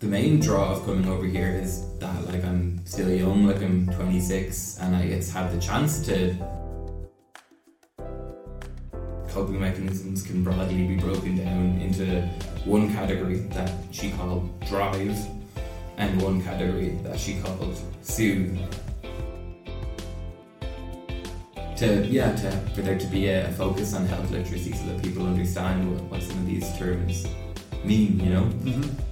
the 0.00 0.06
main 0.06 0.38
draw 0.38 0.72
of 0.72 0.84
coming 0.84 1.08
over 1.08 1.26
here 1.26 1.48
is 1.48 1.84
that 1.98 2.26
like 2.26 2.44
I'm 2.44 2.84
still 2.86 3.10
young, 3.10 3.46
like 3.46 3.62
I'm 3.62 3.86
26, 3.86 4.78
and 4.80 4.94
I 4.94 5.02
it's 5.02 5.30
had 5.30 5.52
the 5.52 5.60
chance 5.60 6.04
to 6.06 6.34
coping 9.28 9.60
mechanisms 9.60 10.22
can 10.22 10.42
broadly 10.42 10.86
be 10.86 10.96
broken 10.96 11.36
down 11.36 11.80
into 11.80 12.22
one 12.64 12.92
category 12.92 13.40
that 13.50 13.70
she 13.90 14.10
called 14.12 14.48
drive 14.66 15.16
and 15.96 16.22
one 16.22 16.42
category 16.42 16.90
that 17.02 17.18
she 17.18 17.40
called 17.40 17.76
soothe. 18.02 18.56
To 21.76 22.06
yeah, 22.06 22.34
to 22.36 22.50
for 22.74 22.82
there 22.82 22.98
to 22.98 23.06
be 23.08 23.28
a, 23.28 23.50
focus 23.52 23.94
on 23.94 24.06
health 24.06 24.30
literacy 24.30 24.72
so 24.72 24.86
that 24.86 25.02
people 25.02 25.26
understand 25.26 25.92
what, 25.92 26.02
what 26.04 26.22
some 26.22 26.38
of 26.38 26.46
these 26.46 26.76
terms 26.78 27.26
mean, 27.84 28.20
you 28.20 28.30
know. 28.30 28.42
Mm-hmm. 28.42 29.07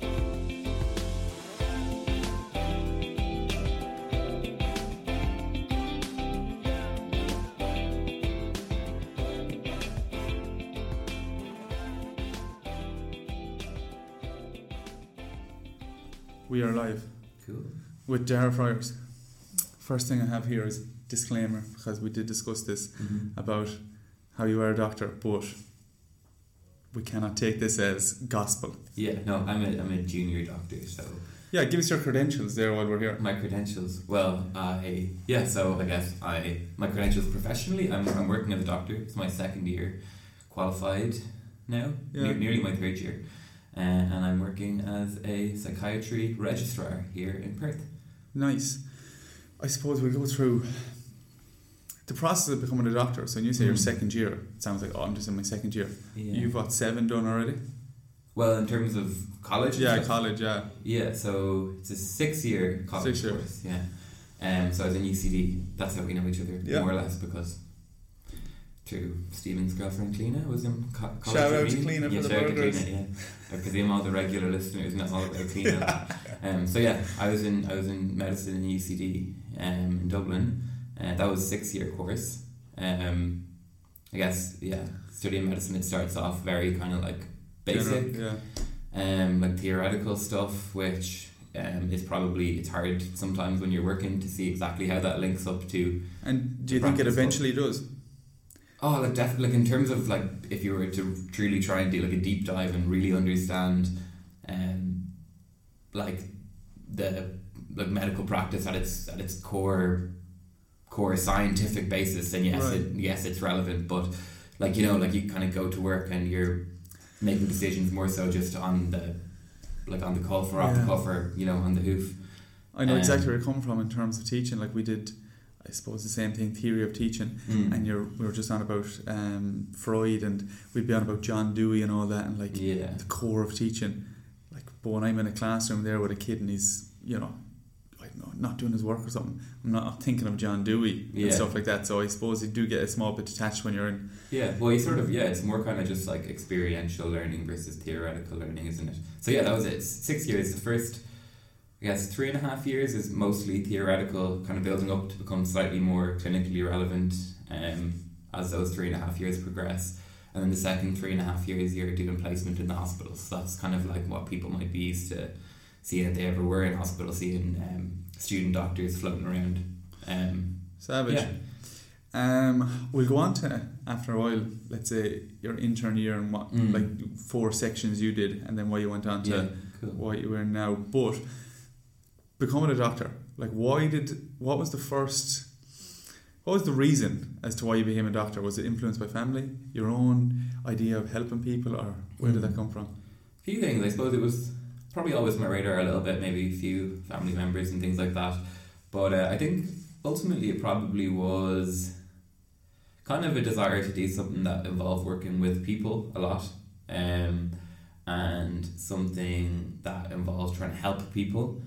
Dara 18.26 18.52
Friars. 18.52 18.92
First 19.78 20.08
thing 20.08 20.20
I 20.20 20.26
have 20.26 20.46
here 20.46 20.64
is 20.66 20.80
disclaimer 21.08 21.62
because 21.74 22.00
we 22.00 22.10
did 22.10 22.26
discuss 22.26 22.62
this 22.62 22.88
Mm-hmm. 22.88 23.38
about 23.38 23.68
how 24.36 24.44
you 24.44 24.60
are 24.60 24.70
a 24.70 24.76
doctor, 24.76 25.06
but 25.08 25.44
we 26.94 27.02
cannot 27.02 27.36
take 27.36 27.60
this 27.60 27.78
as 27.78 28.14
gospel. 28.14 28.76
Yeah, 28.94 29.14
no, 29.24 29.36
I'm 29.46 29.62
a, 29.64 29.68
I'm 29.80 29.92
a 29.92 30.02
junior 30.02 30.44
doctor, 30.44 30.84
so 30.86 31.04
Yeah, 31.52 31.64
give 31.64 31.80
us 31.80 31.88
your 31.90 32.00
credentials 32.00 32.54
there 32.56 32.74
while 32.74 32.86
we're 32.86 32.98
here. 32.98 33.16
my 33.20 33.34
credentials. 33.34 34.02
Well, 34.08 34.44
I 34.54 35.10
yeah, 35.26 35.46
so 35.46 35.78
I 35.80 35.84
guess 35.84 36.14
I 36.20 36.62
my 36.76 36.88
credentials 36.88 37.26
professionally. 37.28 37.92
I'm, 37.92 38.06
I'm 38.08 38.28
working 38.28 38.52
as 38.52 38.62
a 38.62 38.66
doctor. 38.66 38.94
It's 38.94 39.16
my 39.16 39.28
second 39.28 39.66
year, 39.68 40.00
qualified 40.50 41.14
now, 41.68 41.92
Yeah. 42.12 42.24
ne- 42.32 42.34
nearly 42.42 42.60
my 42.62 42.74
third 42.74 42.98
year, 42.98 43.22
uh, 43.76 43.80
and 43.80 44.24
I'm 44.24 44.40
working 44.40 44.80
as 44.80 45.18
a 45.24 45.54
psychiatry 45.56 46.34
registrar 46.38 47.04
here 47.14 47.30
in 47.44 47.54
Perth. 47.58 47.80
Nice. 48.36 48.78
I 49.60 49.66
suppose 49.66 50.00
we'll 50.00 50.12
go 50.12 50.26
through 50.26 50.64
the 52.06 52.14
process 52.14 52.48
of 52.54 52.60
becoming 52.60 52.86
a 52.86 52.94
doctor. 52.94 53.26
So 53.26 53.36
when 53.38 53.46
you 53.46 53.52
say 53.52 53.64
your 53.64 53.74
Mm. 53.74 53.78
second 53.90 54.14
year, 54.14 54.32
it 54.56 54.62
sounds 54.62 54.82
like, 54.82 54.92
oh, 54.94 55.02
I'm 55.02 55.14
just 55.14 55.26
in 55.28 55.34
my 55.36 55.42
second 55.42 55.74
year. 55.74 55.88
Yeah. 56.14 56.32
You've 56.40 56.52
got 56.52 56.72
seven 56.72 57.06
done 57.06 57.26
already? 57.26 57.54
well, 58.34 58.58
in 58.58 58.66
terms 58.66 58.94
of 58.96 59.16
college. 59.42 59.78
Yeah, 59.78 60.02
college, 60.04 60.42
yeah. 60.42 60.64
Yeah, 60.84 61.14
so 61.14 61.72
it's 61.80 61.88
a 61.90 61.96
six-year 61.96 62.84
college 62.86 63.14
Six 63.14 63.22
year. 63.24 63.32
course. 63.32 63.62
Yeah, 63.64 63.82
um, 64.42 64.72
so 64.74 64.84
I 64.84 64.88
was 64.88 64.96
in 64.96 65.04
UCD. 65.06 65.64
That's 65.78 65.96
how 65.96 66.02
we 66.02 66.12
know 66.12 66.26
each 66.28 66.42
other 66.42 66.60
Yeah. 66.62 66.80
more 66.80 66.90
or 66.90 66.96
less 66.96 67.16
because 67.16 67.56
through 68.86 69.18
Stephen's 69.32 69.74
girlfriend 69.74 70.14
Cleena 70.14 70.46
was 70.46 70.64
in 70.64 70.84
co- 70.92 71.10
college. 71.20 71.40
Shout 71.40 71.52
out 71.52 71.68
to. 71.68 71.76
Cleena 71.76 72.10
yeah, 72.10 72.20
for 72.20 72.28
the 72.28 72.28
shout 72.28 72.42
out 72.42 72.48
to 72.48 72.54
burgers. 72.54 72.84
Cleena, 72.84 72.90
yeah, 72.90 73.56
I 73.56 73.60
presume 73.60 73.90
all 73.90 74.02
the 74.02 74.10
regular 74.12 74.48
listeners 74.48 74.94
know 74.94 75.04
all 75.12 75.24
about 75.24 75.34
Cleena. 75.34 76.16
um, 76.44 76.66
so 76.66 76.78
yeah, 76.78 77.02
I 77.18 77.28
was 77.28 77.42
in 77.42 77.70
I 77.70 77.74
was 77.74 77.88
in 77.88 78.16
medicine 78.16 78.56
in 78.56 78.62
UCD 78.62 79.34
um, 79.58 80.00
in 80.02 80.08
Dublin. 80.08 80.62
Uh, 80.98 81.14
that 81.14 81.28
was 81.28 81.42
a 81.42 81.46
six-year 81.46 81.90
course. 81.90 82.42
Um, 82.78 83.44
I 84.14 84.18
guess 84.18 84.56
yeah, 84.60 84.84
studying 85.10 85.48
medicine 85.48 85.76
it 85.76 85.84
starts 85.84 86.16
off 86.16 86.40
very 86.40 86.74
kind 86.76 86.94
of 86.94 87.02
like 87.02 87.20
basic 87.64 88.14
General, 88.14 88.36
yeah. 88.94 89.24
um, 89.24 89.40
like 89.40 89.58
theoretical 89.58 90.16
stuff, 90.16 90.74
which 90.74 91.28
um, 91.56 91.90
is 91.90 92.02
probably 92.02 92.58
it's 92.58 92.68
hard 92.68 93.02
sometimes 93.18 93.60
when 93.60 93.72
you're 93.72 93.84
working 93.84 94.20
to 94.20 94.28
see 94.28 94.48
exactly 94.48 94.86
how 94.86 95.00
that 95.00 95.18
links 95.18 95.46
up 95.46 95.68
to. 95.70 96.02
And 96.24 96.64
do 96.64 96.74
you 96.74 96.80
think 96.80 97.00
it 97.00 97.08
eventually 97.08 97.52
does? 97.52 97.82
Oh, 98.82 99.00
like 99.00 99.14
definitely, 99.14 99.46
like 99.48 99.54
in 99.54 99.64
terms 99.64 99.90
of 99.90 100.08
like 100.08 100.22
if 100.50 100.62
you 100.64 100.74
were 100.74 100.86
to 100.86 101.16
truly 101.32 101.60
try 101.60 101.80
and 101.80 101.90
do 101.90 102.02
like 102.02 102.12
a 102.12 102.16
deep 102.18 102.44
dive 102.44 102.74
and 102.74 102.90
really 102.90 103.12
understand, 103.14 103.88
um, 104.48 105.06
like 105.92 106.20
the 106.88 107.30
like 107.74 107.88
medical 107.88 108.24
practice 108.24 108.66
at 108.66 108.74
its 108.74 109.08
at 109.08 109.18
its 109.20 109.40
core 109.40 110.10
core 110.90 111.16
scientific 111.16 111.88
basis, 111.88 112.30
then 112.32 112.44
yes, 112.44 112.62
Right. 112.64 112.74
it, 112.80 112.94
yes, 112.96 113.24
it's 113.24 113.40
relevant. 113.40 113.88
But 113.88 114.14
like 114.58 114.76
you 114.76 114.86
know, 114.86 114.96
like 114.96 115.14
you 115.14 115.28
kind 115.28 115.42
of 115.44 115.54
go 115.54 115.68
to 115.68 115.80
work 115.80 116.10
and 116.10 116.28
you're 116.28 116.66
making 117.22 117.46
decisions 117.46 117.90
more 117.92 118.08
so 118.08 118.30
just 118.30 118.56
on 118.56 118.90
the 118.90 119.14
like 119.86 120.02
on 120.02 120.14
the 120.20 120.26
cuff 120.26 120.52
or 120.52 120.60
off 120.60 120.74
Yeah. 120.76 120.80
the 120.82 120.86
cuff 120.86 121.06
or 121.06 121.32
you 121.36 121.46
know 121.46 121.56
on 121.56 121.74
the 121.74 121.80
hoof. 121.80 122.14
I 122.74 122.84
know 122.84 122.92
Um, 122.92 122.98
exactly 122.98 123.26
where 123.28 123.38
you're 123.38 123.62
from 123.62 123.80
in 123.80 123.88
terms 123.88 124.18
of 124.18 124.28
teaching. 124.28 124.58
Like 124.58 124.74
we 124.74 124.82
did, 124.82 125.12
I 125.68 125.72
suppose, 125.72 126.02
the 126.02 126.08
same 126.08 126.32
thing, 126.32 126.54
theory 126.54 126.82
of 126.82 126.92
teaching. 126.92 127.40
Mm. 127.48 127.72
And 127.72 127.86
you're, 127.86 128.04
we 128.04 128.24
were 128.26 128.32
just 128.32 128.50
on 128.50 128.62
about 128.62 128.86
um, 129.08 129.68
Freud 129.76 130.22
and 130.22 130.48
we'd 130.74 130.86
be 130.86 130.94
on 130.94 131.02
about 131.02 131.22
John 131.22 131.54
Dewey 131.54 131.82
and 131.82 131.90
all 131.90 132.06
that 132.06 132.26
and 132.26 132.38
like 132.38 132.60
yeah, 132.60 132.92
the 132.96 133.04
core 133.04 133.42
of 133.42 133.54
teaching. 133.54 134.04
Like, 134.52 134.64
but 134.82 134.90
when 134.90 135.04
I'm 135.04 135.18
in 135.18 135.26
a 135.26 135.32
classroom 135.32 135.82
there 135.82 136.00
with 136.00 136.10
a 136.12 136.16
kid 136.16 136.40
and 136.40 136.48
he's, 136.50 136.90
you 137.04 137.18
know, 137.18 137.34
I 138.00 138.06
don't 138.06 138.18
know, 138.18 138.32
not 138.36 138.56
doing 138.58 138.72
his 138.72 138.84
work 138.84 139.04
or 139.04 139.10
something, 139.10 139.40
I'm 139.64 139.72
not 139.72 140.02
thinking 140.02 140.28
of 140.28 140.36
John 140.36 140.62
Dewey 140.62 141.08
Yeah. 141.12 141.24
and 141.26 141.34
stuff 141.34 141.54
like 141.54 141.64
that. 141.64 141.86
So 141.86 142.00
I 142.00 142.06
suppose 142.06 142.42
you 142.42 142.48
do 142.48 142.66
get 142.66 142.82
a 142.82 142.86
small 142.88 143.12
bit 143.12 143.26
detached 143.26 143.64
when 143.64 143.74
you're 143.74 143.88
in. 143.88 144.10
Yeah, 144.30 144.52
well, 144.60 144.72
you 144.72 144.78
sort 144.78 144.98
of 144.98 145.10
yeah, 145.10 145.22
it's 145.22 145.42
more 145.42 145.62
kind 145.64 145.80
of 145.80 145.86
just 145.88 146.06
like 146.06 146.26
experiential 146.28 147.08
learning 147.08 147.46
versus 147.46 147.76
theoretical 147.76 148.38
learning, 148.38 148.66
isn't 148.66 148.88
it? 148.88 148.96
So 149.20 149.30
yeah, 149.32 149.42
that 149.42 149.54
was 149.54 149.66
it. 149.66 149.82
Six 149.82 150.26
years. 150.28 150.54
The 150.54 150.60
first, 150.60 151.00
Guess, 151.86 152.12
three 152.14 152.28
and 152.28 152.36
a 152.36 152.40
half 152.40 152.66
years 152.66 152.94
is 152.94 153.10
mostly 153.10 153.62
theoretical, 153.62 154.40
kind 154.46 154.58
of 154.58 154.64
building 154.64 154.90
up 154.90 155.08
to 155.10 155.16
become 155.16 155.44
slightly 155.44 155.78
more 155.78 156.16
clinically 156.20 156.68
relevant. 156.68 157.14
Um, 157.50 157.94
as 158.34 158.50
those 158.50 158.74
three 158.74 158.88
and 158.92 158.96
a 158.96 158.98
half 158.98 159.18
years 159.20 159.42
progress, 159.42 159.98
and 160.34 160.42
then 160.42 160.50
the 160.50 160.56
second 160.56 160.98
three 160.98 161.12
and 161.12 161.20
a 161.20 161.24
half 161.24 161.46
years 161.48 161.74
you're 161.74 161.94
doing 161.94 162.20
placement 162.20 162.58
in 162.60 162.66
the 162.66 162.74
hospital. 162.74 163.14
So 163.14 163.36
that's 163.36 163.56
kind 163.56 163.74
of 163.74 163.86
like 163.86 164.06
what 164.08 164.26
people 164.26 164.50
might 164.50 164.70
be 164.72 164.80
used 164.80 165.10
to 165.12 165.30
seeing 165.82 166.08
if 166.08 166.14
they 166.16 166.26
ever 166.26 166.42
were 166.42 166.64
in 166.64 166.74
hospital, 166.76 167.12
seeing 167.12 167.56
um, 167.66 168.04
student 168.18 168.52
doctors 168.52 169.00
floating 169.00 169.24
around. 169.26 169.76
Um, 170.08 170.56
Savage. 170.78 171.14
yeah. 171.14 171.28
Um, 172.12 172.88
we'll 172.92 173.06
go 173.08 173.16
on 173.16 173.32
to 173.34 173.62
after 173.86 174.12
a 174.16 174.20
while. 174.20 174.42
Let's 174.68 174.90
say 174.90 175.22
your 175.40 175.56
intern 175.58 175.96
year 175.96 176.14
and 176.14 176.32
what 176.32 176.52
Mm. 176.52 176.74
like 176.74 177.16
four 177.16 177.52
sections 177.52 178.02
you 178.02 178.12
did, 178.12 178.42
and 178.46 178.58
then 178.58 178.68
why 178.70 178.78
you 178.78 178.90
went 178.90 179.06
on 179.06 179.22
to 179.24 179.30
Yeah, 179.30 179.44
cool. 179.80 179.90
what 179.90 180.18
you 180.20 180.30
were 180.30 180.42
in 180.42 180.52
now. 180.52 180.74
But 180.74 181.18
becoming 182.38 182.70
a 182.70 182.74
doctor, 182.74 183.10
like 183.36 183.50
why 183.50 183.86
did 183.86 184.28
what 184.38 184.58
was 184.58 184.70
the 184.70 184.78
first? 184.78 185.46
What 186.44 186.52
was 186.52 186.62
the 186.62 186.72
reason 186.72 187.38
as 187.42 187.56
to 187.56 187.66
why 187.66 187.74
you 187.74 187.84
became 187.84 188.06
a 188.06 188.10
doctor? 188.10 188.40
Was 188.40 188.56
it 188.56 188.66
influenced 188.66 189.00
by 189.00 189.08
family, 189.08 189.50
your 189.72 189.88
own 189.88 190.44
idea 190.64 190.96
of 190.96 191.10
helping 191.10 191.42
people, 191.42 191.74
or 191.74 191.94
where 192.18 192.30
did 192.30 192.42
that 192.42 192.54
come 192.54 192.70
from? 192.70 192.84
A 193.42 193.44
few 193.44 193.60
things. 193.60 193.84
I 193.84 193.88
suppose 193.88 194.14
it 194.14 194.20
was 194.20 194.52
probably 194.92 195.12
always 195.12 195.36
my 195.36 195.46
radar 195.46 195.80
a 195.80 195.84
little 195.84 196.00
bit, 196.00 196.20
maybe 196.20 196.54
a 196.54 196.56
few 196.56 197.02
family 197.08 197.32
members 197.32 197.70
and 197.70 197.80
things 197.80 197.98
like 197.98 198.14
that. 198.14 198.36
But 198.92 199.12
uh, 199.12 199.28
I 199.30 199.36
think 199.36 199.66
ultimately 200.04 200.50
it 200.50 200.60
probably 200.60 201.08
was 201.08 201.96
kind 203.04 203.24
of 203.24 203.36
a 203.36 203.40
desire 203.40 203.82
to 203.82 203.92
do 203.92 204.08
something 204.08 204.44
that 204.44 204.66
involved 204.66 205.04
working 205.04 205.40
with 205.40 205.64
people 205.66 206.12
a 206.14 206.20
lot, 206.20 206.44
um, 206.88 207.50
and 208.06 208.64
something 208.76 209.80
that 209.82 210.12
involves 210.12 210.56
trying 210.56 210.70
to 210.70 210.76
help 210.76 211.12
people. 211.12 211.60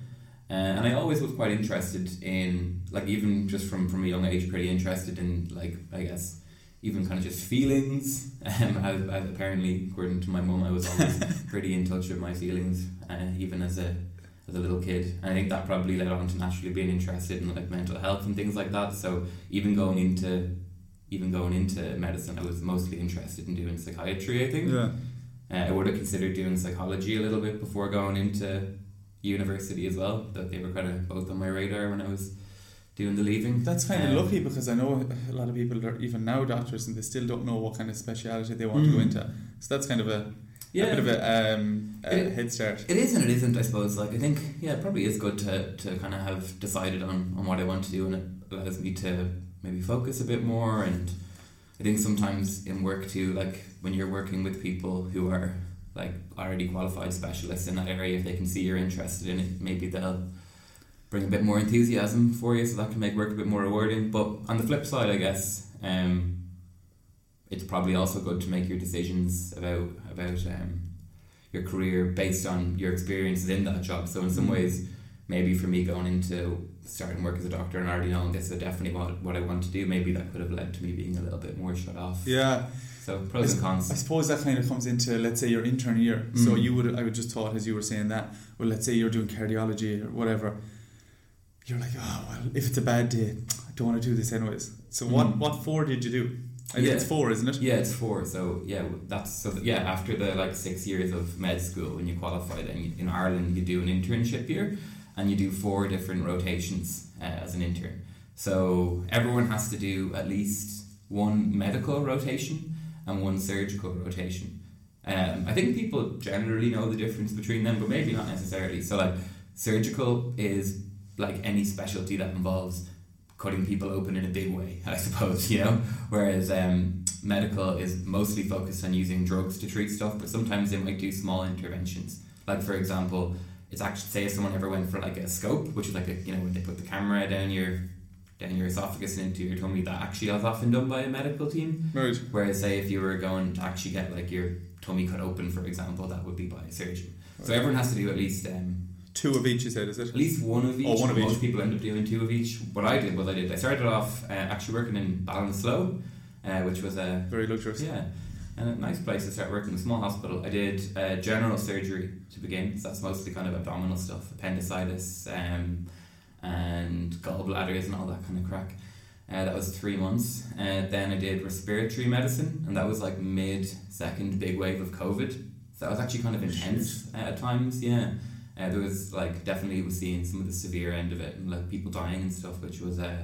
Uh, 0.50 0.54
and 0.54 0.88
I 0.88 0.94
always 0.94 1.22
was 1.22 1.32
quite 1.34 1.52
interested 1.52 2.24
in, 2.24 2.82
like, 2.92 3.06
even 3.06 3.48
just 3.48 3.70
from, 3.70 3.88
from 3.88 4.04
a 4.04 4.08
young 4.08 4.26
age, 4.26 4.50
pretty 4.50 4.70
interested 4.70 5.20
in, 5.20 5.48
like, 5.52 5.78
I 5.94 6.04
guess, 6.04 6.42
even 6.82 7.06
kind 7.06 7.20
of 7.20 7.24
just 7.24 7.46
feelings. 7.46 8.32
Um, 8.46 8.78
as, 8.78 9.10
as 9.10 9.30
apparently, 9.30 9.90
according 9.92 10.22
to 10.22 10.30
my 10.30 10.42
mum, 10.42 10.64
I 10.64 10.72
was 10.72 10.90
always 10.90 11.44
pretty 11.50 11.74
in 11.74 11.86
touch 11.86 12.10
with 12.10 12.20
my 12.20 12.34
feelings, 12.34 12.88
uh, 13.10 13.28
even 13.38 13.62
as 13.62 13.78
a 13.78 13.96
as 14.48 14.56
a 14.56 14.60
little 14.60 14.82
kid. 14.82 15.20
And 15.22 15.32
I 15.32 15.34
think 15.34 15.50
that 15.50 15.66
probably 15.66 15.98
led 15.98 16.08
on 16.08 16.28
to 16.28 16.38
naturally 16.38 16.74
being 16.74 16.90
interested 16.90 17.42
in 17.42 17.54
like 17.54 17.70
mental 17.70 18.00
health 18.00 18.26
and 18.26 18.36
things 18.36 18.56
like 18.56 18.72
that. 18.72 18.94
So 18.94 19.26
even 19.50 19.76
going 19.76 20.00
into 20.00 20.56
even 21.12 21.32
going 21.32 21.54
into 21.54 21.82
medicine, 21.98 22.38
I 22.38 22.44
was 22.44 22.62
mostly 22.62 23.00
interested 23.00 23.48
in 23.48 23.56
doing 23.56 23.78
psychiatry. 23.78 24.48
I 24.48 24.52
think 24.52 24.72
Yeah, 24.72 24.92
uh, 25.52 25.68
I 25.68 25.72
would 25.72 25.88
have 25.88 25.96
considered 25.96 26.34
doing 26.34 26.56
psychology 26.58 27.18
a 27.18 27.22
little 27.22 27.42
bit 27.42 27.60
before 27.60 27.90
going 27.90 28.18
into 28.18 28.78
university 29.22 29.86
as 29.88 29.96
well. 29.98 30.26
That 30.34 30.50
they 30.52 30.60
were 30.60 30.72
kind 30.72 30.88
of 30.88 31.08
both 31.08 31.30
on 31.30 31.38
my 31.38 31.48
radar 31.48 31.90
when 31.90 32.02
I 32.02 32.08
was 32.08 32.32
doing 32.96 33.16
the 33.16 33.24
leaving. 33.24 33.64
that's 33.64 33.86
kind 33.86 34.04
of 34.04 34.10
Um, 34.10 34.16
lucky 34.26 34.40
because 34.40 34.68
I 34.68 34.74
know 34.76 35.06
a 35.30 35.34
lot 35.34 35.48
of 35.48 35.56
people 35.56 35.86
are 35.86 35.98
even 36.02 36.26
now 36.26 36.44
doctors 36.44 36.88
and 36.88 36.98
they 36.98 37.02
still 37.02 37.26
don't 37.26 37.46
know 37.46 37.56
what 37.56 37.78
kind 37.78 37.90
of 37.90 37.96
speciality 37.96 38.54
they 38.56 38.66
want 38.66 38.84
to 38.86 38.92
go 38.92 38.98
Mm. 38.98 39.02
into. 39.04 39.22
So 39.62 39.68
that's 39.76 39.88
kind 39.88 40.02
of 40.02 40.10
a, 40.10 40.34
Yeah, 40.74 40.86
a 40.88 40.90
bit 40.96 41.00
of 41.00 41.08
a, 41.08 41.54
um, 41.56 41.96
a 42.04 42.18
It- 42.18 42.34
head 42.34 42.52
start. 42.54 42.84
It 42.90 42.98
is 42.98 43.14
and 43.16 43.24
it 43.24 43.30
isn't, 43.30 43.56
I 43.58 43.62
suppose. 43.62 43.98
Like 43.98 44.14
I 44.14 44.18
think, 44.18 44.38
yeah, 44.62 44.74
it 44.74 44.82
probably 44.82 45.06
is 45.06 45.18
good 45.18 45.38
to, 45.40 45.76
to 45.78 45.96
kind 45.98 46.14
of 46.14 46.22
have 46.22 46.60
decided 46.60 47.02
on, 47.02 47.34
on 47.38 47.46
what 47.46 47.60
I 47.60 47.64
want 47.64 47.86
to 47.86 47.92
do, 47.92 48.06
and 48.08 48.16
it 48.16 48.24
allows 48.52 48.80
me 48.80 48.94
to 48.96 49.30
maybe 49.64 49.80
focus 49.82 50.20
a 50.22 50.26
bit 50.26 50.44
more. 50.44 50.84
And 50.84 51.10
I 51.80 51.84
think 51.84 52.00
sometimes 52.00 52.66
in 52.68 52.84
work 52.84 53.08
too, 53.10 53.32
like 53.34 53.64
when 53.82 53.94
you're 53.94 54.12
working 54.12 54.44
with 54.44 54.62
people 54.62 55.04
who 55.14 55.30
are 55.30 55.54
like 56.02 56.14
already 56.38 56.68
qualified 56.76 57.12
specialists 57.14 57.68
in 57.70 57.76
that 57.76 57.88
area. 57.88 58.18
If 58.20 58.24
they 58.26 58.36
can 58.40 58.48
see 58.52 58.62
you're 58.68 58.78
interested 58.88 59.28
in 59.34 59.38
it 59.40 59.50
maybe 59.68 59.86
they'll 59.94 60.24
bring 61.12 61.24
a 61.26 61.32
bit 61.36 61.44
more 61.50 61.60
enthusiasm 61.60 62.34
for 62.34 62.56
you 62.56 62.66
so 62.66 62.78
that 62.78 62.92
can 62.92 63.00
make 63.00 63.16
work 63.16 63.32
a 63.32 63.36
bit 63.42 63.48
more 63.54 63.62
rewarding. 63.70 64.12
But 64.18 64.28
on 64.50 64.58
the 64.60 64.64
flip 64.70 64.86
side 64.86 65.10
I 65.10 65.18
guess 65.18 65.44
um, 65.84 66.14
it's 67.50 67.64
probably 67.64 67.96
also 67.96 68.20
good 68.20 68.40
to 68.42 68.50
make 68.56 68.68
your 68.70 68.80
decisions 68.80 69.54
about 69.58 69.90
about 70.14 70.40
um, 70.56 70.70
your 71.52 71.64
career 71.64 72.06
based 72.06 72.46
on 72.54 72.78
your 72.78 72.92
experiences 72.94 73.50
in 73.50 73.64
that 73.66 73.82
job. 73.82 74.08
So 74.08 74.22
in 74.22 74.30
some 74.30 74.48
Mm. 74.48 74.52
ways 74.58 74.74
maybe 75.28 75.54
for 75.62 75.68
me 75.68 75.84
going 75.84 76.08
into 76.08 76.68
starting 76.86 77.22
work 77.24 77.38
as 77.38 77.46
a 77.46 77.50
doctor 77.50 77.78
and 77.80 77.88
already 77.90 78.10
knowing 78.12 78.32
this 78.32 78.50
is 78.52 78.58
definitely 78.60 78.94
what, 79.00 79.22
what 79.22 79.36
I 79.36 79.42
want 79.42 79.62
to 79.68 79.70
do 79.70 79.86
maybe 79.86 80.12
that 80.18 80.26
could 80.32 80.42
have 80.42 80.52
led 80.52 80.74
to 80.76 80.84
me 80.84 80.92
being 81.02 81.16
a 81.18 81.22
little 81.22 81.38
bit 81.48 81.56
more 81.64 81.76
shut 81.76 81.96
off. 81.96 82.20
Yeah, 82.26 82.66
so 83.10 83.16
pros 83.32 83.52
and 83.54 83.62
cons 83.66 83.84
I 83.96 83.96
suppose 84.04 84.26
that 84.32 84.40
kind 84.46 84.58
of 84.62 84.66
comes 84.72 84.86
into 84.92 85.10
let's 85.26 85.40
say 85.42 85.48
your 85.56 85.66
intern 85.72 85.98
year. 86.08 86.20
So 86.46 86.50
Mm. 86.52 86.62
you 86.64 86.72
would 86.76 86.88
I 87.00 87.02
would 87.06 87.18
just 87.22 87.30
thought 87.36 87.52
as 87.58 87.64
you 87.68 87.74
were 87.80 87.88
saying 87.92 88.08
that. 88.16 88.26
Well, 88.58 88.70
let's 88.74 88.86
say 88.88 88.94
you're 89.00 89.16
doing 89.18 89.30
cardiology 89.38 89.94
or 90.06 90.10
whatever. 90.20 90.50
You're 91.68 91.80
like, 91.86 91.96
oh 92.06 92.26
well, 92.30 92.42
if 92.60 92.64
it's 92.68 92.78
a 92.78 92.82
bad 92.94 93.06
day, 93.10 93.30
I 93.68 93.72
don't 93.76 93.88
want 93.90 94.02
to 94.02 94.10
do 94.10 94.16
this 94.22 94.32
anyways. 94.38 94.66
So 94.98 95.02
what 95.16 95.28
Mm. 95.28 95.38
what 95.44 95.54
four 95.66 95.82
did 95.92 96.00
you 96.06 96.12
do? 96.20 96.24
I 96.76 96.80
Yeah. 96.80 96.94
it's 96.96 97.04
four, 97.14 97.26
isn't 97.36 97.48
it? 97.52 97.58
Yeah, 97.68 97.76
it's 97.84 97.94
four. 98.02 98.18
So 98.36 98.40
yeah, 98.74 98.84
that's 99.12 99.32
so 99.44 99.48
that, 99.56 99.64
yeah. 99.72 99.94
After 99.96 100.12
the 100.22 100.30
like 100.44 100.54
six 100.68 100.78
years 100.92 101.10
of 101.20 101.24
med 101.46 101.60
school, 101.70 101.92
when 101.98 102.06
you 102.10 102.16
qualify, 102.24 102.60
then 102.68 102.78
you, 102.84 102.90
in 103.02 103.08
Ireland 103.22 103.46
you 103.58 103.64
do 103.74 103.78
an 103.86 103.90
internship 103.98 104.46
year, 104.54 104.66
and 105.18 105.24
you 105.32 105.36
do 105.46 105.50
four 105.66 105.88
different 105.94 106.22
rotations 106.32 106.88
uh, 107.26 107.46
as 107.46 107.52
an 107.56 107.62
intern. 107.70 107.96
So 108.36 109.04
everyone 109.18 109.48
has 109.54 109.64
to 109.74 109.78
do 109.90 109.94
at 110.20 110.26
least 110.36 110.86
one 111.10 111.38
medical 111.66 111.98
rotation 112.14 112.58
and 113.10 113.24
one 113.24 113.40
surgical 113.40 113.92
rotation. 113.92 114.60
Um, 115.06 115.46
I 115.48 115.54
think 115.54 115.76
people 115.76 116.12
generally 116.20 116.70
know 116.70 116.90
the 116.90 116.98
difference 116.98 117.32
between 117.32 117.64
them, 117.64 117.80
but 117.80 117.90
maybe 117.90 118.14
not 118.14 118.28
necessarily. 118.28 118.82
So 118.82 118.98
like 118.98 119.14
surgical 119.56 120.34
is 120.38 120.84
like 121.18 121.44
any 121.44 121.64
specialty 121.64 122.18
that 122.18 122.30
involves 122.30 122.88
cutting 123.38 123.66
people 123.66 123.90
open 123.90 124.16
in 124.16 124.26
a 124.26 124.30
big 124.30 124.54
way, 124.54 124.82
I 124.86 124.98
suppose, 124.98 125.50
you 125.50 125.64
know. 125.64 125.82
Whereas 126.10 126.52
um, 126.52 127.06
medical 127.24 127.78
is 127.78 128.06
mostly 128.06 128.44
focused 128.44 128.84
on 128.86 128.94
using 128.94 129.26
drugs 129.26 129.58
to 129.60 129.68
treat 129.68 129.90
stuff, 129.90 130.20
but 130.20 130.30
sometimes 130.30 130.72
they 130.72 130.78
might 130.78 131.00
do 131.00 131.12
small 131.12 131.44
interventions. 131.44 132.22
Like 132.48 132.62
for 132.62 132.74
example, 132.74 133.36
it's 133.72 133.82
actually 133.82 134.10
say 134.10 134.24
if 134.26 134.32
someone 134.32 134.54
ever 134.54 134.70
went 134.70 134.90
for 134.90 135.00
like 135.00 135.18
a 135.18 135.28
scope, 135.28 135.68
which 135.74 135.88
is 135.88 135.94
like 135.94 136.08
a 136.08 136.14
you 136.14 136.34
know 136.34 136.40
when 136.40 136.54
they 136.54 136.62
put 136.62 136.78
the 136.78 136.88
camera 136.88 137.28
down 137.30 137.50
your 137.52 137.80
down 138.40 138.56
your 138.56 138.68
esophagus 138.68 139.18
and 139.18 139.28
into 139.28 139.44
your 139.44 139.58
tummy, 139.58 139.82
that 139.82 140.02
actually 140.02 140.30
is 140.30 140.44
often 140.44 140.72
done 140.72 140.88
by 140.88 141.02
a 141.02 141.10
medical 141.10 141.48
team. 141.50 141.92
Right. 141.94 142.16
Whereas 142.32 142.62
say 142.62 142.80
if 142.80 142.90
you 142.90 143.02
were 143.02 143.18
going 143.18 143.54
to 143.54 143.62
actually 143.62 143.92
get 143.92 144.14
like 144.16 144.32
your 144.32 144.52
tummy 144.82 145.08
cut 145.08 145.20
open, 145.20 145.52
for 145.52 145.66
example, 145.66 146.08
that 146.08 146.24
would 146.24 146.36
be 146.38 146.48
by 146.48 146.62
a 146.68 146.72
surgeon. 146.72 147.14
So 147.44 147.54
everyone 147.54 147.76
has 147.76 147.90
to 147.92 147.96
do 147.96 148.10
at 148.10 148.18
least 148.18 148.46
um, 148.48 148.86
Two 149.14 149.34
of 149.36 149.46
each, 149.46 149.64
you 149.64 149.70
said, 149.70 149.90
is 149.90 150.00
it? 150.00 150.10
at 150.10 150.16
least 150.16 150.42
one 150.44 150.66
of 150.66 150.80
each. 150.80 150.88
Oh, 150.88 151.02
one 151.02 151.10
of 151.10 151.18
Most 151.18 151.36
each. 151.36 151.42
people 151.42 151.62
end 151.62 151.74
up 151.74 151.82
doing 151.82 152.06
two 152.06 152.24
of 152.24 152.32
each. 152.32 152.60
What 152.74 152.86
I 152.86 153.00
did 153.00 153.18
was 153.18 153.28
I 153.28 153.34
did. 153.34 153.52
I 153.52 153.56
started 153.56 153.86
off 153.86 154.24
uh, 154.30 154.34
actually 154.34 154.76
working 154.76 154.96
in 154.96 155.18
Ballinasloe, 155.26 156.02
uh, 156.46 156.62
which 156.62 156.82
was 156.82 156.96
a 156.98 157.26
Very 157.28 157.46
luxurious. 157.48 157.82
yeah, 157.82 158.06
and 158.56 158.70
a 158.70 158.76
nice 158.76 159.00
place 159.02 159.26
to 159.26 159.32
start 159.32 159.52
working. 159.52 159.74
A 159.74 159.78
small 159.78 160.00
hospital. 160.00 160.46
I 160.46 160.50
did 160.50 160.96
uh, 160.98 161.16
general 161.18 161.58
surgery 161.58 162.12
to 162.34 162.40
begin. 162.40 162.78
So 162.78 162.88
that's 162.90 163.02
mostly 163.02 163.34
kind 163.34 163.48
of 163.48 163.56
abdominal 163.56 163.98
stuff, 163.98 164.32
appendicitis, 164.32 165.28
um, 165.28 165.88
and 166.44 167.14
gallbladders 167.16 167.86
and 167.86 167.96
all 167.96 168.06
that 168.08 168.26
kind 168.26 168.40
of 168.40 168.46
crack. 168.50 168.76
Uh, 169.32 169.46
that 169.46 169.54
was 169.54 169.78
three 169.78 169.96
months. 169.96 170.44
Uh, 170.60 170.88
then 170.90 171.12
I 171.12 171.18
did 171.18 171.44
respiratory 171.44 172.08
medicine, 172.08 172.64
and 172.68 172.76
that 172.78 172.88
was 172.88 173.00
like 173.02 173.20
mid 173.20 173.68
second 173.92 174.40
big 174.40 174.58
wave 174.58 174.82
of 174.82 174.90
COVID. 174.92 175.32
So 175.32 175.86
that 175.86 175.92
was 175.92 176.00
actually 176.00 176.24
kind 176.24 176.36
of 176.36 176.44
intense 176.44 177.14
uh, 177.14 177.18
at 177.18 177.38
times. 177.38 177.82
Yeah, 177.84 178.12
uh, 178.60 178.70
there 178.70 178.80
was 178.80 179.14
like 179.14 179.44
definitely 179.46 179.82
was 179.84 180.00
seeing 180.00 180.26
some 180.26 180.40
of 180.42 180.48
the 180.48 180.54
severe 180.54 180.92
end 180.94 181.12
of 181.14 181.22
it, 181.22 181.36
and 181.36 181.50
like 181.52 181.70
people 181.70 181.92
dying 181.92 182.22
and 182.24 182.34
stuff, 182.34 182.60
which 182.62 182.82
was 182.82 182.98
uh, 182.98 183.24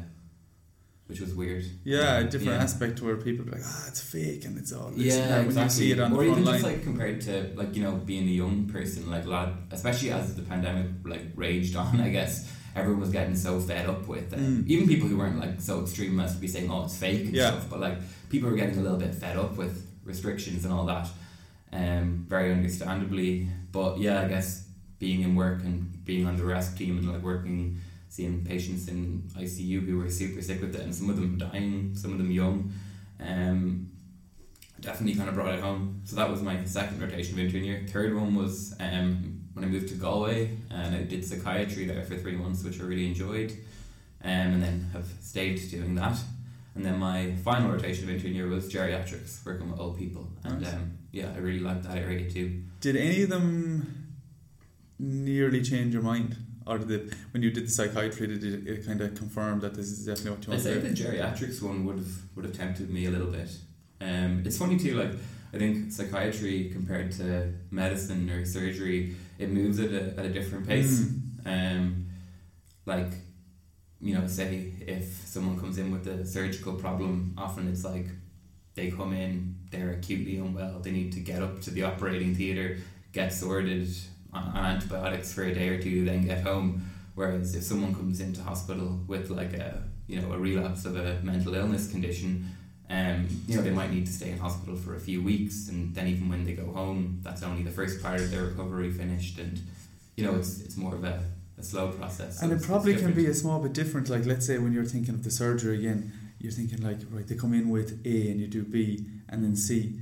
which 1.08 1.20
was 1.20 1.34
weird. 1.34 1.66
Yeah, 1.84 2.20
a 2.20 2.24
different 2.24 2.54
Yeah. 2.60 2.64
aspect 2.64 3.02
where 3.02 3.16
people 3.18 3.46
be 3.46 3.52
like, 3.52 3.62
ah, 3.66 3.86
it's 3.88 4.02
fake 4.02 4.46
and 4.46 4.58
it's 4.60 4.72
all 4.74 4.90
this 4.92 5.06
Yeah, 5.06 5.40
exactly. 5.42 5.56
When 5.56 5.64
you 5.64 5.70
see 5.70 5.92
it 5.92 6.00
on 6.00 6.14
or 6.14 6.24
the 6.24 6.32
even 6.32 6.46
just 6.46 6.64
like 6.64 6.84
compared 6.84 7.22
to 7.22 7.52
like 7.56 7.76
you 7.76 7.82
know 7.84 7.94
being 7.96 8.28
a 8.28 8.32
young 8.32 8.68
person, 8.68 9.10
like 9.10 9.26
a 9.26 9.30
lot, 9.30 9.54
especially 9.72 10.12
as 10.12 10.36
the 10.36 10.44
pandemic 10.44 10.88
like 11.04 11.24
raged 11.36 11.76
on. 11.76 12.00
I 12.08 12.10
guess 12.10 12.52
everyone 12.76 13.00
was 13.02 13.10
getting 13.12 13.36
so 13.36 13.60
fed 13.60 13.88
up 13.88 14.08
with 14.08 14.34
it. 14.34 14.40
Mm. 14.40 14.68
Even 14.68 14.88
people 14.88 15.08
who 15.08 15.18
weren't 15.18 15.40
like 15.40 15.62
so 15.62 15.82
extreme 15.82 16.20
as 16.20 16.34
to 16.36 16.40
be 16.42 16.48
saying, 16.48 16.70
"Oh, 16.70 16.84
it's 16.84 16.98
fake" 16.98 17.26
and 17.26 17.36
Yeah. 17.36 17.52
stuff. 17.52 17.70
But 17.70 17.80
like 17.80 17.98
people 18.30 18.50
were 18.50 18.56
getting 18.58 18.78
a 18.78 18.82
little 18.82 18.98
bit 18.98 19.14
fed 19.16 19.38
up 19.38 19.56
with 19.58 19.86
restrictions 20.04 20.66
and 20.66 20.74
all 20.74 20.86
that. 20.86 21.08
Um, 21.72 22.26
very 22.28 22.52
understandably. 22.52 23.48
But 23.72 24.00
yeah, 24.00 24.22
I 24.22 24.28
guess 24.28 24.68
being 25.00 25.22
in 25.22 25.36
work 25.36 25.64
and 25.64 26.04
being 26.06 26.26
on 26.26 26.38
the 26.38 26.46
rest 26.46 26.78
team 26.78 26.98
and 26.98 27.12
like 27.12 27.22
working, 27.22 27.80
seeing 28.10 28.44
patients 28.46 28.88
in 28.88 29.24
ICU 29.38 29.86
who 29.86 29.98
were 29.98 30.10
super 30.10 30.42
sick 30.42 30.62
with 30.62 30.76
it, 30.76 30.82
and 30.82 30.94
some 30.96 31.10
of 31.10 31.16
them 31.18 31.38
dying, 31.38 31.96
some 31.96 32.12
of 32.12 32.18
them 32.18 32.32
young. 32.32 32.72
Um, 33.20 33.90
definitely 34.82 35.16
kind 35.16 35.30
of 35.30 35.36
brought 35.36 35.54
it 35.54 35.62
home. 35.62 36.02
So 36.06 36.16
that 36.18 36.30
was 36.30 36.42
my 36.42 36.64
second 36.66 37.02
rotation 37.02 37.34
of 37.34 37.40
intern 37.40 37.64
year. 37.64 37.86
Third 37.90 38.14
one 38.16 38.36
was 38.36 38.76
um, 38.80 39.35
when 39.56 39.66
I 39.66 39.68
moved 39.68 39.88
to 39.88 39.96
Galway 39.96 40.56
and 40.70 40.96
I 40.96 41.04
did 41.04 41.26
psychiatry 41.26 41.86
there 41.86 42.04
for 42.04 42.16
three 42.18 42.36
months, 42.36 42.64
which 42.64 42.80
I 42.80 42.84
really 42.84 43.08
enjoyed, 43.08 43.52
um, 44.24 44.30
and 44.30 44.62
then 44.62 44.90
have 44.94 45.08
stayed 45.22 45.60
doing 45.72 45.96
that. 45.96 46.18
And 46.76 46.86
then 46.86 47.00
my 47.00 47.34
final 47.44 47.72
rotation 47.72 48.04
of 48.04 48.10
intern 48.14 48.36
year 48.36 48.48
was 48.48 48.72
geriatrics, 48.72 49.46
working 49.46 49.72
with 49.72 49.80
old 49.80 49.98
people, 49.98 50.28
and 50.44 50.62
Nice. 50.62 50.74
um, 50.74 50.98
yeah, 51.14 51.32
I 51.34 51.38
really 51.40 51.62
liked 51.62 51.84
that 51.84 51.98
area 51.98 52.30
too. 52.30 52.64
Did 52.82 52.98
any 52.98 53.24
of 53.24 53.30
them 53.30 54.18
nearly 55.00 55.62
change 55.62 55.94
your 55.94 56.04
mind? 56.04 56.36
Or 56.68 56.78
did 56.80 56.92
it, 56.92 57.14
when 57.32 57.44
you 57.44 57.52
did 57.52 57.68
the 57.68 57.70
psychiatry, 57.72 58.28
did 58.28 58.44
it, 58.44 58.68
it 58.68 58.86
kind 58.86 59.00
of 59.00 59.16
confirm 59.16 59.60
that 59.62 59.76
this 59.76 59.86
is 59.92 60.06
definitely 60.06 60.32
what 60.32 60.48
you 60.48 60.54
I'd 60.54 60.56
want 60.56 60.64
say 60.64 60.74
to 60.74 60.80
the 60.82 60.90
geriatrics 60.90 61.62
one 61.62 61.86
would 61.86 61.98
have 61.98 62.14
would 62.36 62.44
have 62.46 62.58
tempted 62.58 62.90
me 62.90 63.06
a 63.06 63.12
little 63.12 63.28
bit. 63.28 63.56
Um, 64.02 64.42
it's 64.46 64.58
funny 64.58 64.78
too, 64.78 64.96
like 64.96 65.12
I 65.54 65.58
think 65.58 65.92
psychiatry 65.92 66.70
compared 66.74 67.12
to 67.14 67.54
medicine 67.72 68.30
or 68.30 68.44
surgery, 68.46 69.16
it 69.38 69.50
moves 69.50 69.80
at 69.80 69.92
a, 69.92 70.18
at 70.18 70.26
a 70.26 70.30
different 70.30 70.68
pace. 70.68 71.02
Mm. 71.02 71.22
Um, 71.46 72.08
like, 72.86 73.12
you 74.02 74.16
know, 74.16 74.28
say 74.28 74.74
if 74.82 75.06
someone 75.26 75.60
comes 75.60 75.78
in 75.78 75.92
with 75.92 76.08
a 76.08 76.26
surgical 76.26 76.74
problem, 76.74 77.34
often 77.38 77.68
it's 77.68 77.84
like 77.84 78.08
they 78.76 78.92
come 78.92 79.14
in, 79.14 79.56
they're 79.72 79.92
acutely 79.92 80.38
unwell, 80.38 80.80
they 80.80 80.92
need 80.92 81.12
to 81.14 81.20
get 81.20 81.42
up 81.42 81.62
to 81.62 81.72
the 81.72 81.84
operating 81.84 82.36
theatre, 82.36 82.78
get 83.14 83.34
sorted 83.34 83.88
on, 84.34 84.44
on 84.44 84.66
antibiotics 84.66 85.34
for 85.34 85.44
a 85.44 85.54
day 85.54 85.70
or 85.70 85.82
two, 85.82 86.06
then 86.06 86.26
get 86.26 86.44
home. 86.44 86.90
Whereas 87.16 87.56
if 87.56 87.64
someone 87.64 87.96
comes 87.96 88.20
into 88.20 88.42
hospital 88.44 89.00
with 89.08 89.30
like 89.30 89.54
a 89.54 89.84
you 90.08 90.22
know 90.22 90.34
a 90.34 90.38
relapse 90.38 90.86
of 90.86 90.98
a 90.98 91.20
mental 91.24 91.56
illness 91.56 91.90
condition, 91.90 92.46
um, 92.90 93.28
you 93.48 93.56
know 93.56 93.64
they 93.64 93.72
might 93.72 93.92
need 93.92 94.06
to 94.06 94.14
stay 94.14 94.30
in 94.32 94.38
hospital 94.38 94.76
for 94.76 94.96
a 94.96 95.00
few 95.00 95.22
weeks, 95.22 95.68
and 95.70 95.94
then 95.96 96.08
even 96.08 96.30
when 96.30 96.44
they 96.46 96.54
go 96.54 96.72
home, 96.72 97.20
that's 97.24 97.42
only 97.44 97.64
the 97.64 97.72
first 97.72 98.02
part 98.02 98.20
of 98.22 98.30
their 98.32 98.44
recovery 98.46 98.92
finished, 98.92 99.40
and 99.40 99.60
you 100.16 100.24
know 100.26 100.36
it's 100.36 100.60
it's 100.62 100.78
more 100.78 100.94
of 100.94 101.04
a, 101.04 101.24
a 101.58 101.64
slow 101.64 101.92
process. 101.92 102.40
so 102.40 102.44
And 102.46 102.54
it 102.54 102.62
probably 102.64 102.96
can 102.96 103.14
be 103.14 103.26
a 103.28 103.34
small 103.34 103.60
bit 103.60 103.74
different. 103.74 104.10
Like, 104.10 104.26
let's 104.26 104.46
say 104.46 104.58
when 104.60 104.72
you're 104.74 104.86
thinking 104.86 105.16
of 105.16 105.24
the 105.24 105.32
surgery 105.32 105.80
again, 105.80 106.12
you're 106.40 106.52
thinking 106.52 106.82
like, 106.84 107.00
right, 107.10 107.28
they 107.28 107.36
come 107.36 107.54
in 107.54 107.70
with 107.70 108.00
A 108.06 108.30
and 108.32 108.40
you 108.40 108.48
do 108.48 108.64
B 108.64 109.06
and 109.30 109.44
then 109.44 109.56
C. 109.56 110.00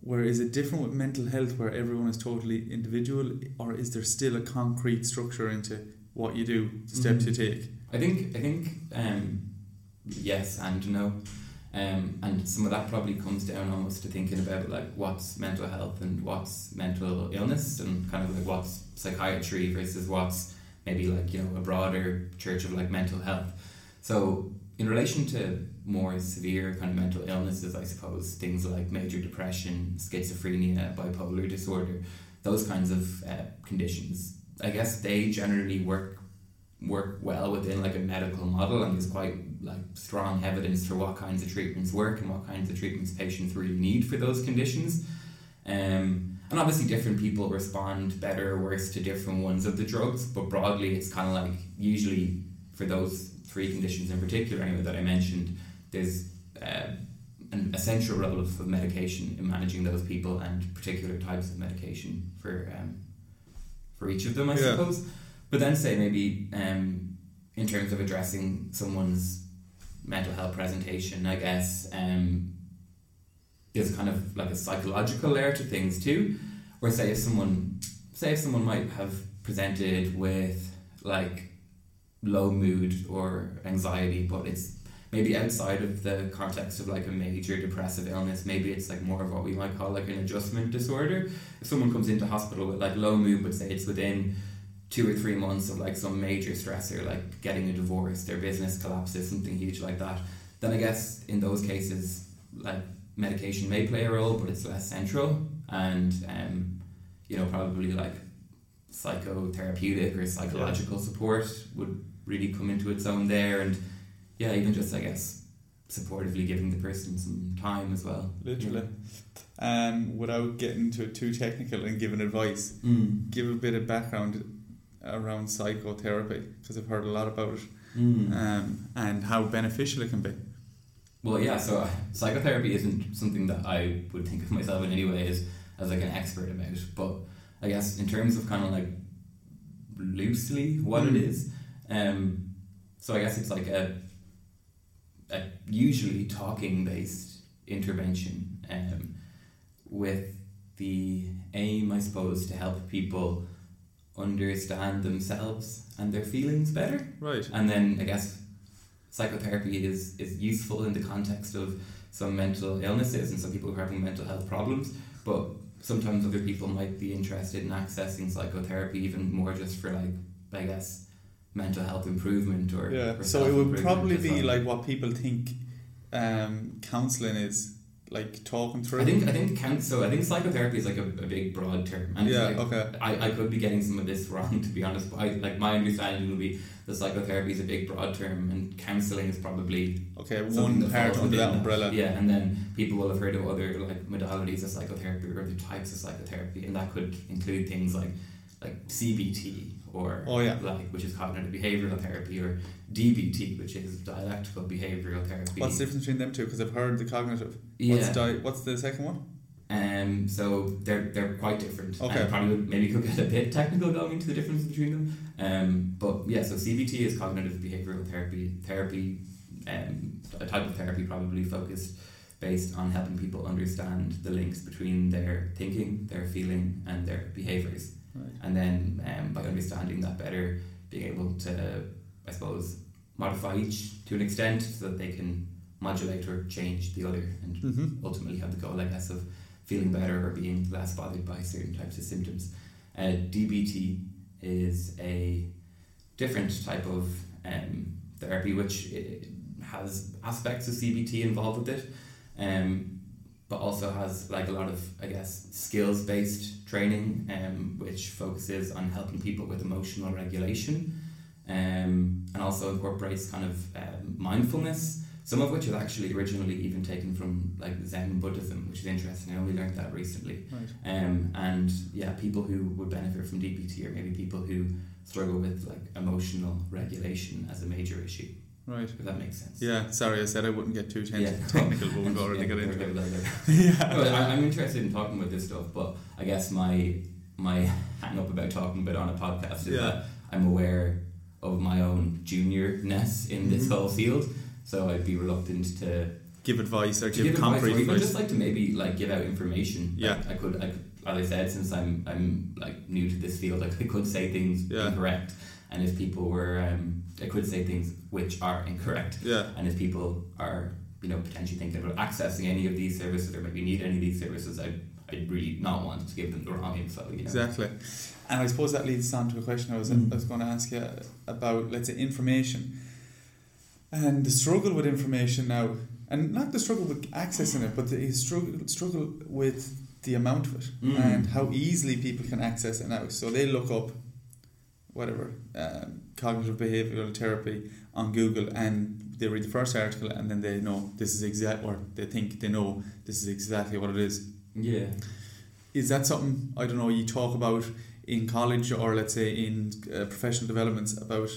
Where 0.00 0.22
is 0.22 0.38
it 0.40 0.52
different 0.52 0.84
with 0.84 0.92
mental 0.92 1.26
health, 1.26 1.56
where 1.58 1.72
everyone 1.72 2.08
is 2.08 2.18
totally 2.18 2.70
individual, 2.70 3.30
or 3.58 3.72
is 3.72 3.92
there 3.94 4.02
still 4.02 4.36
a 4.36 4.40
concrete 4.40 5.06
structure 5.06 5.48
into 5.48 5.78
what 6.14 6.36
you 6.36 6.44
do, 6.44 6.70
the 6.90 6.96
steps 6.96 7.24
Mhm. 7.24 7.28
you 7.28 7.34
take? 7.34 7.70
I 7.92 7.98
think 7.98 8.36
I 8.36 8.40
think 8.40 8.68
um, 8.92 9.40
yes 10.06 10.58
and 10.60 10.86
no. 10.92 11.12
Um, 11.74 12.20
and 12.22 12.48
some 12.48 12.64
of 12.66 12.70
that 12.70 12.88
probably 12.88 13.14
comes 13.14 13.44
down 13.44 13.68
almost 13.72 14.02
to 14.02 14.08
thinking 14.08 14.38
about 14.38 14.68
like 14.68 14.94
what's 14.94 15.38
mental 15.40 15.66
health 15.66 16.00
and 16.02 16.22
what's 16.22 16.72
mental 16.74 17.32
illness 17.32 17.80
and 17.80 18.08
kind 18.12 18.22
of 18.22 18.36
like 18.36 18.46
what's 18.46 18.84
psychiatry 18.94 19.74
versus 19.74 20.08
what's 20.08 20.54
maybe 20.86 21.08
like 21.08 21.32
you 21.32 21.42
know 21.42 21.56
a 21.56 21.60
broader 21.60 22.30
church 22.38 22.64
of 22.64 22.74
like 22.74 22.90
mental 22.90 23.18
health. 23.18 23.52
So 24.02 24.52
in 24.78 24.88
relation 24.88 25.26
to 25.26 25.66
more 25.84 26.18
severe 26.20 26.74
kind 26.74 26.90
of 26.90 26.96
mental 26.96 27.28
illnesses, 27.28 27.74
I 27.74 27.84
suppose 27.84 28.34
things 28.34 28.64
like 28.64 28.92
major 28.92 29.18
depression, 29.18 29.94
schizophrenia, 29.96 30.94
bipolar 30.94 31.48
disorder, 31.48 32.02
those 32.42 32.66
kinds 32.68 32.92
of 32.92 33.24
uh, 33.24 33.44
conditions. 33.64 34.38
I 34.60 34.70
guess 34.70 35.00
they 35.00 35.30
generally 35.30 35.80
work 35.80 36.20
work 36.86 37.18
well 37.22 37.50
within 37.50 37.82
like 37.82 37.96
a 37.96 37.98
medical 37.98 38.44
model 38.44 38.82
and 38.82 38.94
there's 38.94 39.10
quite 39.10 39.34
like 39.64 39.78
strong 39.94 40.44
evidence 40.44 40.86
for 40.86 40.94
what 40.94 41.16
kinds 41.16 41.42
of 41.42 41.52
treatments 41.52 41.92
work 41.92 42.20
and 42.20 42.30
what 42.30 42.46
kinds 42.46 42.70
of 42.70 42.78
treatments 42.78 43.10
patients 43.12 43.54
really 43.56 43.74
need 43.74 44.04
for 44.06 44.16
those 44.16 44.42
conditions 44.44 45.06
um, 45.66 46.38
and 46.50 46.58
obviously 46.60 46.86
different 46.86 47.18
people 47.18 47.48
respond 47.48 48.20
better 48.20 48.52
or 48.54 48.58
worse 48.62 48.92
to 48.92 49.00
different 49.00 49.42
ones 49.42 49.64
of 49.66 49.76
the 49.76 49.84
drugs 49.84 50.24
but 50.26 50.48
broadly 50.48 50.94
it's 50.94 51.12
kind 51.12 51.28
of 51.28 51.34
like 51.34 51.58
usually 51.78 52.42
for 52.74 52.84
those 52.84 53.30
three 53.46 53.70
conditions 53.72 54.10
in 54.10 54.20
particular 54.20 54.62
anyway 54.62 54.82
that 54.82 54.96
I 54.96 55.02
mentioned 55.02 55.56
there's 55.90 56.28
uh, 56.60 56.88
an 57.52 57.70
essential 57.74 58.16
role 58.18 58.40
of, 58.40 58.58
of 58.60 58.66
medication 58.66 59.36
in 59.38 59.48
managing 59.48 59.84
those 59.84 60.02
people 60.02 60.40
and 60.40 60.74
particular 60.74 61.18
types 61.18 61.50
of 61.50 61.58
medication 61.58 62.30
for 62.40 62.68
um, 62.76 62.96
for 63.96 64.10
each 64.10 64.26
of 64.26 64.34
them, 64.34 64.50
I 64.50 64.54
Yeah. 64.54 64.72
suppose. 64.72 65.06
But 65.50 65.60
then 65.60 65.76
say 65.76 65.96
maybe 65.96 66.48
um, 66.52 67.16
in 67.54 67.68
terms 67.68 67.92
of 67.92 68.00
addressing 68.00 68.70
someone's 68.72 69.43
mental 70.04 70.32
health 70.32 70.54
presentation, 70.54 71.26
I 71.26 71.36
guess 71.36 71.88
um, 71.92 72.54
there's 73.72 73.94
kind 73.96 74.08
of 74.08 74.36
like 74.36 74.50
a 74.50 74.56
psychological 74.56 75.30
layer 75.30 75.52
to 75.52 75.62
things 75.62 76.02
too. 76.02 76.38
Where 76.80 76.92
say 76.92 77.10
if 77.10 77.18
someone 77.18 77.80
say 78.12 78.32
if 78.32 78.38
someone 78.38 78.64
might 78.64 78.90
have 78.90 79.14
presented 79.42 80.16
with 80.16 80.74
like 81.02 81.50
low 82.22 82.50
mood 82.50 83.06
or 83.08 83.60
anxiety, 83.64 84.26
but 84.26 84.46
it's 84.46 84.76
maybe 85.14 85.36
outside 85.36 85.82
of 85.82 86.02
the 86.02 86.28
context 86.32 86.80
of 86.80 86.88
like 86.88 87.06
a 87.06 87.10
major 87.10 87.56
depressive 87.56 88.08
illness. 88.08 88.44
Maybe 88.44 88.72
it's 88.72 88.88
like 88.88 89.02
more 89.02 89.22
of 89.22 89.32
what 89.32 89.44
we 89.44 89.52
might 89.52 89.76
call 89.78 89.90
like 89.90 90.08
an 90.08 90.18
adjustment 90.18 90.70
disorder. 90.72 91.30
If 91.60 91.66
someone 91.66 91.92
comes 91.92 92.08
into 92.08 92.26
hospital 92.26 92.66
with 92.66 92.80
like 92.80 92.96
low 92.96 93.16
mood, 93.16 93.42
but 93.44 93.54
say 93.54 93.70
it's 93.70 93.86
within 93.86 94.36
two 94.94 95.10
or 95.10 95.14
three 95.22 95.34
months 95.34 95.70
of 95.70 95.76
like 95.78 95.96
some 95.96 96.20
major 96.20 96.52
stressor, 96.52 97.04
like 97.04 97.24
getting 97.40 97.68
a 97.68 97.72
divorce, 97.72 98.22
their 98.24 98.36
business 98.36 98.80
collapses, 98.80 99.28
something 99.28 99.56
huge 99.58 99.80
like 99.80 99.98
that, 99.98 100.18
then 100.60 100.70
I 100.72 100.76
guess 100.76 101.24
in 101.24 101.40
those 101.40 101.62
cases, 101.66 102.28
like 102.68 102.82
medication 103.16 103.68
may 103.68 103.88
play 103.88 104.04
a 104.04 104.10
role, 104.12 104.34
but 104.38 104.48
it's 104.48 104.64
less 104.64 104.88
central, 104.88 105.28
and 105.68 106.12
um, 106.28 106.80
you 107.28 107.36
know 107.38 107.46
probably 107.46 107.90
like 107.92 108.14
psychotherapeutic 108.92 110.16
or 110.16 110.26
psychological 110.26 110.98
support 110.98 111.46
would 111.74 112.04
really 112.26 112.48
come 112.52 112.70
into 112.70 112.90
its 112.90 113.04
own 113.06 113.26
there, 113.28 113.60
and 113.62 113.76
yeah, 114.38 114.54
even 114.54 114.72
just 114.72 114.94
I 114.94 115.00
guess 115.00 115.42
supportively 115.88 116.46
giving 116.46 116.70
the 116.70 116.76
person 116.76 117.18
some 117.18 117.56
time 117.60 117.92
as 117.92 118.04
well. 118.04 118.32
Literally. 118.42 118.88
Um, 119.58 120.16
without 120.18 120.56
getting 120.56 120.90
to 120.92 121.06
too 121.08 121.32
technical 121.32 121.84
and 121.84 121.98
giving 122.00 122.20
advice, 122.20 122.72
Mm. 122.84 123.30
give 123.30 123.48
a 123.50 123.54
bit 123.54 123.74
of 123.74 123.86
background 123.86 124.53
around 125.04 125.48
psychotherapy 125.48 126.40
because 126.60 126.76
I've 126.78 126.88
heard 126.88 127.04
a 127.04 127.08
lot 127.08 127.28
about 127.28 127.54
it 127.54 127.60
Mm. 127.96 128.32
um, 128.34 128.88
and 128.96 129.22
how 129.22 129.44
beneficial 129.44 130.02
it 130.02 130.10
can 130.10 130.20
be. 130.20 130.32
Well, 131.22 131.38
yeah. 131.38 131.58
So 131.58 131.78
uh, 131.78 131.88
psychotherapy 132.12 132.74
isn't 132.74 133.14
something 133.14 133.46
that 133.46 133.64
I 133.64 134.02
would 134.12 134.26
think 134.26 134.42
of 134.42 134.50
myself 134.50 134.82
in 134.84 134.90
any 134.90 135.04
way 135.04 135.28
as 135.28 135.46
as 135.78 135.90
like 135.90 136.02
an 136.02 136.08
expert 136.10 136.50
about. 136.50 136.76
But 136.96 137.12
I 137.62 137.68
guess 137.68 137.98
in 138.00 138.08
terms 138.08 138.36
of 138.36 138.48
kind 138.48 138.64
of 138.64 138.72
like 138.72 138.88
loosely 139.96 140.76
what 140.80 141.04
Mm. 141.04 141.08
it 141.10 141.16
is, 141.22 141.50
um, 141.88 142.54
so 142.98 143.14
I 143.14 143.20
guess 143.20 143.38
it's 143.38 143.50
like 143.50 143.68
a, 143.68 143.96
a 145.30 145.42
usually 145.68 146.24
talking 146.26 146.84
based 146.84 147.42
intervention 147.66 148.66
um, 148.70 149.14
with 149.88 150.34
the 150.76 151.28
aim, 151.54 151.92
I 151.92 152.00
suppose, 152.00 152.46
to 152.48 152.56
help 152.56 152.88
people 152.88 153.46
understand 154.16 155.02
themselves 155.02 155.86
and 155.98 156.12
their 156.12 156.24
feelings 156.24 156.70
better. 156.70 157.06
Right. 157.20 157.48
And 157.52 157.68
then 157.68 157.98
I 158.00 158.04
guess 158.04 158.38
psychotherapy 159.10 159.84
is, 159.84 160.16
is 160.18 160.38
useful 160.38 160.84
in 160.84 160.92
the 160.92 161.02
context 161.02 161.54
of 161.54 161.80
some 162.10 162.36
mental 162.36 162.82
illnesses 162.82 163.30
and 163.30 163.40
some 163.40 163.52
people 163.52 163.70
who 163.72 163.80
are 163.80 163.84
having 163.84 164.02
mental 164.04 164.24
health 164.24 164.48
problems. 164.48 164.92
But 165.24 165.48
sometimes 165.80 166.24
other 166.24 166.38
people 166.38 166.68
might 166.68 166.98
be 166.98 167.12
interested 167.12 167.62
in 167.62 167.70
accessing 167.70 168.30
psychotherapy 168.30 169.00
even 169.00 169.32
more 169.32 169.52
just 169.52 169.80
for 169.80 169.90
like 169.90 170.14
I 170.52 170.62
guess 170.62 171.06
mental 171.54 171.84
health 171.84 172.06
improvement 172.06 172.72
or 172.72 172.90
Yeah. 172.90 173.18
or 173.18 173.24
So 173.24 173.44
it 173.46 173.52
would 173.52 173.80
probably 173.82 174.16
be 174.16 174.42
like 174.42 174.64
what 174.64 174.86
people 174.86 175.10
think 175.10 175.50
um, 176.12 176.80
counselling 176.82 177.36
is, 177.36 177.73
like 178.14 178.44
talking 178.44 178.82
through. 178.84 179.02
I 179.02 179.04
think 179.04 179.28
I 179.28 179.32
think 179.32 179.58
count 179.58 179.82
so 179.82 180.04
I 180.04 180.08
think 180.08 180.24
psychotherapy 180.24 180.78
is 180.78 180.86
like 180.86 180.96
a, 180.96 181.02
a 181.02 181.26
big 181.26 181.52
broad 181.52 181.84
term. 181.84 182.14
And 182.16 182.28
yeah. 182.28 182.44
like, 182.44 182.58
okay. 182.58 182.98
I, 183.00 183.26
I 183.26 183.30
could 183.32 183.50
be 183.50 183.58
getting 183.58 183.82
some 183.82 183.98
of 183.98 184.06
this 184.06 184.28
wrong 184.28 184.62
to 184.66 184.68
be 184.68 184.84
honest, 184.84 185.10
but 185.10 185.18
I, 185.18 185.28
like 185.46 185.58
my 185.58 185.74
understanding 185.74 186.30
would 186.30 186.38
be 186.38 186.60
that 186.86 186.94
psychotherapy 186.94 187.52
is 187.52 187.60
a 187.60 187.64
big 187.64 187.88
broad 187.88 188.14
term 188.14 188.50
and 188.50 188.78
counselling 188.78 189.28
is 189.28 189.38
probably 189.38 190.00
Okay. 190.18 190.42
One 190.42 190.90
part 190.90 191.18
under 191.18 191.36
that 191.36 191.50
umbrella. 191.54 191.90
Yeah, 191.92 192.16
and 192.18 192.30
then 192.30 192.72
people 192.76 192.98
will 192.98 193.08
have 193.08 193.18
heard 193.18 193.34
of 193.34 193.46
other 193.48 193.78
like 193.80 194.06
modalities 194.08 194.62
of 194.62 194.70
psychotherapy 194.70 195.28
or 195.28 195.42
other 195.42 195.54
types 195.54 195.92
of 195.92 195.98
psychotherapy, 195.98 196.64
and 196.66 196.76
that 196.76 196.92
could 196.92 197.16
include 197.28 197.68
things 197.68 197.94
like 197.94 198.10
like 198.64 198.88
CBT 198.88 199.70
or 199.92 200.24
Oh, 200.26 200.40
yeah. 200.40 200.58
like 200.62 200.88
which 200.90 201.04
is 201.04 201.14
cognitive 201.14 201.52
behavioral 201.52 201.98
therapy 202.00 202.40
or 202.40 202.58
DBT, 202.92 203.58
which 203.58 203.76
is 203.76 203.96
dialectical 203.98 204.62
behavioral 204.64 205.26
therapy. 205.26 205.60
What's 205.60 205.78
the 205.78 205.84
difference 205.84 206.04
between 206.06 206.18
them 206.18 206.32
two? 206.32 206.44
Because 206.44 206.60
I've 206.60 206.72
heard 206.72 206.98
the 206.98 207.04
cognitive. 207.04 207.56
yeah. 207.78 207.94
What's, 207.96 208.08
di- 208.10 208.38
what's 208.38 208.60
the 208.62 208.76
second 208.78 209.04
one? 209.04 209.24
Um, 209.70 210.28
so 210.28 210.46
they're 210.82 211.10
they're 211.14 211.34
quite 211.34 211.58
different. 211.58 212.00
Okay. 212.00 212.20
And 212.20 212.28
probably 212.28 212.50
would, 212.50 212.68
maybe 212.68 212.92
could 212.92 213.02
get 213.06 213.18
a 213.18 213.22
bit 213.24 213.50
technical 213.52 213.92
going 213.92 214.12
into 214.12 214.26
the 214.26 214.34
difference 214.34 214.64
between 214.64 214.90
them. 214.92 215.18
Um, 215.38 215.96
but 215.98 216.28
yeah, 216.28 216.42
so 216.42 216.54
CBT 216.56 217.00
is 217.00 217.18
cognitive 217.18 217.52
behavioral 217.54 218.06
therapy. 218.06 218.52
Therapy, 218.66 219.18
um, 219.66 220.20
a 220.38 220.46
type 220.46 220.66
of 220.66 220.74
therapy 220.76 221.04
probably 221.04 221.44
focused 221.44 221.96
based 222.40 222.76
on 222.76 222.90
helping 222.90 223.16
people 223.18 223.46
understand 223.46 224.12
the 224.22 224.30
links 224.30 224.60
between 224.60 225.08
their 225.08 225.50
thinking, 225.56 226.06
their 226.10 226.26
feeling, 226.26 226.82
and 226.86 227.06
their 227.06 227.30
behaviors. 227.34 227.92
Right. 228.14 228.32
And 228.42 228.56
then 228.56 229.02
um, 229.06 229.32
by 229.32 229.42
understanding 229.42 230.00
that 230.02 230.18
better, 230.18 230.60
being 230.90 231.06
able 231.12 231.32
to, 231.40 231.84
I 232.28 232.30
suppose, 232.32 232.78
modify 233.16 233.56
each 233.56 234.04
to 234.06 234.14
an 234.14 234.22
extent 234.22 234.62
so 234.62 234.88
that 234.88 234.98
they 234.98 235.12
can 235.12 235.48
modulate 235.80 236.26
or 236.28 236.44
change 236.44 236.94
the 236.94 237.04
other 237.04 237.24
and 237.42 237.56
Mm-hmm. 237.64 238.04
ultimately 238.06 238.38
have 238.38 238.50
the 238.50 238.60
goal, 238.66 238.78
I 238.80 238.84
guess, 238.84 239.08
of 239.10 239.24
feeling 239.64 239.90
better 239.90 240.26
or 240.26 240.30
being 240.30 240.68
less 240.70 240.94
bothered 240.94 241.24
by 241.24 241.40
certain 241.40 241.74
types 241.74 241.96
of 241.98 242.04
symptoms. 242.04 242.52
Uh, 242.96 243.02
DBT 243.02 244.04
is 244.42 244.94
a 245.00 245.48
different 246.16 246.64
type 246.64 246.84
of 246.86 247.08
um, 247.44 247.94
therapy 248.20 248.52
which 248.52 248.92
uh, 248.94 249.64
has 249.64 250.14
aspects 250.22 250.68
of 250.68 250.74
CBT 250.74 251.22
involved 251.22 251.60
with 251.60 251.68
it, 251.70 251.90
um, 252.38 253.00
but 253.48 253.56
also 253.56 253.90
has 253.90 254.30
like 254.30 254.48
a 254.48 254.52
lot 254.52 254.68
of, 254.68 254.80
I 255.02 255.06
guess, 255.06 255.48
skills 255.52 256.02
based 256.02 256.63
training, 256.74 257.30
um, 257.32 257.76
which 257.78 258.02
focuses 258.10 258.72
on 258.72 258.90
helping 258.90 259.20
people 259.20 259.46
with 259.46 259.60
emotional 259.62 260.10
regulation, 260.12 260.76
um, 261.48 262.26
and 262.34 262.42
also 262.46 262.70
incorporates 262.70 263.30
kind 263.30 263.44
of 263.44 263.76
um, 263.76 264.14
mindfulness 264.18 265.04
some 265.24 265.40
of 265.40 265.50
which 265.50 265.66
is 265.66 265.72
actually 265.72 266.12
originally 266.12 266.54
even 266.54 266.82
taken 266.84 267.14
from 267.14 267.56
like 267.58 267.82
Zen 267.82 268.20
Buddhism, 268.20 268.68
which 268.68 268.80
is 268.80 268.86
interesting. 268.86 269.34
I 269.34 269.38
only 269.38 269.54
learned 269.54 269.74
that 269.76 269.90
recently. 269.92 270.44
Right. 270.52 270.68
Um, 270.84 271.32
and 271.34 271.70
yeah, 271.94 272.12
people 272.12 272.42
who 272.42 272.64
would 272.76 272.90
benefit 272.90 273.26
from 273.26 273.40
DBT 273.40 273.86
are 273.86 273.90
maybe 273.90 274.10
people 274.10 274.40
who 274.40 274.66
struggle 275.04 275.38
with 275.38 275.66
like 275.66 275.80
emotional 275.96 276.58
regulation 276.70 277.48
as 277.50 277.62
a 277.62 277.66
major 277.66 278.02
issue. 278.04 278.28
Right. 278.66 278.84
If 278.84 278.98
that 279.04 279.18
makes 279.18 279.36
sense. 279.38 279.60
Yeah. 279.60 279.90
Sorry, 279.90 280.20
I 280.22 280.24
said 280.24 280.44
I 280.46 280.50
wouldn't 280.50 280.74
get 280.74 280.90
too 280.90 281.00
Yeah. 281.00 281.30
technical, 281.48 281.88
but 281.88 281.98
we've 282.02 282.18
already 282.18 282.40
Yeah, 282.40 282.46
got 282.46 282.58
into 282.60 282.80
it. 282.88 283.24
yeah. 283.48 283.96
Well, 283.96 284.14
I'm 284.32 284.42
interested 284.44 284.82
in 284.82 284.92
talking 284.92 285.18
about 285.18 285.30
this 285.30 285.46
stuff, 285.46 285.66
but 285.74 285.96
I 286.18 286.24
guess 286.24 286.50
my 286.50 286.96
my 287.36 287.68
hang 288.00 288.18
up 288.18 288.30
about 288.30 288.50
talking 288.50 288.82
about 288.82 288.94
it 288.94 288.98
on 288.98 289.08
a 289.10 289.18
podcast 289.18 289.62
is 289.66 289.74
Yeah. 289.74 289.80
that 289.80 290.04
I'm 290.32 290.46
aware 290.46 291.00
of 291.42 291.60
my 291.60 291.80
own 291.82 292.20
juniorness 292.24 293.28
in 293.28 293.50
this 293.50 293.66
Mhm. 293.66 293.70
whole 293.72 293.88
field, 293.88 294.28
so 294.64 294.88
I'd 294.88 295.04
be 295.04 295.16
reluctant 295.16 295.78
to 295.80 296.10
Give 296.44 296.60
advice 296.60 297.02
or 297.02 297.08
give, 297.10 297.24
give 297.24 297.34
advice 297.34 297.40
concrete 297.40 297.72
or 297.72 297.78
even 297.80 297.94
advice. 297.94 298.00
just 298.00 298.14
like 298.14 298.28
to 298.28 298.34
maybe 298.34 298.72
like 298.72 298.96
give 298.96 299.10
out 299.10 299.22
information. 299.22 299.94
Yeah. 299.98 300.14
Like, 300.16 300.30
I 300.30 300.34
could, 300.34 300.56
I 300.56 300.66
could, 300.70 300.84
as 301.06 301.18
I 301.18 301.24
said, 301.28 301.50
since 301.50 301.72
I'm 301.72 302.04
I'm 302.06 302.54
like 302.56 302.88
new 302.88 303.10
to 303.10 303.16
this 303.16 303.38
field, 303.38 303.60
like 303.60 303.78
I 303.80 303.84
could 303.84 304.06
say 304.06 304.32
things 304.32 304.62
Yeah. 304.70 304.88
incorrect, 304.88 305.32
and 305.74 305.82
if 305.86 305.98
people 305.98 306.24
were, 306.30 306.58
um, 306.60 307.02
I 307.22 307.26
could 307.26 307.46
say 307.46 307.64
things 307.64 307.92
which 308.10 308.40
are 308.40 308.64
incorrect, 308.66 309.18
yeah. 309.22 309.44
and 309.56 309.66
if 309.68 309.74
people 309.84 310.24
are, 310.38 310.72
you 311.02 311.08
know, 311.10 311.18
potentially 311.28 311.58
thinking 311.58 311.80
about 311.84 311.96
accessing 312.06 312.46
any 312.54 312.66
of 312.66 312.74
these 312.76 312.94
services 312.98 313.34
or 313.34 313.40
maybe 313.40 313.60
need 313.70 313.82
any 313.82 313.96
of 313.96 314.00
these 314.00 314.18
services, 314.24 314.58
I 314.60 314.68
I'd 315.10 315.30
really 315.30 315.58
not 315.60 315.84
want 315.84 316.08
to 316.08 316.14
give 316.16 316.32
them 316.32 316.44
the 316.44 316.52
wrong 316.52 316.78
info. 316.78 317.02
You 317.10 317.18
know. 317.18 317.22
Exactly. 317.30 317.68
And 318.30 318.40
I 318.40 318.46
suppose 318.46 318.72
that 318.72 318.86
leads 318.86 319.12
on 319.12 319.30
to 319.30 319.38
a 319.38 319.42
question 319.42 319.74
I 319.74 319.78
was, 319.78 319.90
Mm. 319.90 320.10
I 320.10 320.14
was 320.14 320.24
going 320.24 320.40
to 320.40 320.46
ask 320.46 320.72
you 320.72 320.82
about, 321.26 321.70
let's 321.70 321.88
say, 321.90 321.96
information 322.08 322.60
and 323.92 324.24
the 324.24 324.30
struggle 324.30 324.72
with 324.72 324.86
information 324.86 325.48
now. 325.48 325.76
And 326.08 326.32
not 326.32 326.52
the 326.52 326.58
struggle 326.60 326.84
with 326.84 327.10
accessing 327.12 327.62
it, 327.62 327.74
but 327.76 327.88
the 327.90 328.10
struggle, 328.12 328.54
struggle 328.66 329.12
with 329.26 330.02
the 330.02 330.14
amount 330.14 330.46
of 330.46 330.54
it 330.56 330.66
Mm. 330.82 330.98
and 331.04 331.26
how 331.28 331.50
easily 331.52 331.96
people 331.96 332.26
can 332.32 332.40
access 332.40 332.80
it 332.80 332.88
now. 332.88 333.08
So 333.08 333.30
they 333.30 333.46
look 333.46 333.70
up 333.70 333.90
whatever, 334.94 335.32
um, 335.56 336.00
cognitive 336.16 336.56
behavioral 336.56 337.14
therapy 337.16 337.70
on 337.94 338.12
Google 338.12 338.48
and 338.54 339.12
they 339.18 339.28
read 339.28 339.44
the 339.44 339.48
first 339.48 339.76
article 339.76 340.08
and 340.10 340.30
then 340.30 340.40
they 340.40 340.60
know 340.60 340.92
this 340.96 341.14
is 341.14 341.22
exact, 341.22 341.64
or 341.64 341.78
they 341.96 342.06
think 342.06 342.40
they 342.40 342.48
know 342.48 342.82
this 343.04 343.16
is 343.22 343.28
exactly 343.28 343.76
what 343.78 343.90
it 343.90 343.96
is 343.96 344.14
Yeah. 344.54 344.90
is 345.72 345.88
that 345.88 346.06
something 346.06 346.52
I 346.56 346.66
don't 346.66 346.78
know 346.78 346.88
you 346.88 347.04
talk 347.06 347.34
about 347.34 347.64
in 348.06 348.26
college 348.28 348.70
or 348.72 348.94
let's 348.94 349.14
say 349.14 349.28
in 349.46 349.72
uh, 349.92 350.04
professional 350.06 350.46
developments 350.48 350.92
about 351.06 351.30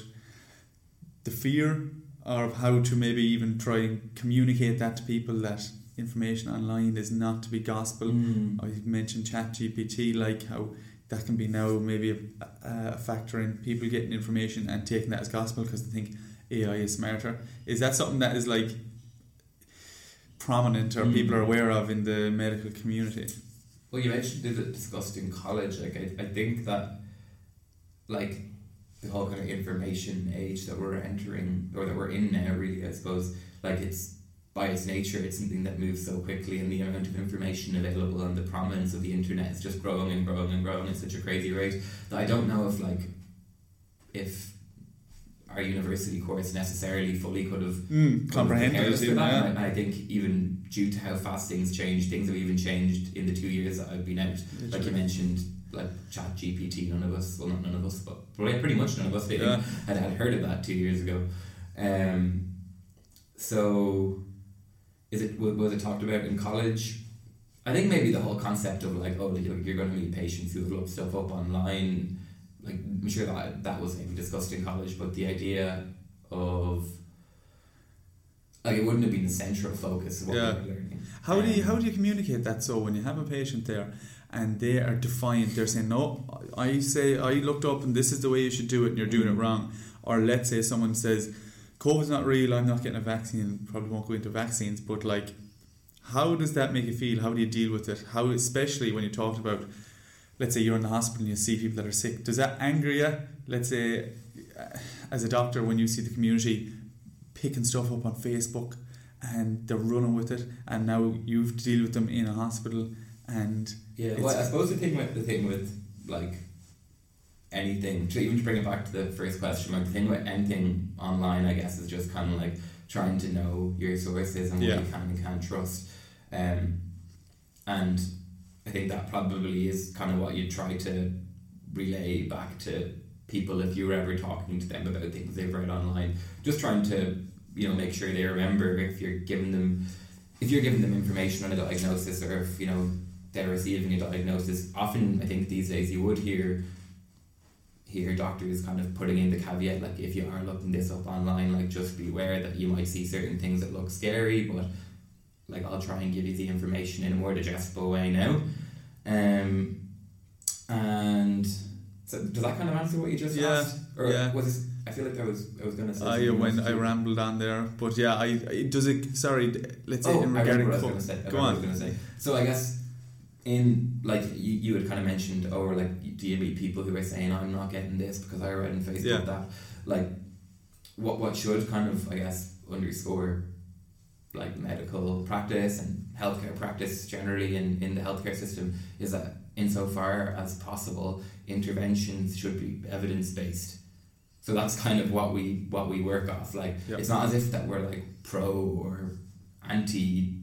the 1.24 1.32
fear 1.32 1.90
of 2.24 2.58
how 2.58 2.82
to 2.82 2.96
maybe 2.96 3.24
even 3.24 3.58
try 3.58 3.78
and 3.78 4.12
communicate 4.16 4.80
that 4.80 4.98
to 4.98 5.04
people 5.04 5.36
that 5.42 5.62
information 5.98 6.52
online 6.52 6.96
is 6.98 7.10
not 7.12 7.42
to 7.44 7.50
be 7.50 7.60
gospel. 7.60 8.10
Mm. 8.10 8.64
I 8.64 8.68
mentioned 8.86 9.26
ChatGPT, 9.26 10.14
like 10.16 10.44
how 10.48 10.70
that 11.10 11.26
can 11.26 11.36
be 11.36 11.48
now 11.48 11.70
maybe 11.80 12.12
a, 12.12 12.46
a 12.94 12.98
factor 12.98 13.40
in 13.40 13.58
people 13.58 13.88
getting 13.90 14.12
information 14.12 14.70
and 14.70 14.86
taking 14.86 15.10
that 15.12 15.22
as 15.22 15.30
gospel 15.30 15.64
because 15.64 15.90
they 15.90 16.02
think 16.02 16.16
AI 16.52 16.76
is 16.76 16.94
smarter. 16.96 17.40
Is 17.66 17.80
that 17.80 17.96
something 17.96 18.20
that 18.20 18.36
is 18.36 18.48
like 18.48 18.70
prominent 20.40 20.96
or 20.96 21.06
Mm. 21.06 21.14
people 21.14 21.36
are 21.36 21.42
aware 21.42 21.70
of 21.70 21.90
in 21.90 22.04
the 22.04 22.30
medical 22.32 22.72
community? 22.72 23.28
Well, 23.92 24.02
you 24.02 24.10
mentioned 24.10 24.46
it 24.46 24.74
discussed 24.74 25.18
in 25.18 25.32
college. 25.32 25.80
Like, 25.80 25.96
I, 25.96 26.24
I 26.24 26.26
think 26.26 26.66
that, 26.66 27.00
like, 28.08 28.42
the 29.02 29.10
whole 29.10 29.28
kind 29.28 29.40
of 29.40 29.48
information 29.48 30.34
age 30.36 30.66
that 30.66 30.78
we're 30.80 30.96
entering, 30.96 31.72
or 31.76 31.86
that 31.86 31.96
we're 31.96 32.10
in 32.10 32.32
now, 32.32 32.54
really, 32.54 32.86
I 32.86 32.92
suppose, 32.92 33.36
like, 33.64 33.80
it's 33.80 34.17
by 34.58 34.66
its 34.66 34.88
nature, 34.88 35.20
it's 35.20 35.38
something 35.38 35.62
that 35.64 35.78
moves 35.78 36.04
so 36.04 36.18
quickly, 36.20 36.58
and 36.58 36.72
the 36.72 36.82
amount 36.82 37.06
of 37.06 37.16
information 37.16 37.76
available 37.76 38.24
and 38.24 38.36
the 38.36 38.42
prominence 38.42 38.96
of 38.96 39.04
the 39.04 39.14
internet 39.14 39.52
is 39.52 39.62
just 39.62 39.84
growing 39.84 40.12
and 40.12 40.26
growing 40.26 40.52
and 40.52 40.64
growing 40.64 40.88
at 40.90 40.96
such 40.96 41.14
a 41.14 41.22
crazy 41.22 41.52
rate 41.54 41.80
that 42.10 42.18
I 42.20 42.26
don't 42.26 42.48
know 42.48 42.68
if, 42.68 42.80
like, 42.80 43.02
if 44.16 44.52
our 45.52 45.62
university 45.62 46.20
course 46.20 46.56
necessarily 46.56 47.14
fully 47.14 47.46
could 47.46 47.62
have 47.62 47.76
Mm, 47.76 48.32
comprehended 48.32 48.72
prepared 48.72 48.88
it 48.92 48.94
us 48.96 49.00
for 49.00 49.06
even, 49.06 49.18
that. 49.18 49.54
yeah. 49.54 49.62
I, 49.62 49.66
I 49.68 49.74
think 49.76 49.96
even 50.10 50.66
due 50.72 50.92
to 50.92 50.98
how 51.00 51.16
fast 51.16 51.50
things 51.50 51.78
change, 51.78 52.10
things 52.10 52.28
have 52.28 52.36
even 52.36 52.58
changed 52.58 53.16
in 53.16 53.28
the 53.28 53.36
two 53.36 53.48
years 53.48 53.78
that 53.78 53.90
I've 53.90 54.06
been 54.06 54.18
out. 54.20 54.38
Like 54.72 54.86
you 54.86 54.92
mentioned, 54.92 55.40
like 55.72 55.90
Chat 56.10 56.36
GPT, 56.36 56.90
none 56.92 57.04
of 57.04 57.14
us, 57.14 57.38
well 57.40 57.50
not 57.50 57.62
none 57.62 57.76
of 57.76 57.86
us, 57.86 58.00
but 58.00 58.18
pretty 58.36 58.74
much 58.74 58.98
none 58.98 59.06
of 59.06 59.14
us, 59.16 59.30
I 59.30 59.34
Yeah. 59.34 59.62
had, 59.86 59.98
had 59.98 60.14
heard 60.14 60.34
of 60.34 60.42
that 60.42 60.64
two 60.64 60.74
years 60.74 61.02
ago. 61.02 61.28
Um, 61.78 62.56
so, 63.36 64.24
is 65.12 65.22
it 65.22 65.40
was 65.40 65.74
it 65.74 65.80
talked 65.80 66.04
about 66.04 66.26
in 66.26 66.38
college? 66.38 67.00
I 67.66 67.74
think 67.74 67.90
maybe 67.90 68.12
the 68.12 68.20
whole 68.22 68.36
concept 68.40 68.84
of 68.84 68.96
like, 68.96 69.20
oh, 69.20 69.36
you're, 69.36 69.58
you're 69.58 69.76
going 69.76 69.90
to 69.92 69.96
meet 69.98 70.14
patients 70.14 70.54
who 70.54 70.62
look 70.62 70.88
stuff 70.88 71.14
up 71.16 71.32
online. 71.32 72.18
Like, 72.64 72.76
I'm 72.76 73.10
sure 73.10 73.26
that 73.26 73.62
that 73.64 73.82
was 73.82 73.98
maybe 73.98 74.16
discussed 74.16 74.54
in 74.54 74.64
college, 74.64 74.98
but 74.98 75.14
the 75.14 75.26
idea 75.28 75.86
of 76.32 76.88
like 78.64 78.78
it 78.78 78.86
wouldn't 78.86 79.04
have 79.04 79.12
been 79.12 79.24
the 79.26 79.30
central 79.32 79.74
focus 79.76 80.22
of 80.22 80.30
what 80.30 80.38
Yeah. 80.38 80.54
we 80.56 80.60
were 80.62 80.68
learning. 80.76 81.02
How 81.22 81.42
do 81.42 81.50
you 81.50 81.62
Um, 81.64 81.68
how 81.70 81.76
do 81.76 81.86
you 81.86 81.92
communicate 81.94 82.44
that? 82.44 82.64
So 82.64 82.80
when 82.80 82.96
you 82.96 83.04
have 83.04 83.18
a 83.18 83.24
patient 83.24 83.66
there 83.66 83.94
and 84.30 84.60
they 84.60 84.78
are 84.80 84.96
defiant, 84.96 85.56
they're 85.56 85.68
saying, 85.68 85.88
"No, 85.90 86.26
I 86.58 86.80
say 86.80 87.18
I 87.18 87.34
looked 87.48 87.66
up 87.66 87.84
and 87.84 87.96
this 87.96 88.12
is 88.12 88.20
the 88.22 88.30
way 88.30 88.42
you 88.44 88.52
should 88.52 88.68
do 88.68 88.84
it, 88.86 88.90
and 88.90 88.98
you're 88.98 89.08
doing 89.18 89.28
it 89.30 89.36
Mm. 89.36 89.42
wrong." 89.44 89.72
Or 90.04 90.20
let's 90.20 90.50
say 90.50 90.62
someone 90.62 90.96
says, 90.96 91.34
"COVID's 91.80 92.10
not 92.10 92.26
real. 92.26 92.54
I'm 92.54 92.68
not 92.68 92.84
getting 92.84 92.98
a 92.98 93.02
vaccine." 93.02 93.60
Probably 93.72 93.90
won't 93.90 94.08
go 94.08 94.14
into 94.14 94.30
vaccines, 94.30 94.80
but 94.82 95.04
like, 95.04 95.34
how 96.14 96.36
does 96.36 96.54
that 96.54 96.74
make 96.74 96.86
you 96.86 96.94
feel? 96.94 97.22
How 97.22 97.34
do 97.34 97.40
you 97.40 97.48
deal 97.48 97.72
with 97.72 97.90
it? 97.90 98.04
How, 98.12 98.28
especially 98.28 98.92
when 98.92 99.04
you 99.04 99.10
talked 99.10 99.40
about, 99.40 99.66
let's 100.40 100.54
say 100.56 100.62
you're 100.62 100.76
in 100.76 100.82
the 100.82 100.88
hospital 100.88 101.22
and 101.22 101.30
you 101.30 101.36
see 101.36 101.58
people 101.58 101.76
that 101.78 101.86
are 101.86 101.92
sick. 101.92 102.24
Does 102.24 102.38
that 102.38 102.58
anger 102.60 102.92
you? 102.92 103.18
Let's 103.48 103.70
say, 103.70 104.14
uh, 104.58 104.78
as 105.12 105.24
a 105.24 105.30
doctor, 105.30 105.64
when 105.64 105.78
you 105.80 105.88
see 105.88 106.02
the 106.02 106.14
community 106.14 106.72
picking 107.34 107.64
stuff 107.64 107.92
up 107.92 108.06
on 108.06 108.16
Facebook 108.16 108.76
and 109.22 109.68
they're 109.68 109.78
running 109.78 110.16
with 110.16 110.32
it, 110.32 110.46
and 110.68 110.86
now 110.86 111.14
you've 111.26 111.58
to 111.58 111.64
deal 111.64 111.82
with 111.84 111.94
them 111.94 112.08
in 112.08 112.28
a 112.28 112.34
hospital, 112.34 112.90
and 113.28 113.74
Yeah, 113.96 114.20
well, 114.20 114.38
I 114.38 114.44
suppose 114.44 114.70
the 114.70 114.78
thing 114.78 114.96
with 114.96 115.14
the 115.14 115.24
thing 115.24 115.46
with 115.48 115.84
like 116.08 116.36
anything 117.62 118.08
to 118.10 118.20
even 118.20 118.38
to 118.38 118.44
bring 118.44 118.58
it 118.58 118.66
back 118.66 118.86
to 118.86 118.92
the 118.92 119.06
first 119.12 119.40
question, 119.40 119.74
like 119.74 119.86
the 119.86 119.92
thing 119.92 120.08
with 120.10 120.26
anything 120.28 120.94
online, 121.00 121.46
I 121.46 121.54
guess, 121.54 121.80
is 121.80 121.90
just 121.90 122.14
kind 122.14 122.34
of 122.34 122.40
like 122.42 122.56
trying 122.88 123.18
to 123.20 123.28
know 123.34 123.76
your 123.78 123.98
sources 123.98 124.52
and 124.52 124.60
what 124.62 124.70
Yeah. 124.70 124.80
you 124.80 124.86
can 124.92 125.02
and 125.02 125.22
can't 125.24 125.44
trust. 125.44 125.90
Um, 126.32 126.80
and 127.66 128.00
I 128.66 128.70
think 128.70 128.90
that 128.90 129.10
probably 129.10 129.68
is 129.68 129.94
kind 129.98 130.12
of 130.12 130.20
what 130.20 130.36
you 130.36 130.50
try 130.50 130.78
to 130.78 131.12
relay 131.74 132.24
back 132.24 132.58
to 132.60 132.94
people 133.28 133.62
if 133.62 133.76
you 133.76 133.88
were 133.88 133.94
ever 133.94 134.18
talking 134.18 134.60
to 134.60 134.68
them 134.68 134.88
about 134.88 135.12
things 135.12 135.36
they've 135.36 135.54
read 135.54 135.70
online. 135.70 136.16
Just 136.44 136.60
trying 136.60 136.84
to 136.84 137.24
you 137.56 137.68
know 137.68 137.74
make 137.76 137.94
sure 137.94 138.12
they 138.14 138.24
remember 138.24 138.78
if 138.78 139.02
you're 139.02 139.20
giving 139.20 139.52
them 139.52 139.86
if 140.40 140.52
you're 140.52 140.62
giving 140.62 140.82
them 140.82 140.94
information 140.94 141.46
on 141.46 141.52
a 141.52 141.56
diagnosis 141.56 142.22
or 142.24 142.42
if 142.44 142.60
you 142.60 142.68
know 142.68 142.90
they're 143.34 143.50
receiving 143.50 143.94
a 143.94 144.00
diagnosis. 144.00 144.72
Often, 144.76 145.22
I 145.22 145.26
think 145.26 145.50
these 145.50 145.70
days 145.70 145.92
you 145.92 146.02
would 146.04 146.20
hear 146.20 146.64
hear 148.02 148.48
is 148.50 148.62
kind 148.66 148.80
of 148.80 148.94
putting 148.96 149.18
in 149.18 149.30
the 149.32 149.40
caveat 149.40 149.82
like 149.82 150.00
if 150.00 150.16
you 150.16 150.30
are 150.34 150.44
looking 150.44 150.72
this 150.72 150.92
up 150.92 151.06
online, 151.08 151.54
like 151.54 151.70
just 151.70 151.98
be 151.98 152.10
aware 152.10 152.42
that 152.42 152.56
you 152.56 152.68
might 152.68 152.88
see 152.88 153.06
certain 153.06 153.38
things 153.40 153.62
that 153.62 153.74
look 153.74 153.90
scary, 153.90 154.44
but 154.44 154.66
like 155.50 155.66
I'll 155.66 155.82
try 155.82 156.02
and 156.02 156.14
give 156.14 156.26
you 156.26 156.36
the 156.36 156.48
information 156.48 157.06
in 157.06 157.14
a 157.14 157.16
more 157.16 157.34
digestible 157.34 157.90
way 157.90 158.10
now. 158.12 158.42
Um, 159.06 159.82
and 160.70 161.46
so 162.06 162.24
does 162.24 162.44
that 162.44 162.58
kind 162.58 162.70
of 162.70 162.76
answer 162.76 162.98
what 163.00 163.12
you 163.12 163.18
just 163.18 163.36
Yeah, 163.36 163.48
asked? 163.60 163.78
Or 163.98 164.08
yeah. 164.08 164.34
was 164.34 164.46
this, 164.46 164.66
I 164.86 164.92
feel 164.92 165.06
like 165.06 165.20
I 165.20 165.24
was 165.24 165.48
I 165.62 165.66
was 165.66 165.76
gonna 165.76 165.94
say 165.94 166.06
I 166.06 166.18
I 166.70 166.72
rambled 166.74 167.20
on 167.20 167.40
there, 167.40 167.64
but 167.78 167.98
yeah, 167.98 168.16
I, 168.16 168.40
I 168.50 168.64
does 168.64 168.88
it. 168.88 169.16
Sorry, 169.16 169.54
let's 169.86 170.06
say 170.06 170.14
Oh, 170.14 170.24
in 170.24 170.36
I 170.36 170.42
regarding 170.42 170.68
remember 170.68 170.86
what 170.88 170.92
I 170.94 170.96
was 170.96 171.08
to 171.08 171.16
say. 171.16 171.30
Go 171.30 171.38
what 171.38 171.44
I 171.44 171.48
on. 171.48 171.54
was 171.56 171.80
to 171.80 171.86
say. 171.88 171.94
So 172.18 172.36
I 172.36 172.44
guess 172.46 172.80
in 173.48 174.02
like 174.04 174.24
you, 174.36 174.54
you 174.66 174.76
had 174.78 174.88
kind 174.88 175.00
of 175.00 175.06
mentioned, 175.06 175.44
oh, 175.54 175.66
like 175.82 176.18
do 176.18 176.28
you 176.28 176.38
meet 176.38 176.58
people 176.58 176.84
who 176.84 176.96
are 176.96 177.04
saying 177.04 177.32
I'm 177.32 177.52
not 177.54 177.70
getting 177.72 177.98
this 177.98 178.20
because 178.20 178.42
I 178.42 178.52
read 178.52 178.72
in 178.72 178.82
Facebook 178.82 179.06
Yeah. 179.06 179.22
that 179.32 179.44
like 179.86 180.08
what 180.98 181.20
what 181.20 181.36
should 181.36 181.70
kind 181.70 181.90
of 181.90 182.12
I 182.12 182.16
guess 182.24 182.38
underscore 182.72 183.46
like 184.34 184.58
medical 184.58 185.24
practice 185.24 185.82
and 185.82 186.06
healthcare 186.20 186.56
practice 186.56 187.08
generally 187.08 187.56
in, 187.56 187.82
in 187.82 187.96
the 187.96 188.02
healthcare 188.02 188.36
system 188.36 188.74
is 189.00 189.12
that 189.14 189.38
insofar 189.56 190.36
as 190.38 190.56
possible 190.60 191.24
interventions 191.48 192.38
should 192.38 192.60
be 192.60 192.88
evidence 192.90 193.32
based. 193.32 193.80
So 194.42 194.54
that's 194.54 194.80
kind 194.80 195.00
of 195.00 195.12
what 195.12 195.34
we 195.34 195.66
what 195.70 195.88
we 195.90 196.02
work 196.02 196.30
off. 196.30 196.54
Like 196.54 196.76
Yeah. 196.90 196.98
it's 196.98 197.10
not 197.10 197.26
as 197.28 197.34
if 197.34 197.52
that 197.54 197.68
we're 197.68 197.80
like 197.92 198.04
pro 198.24 198.52
or 198.84 199.18
anti 199.68 200.37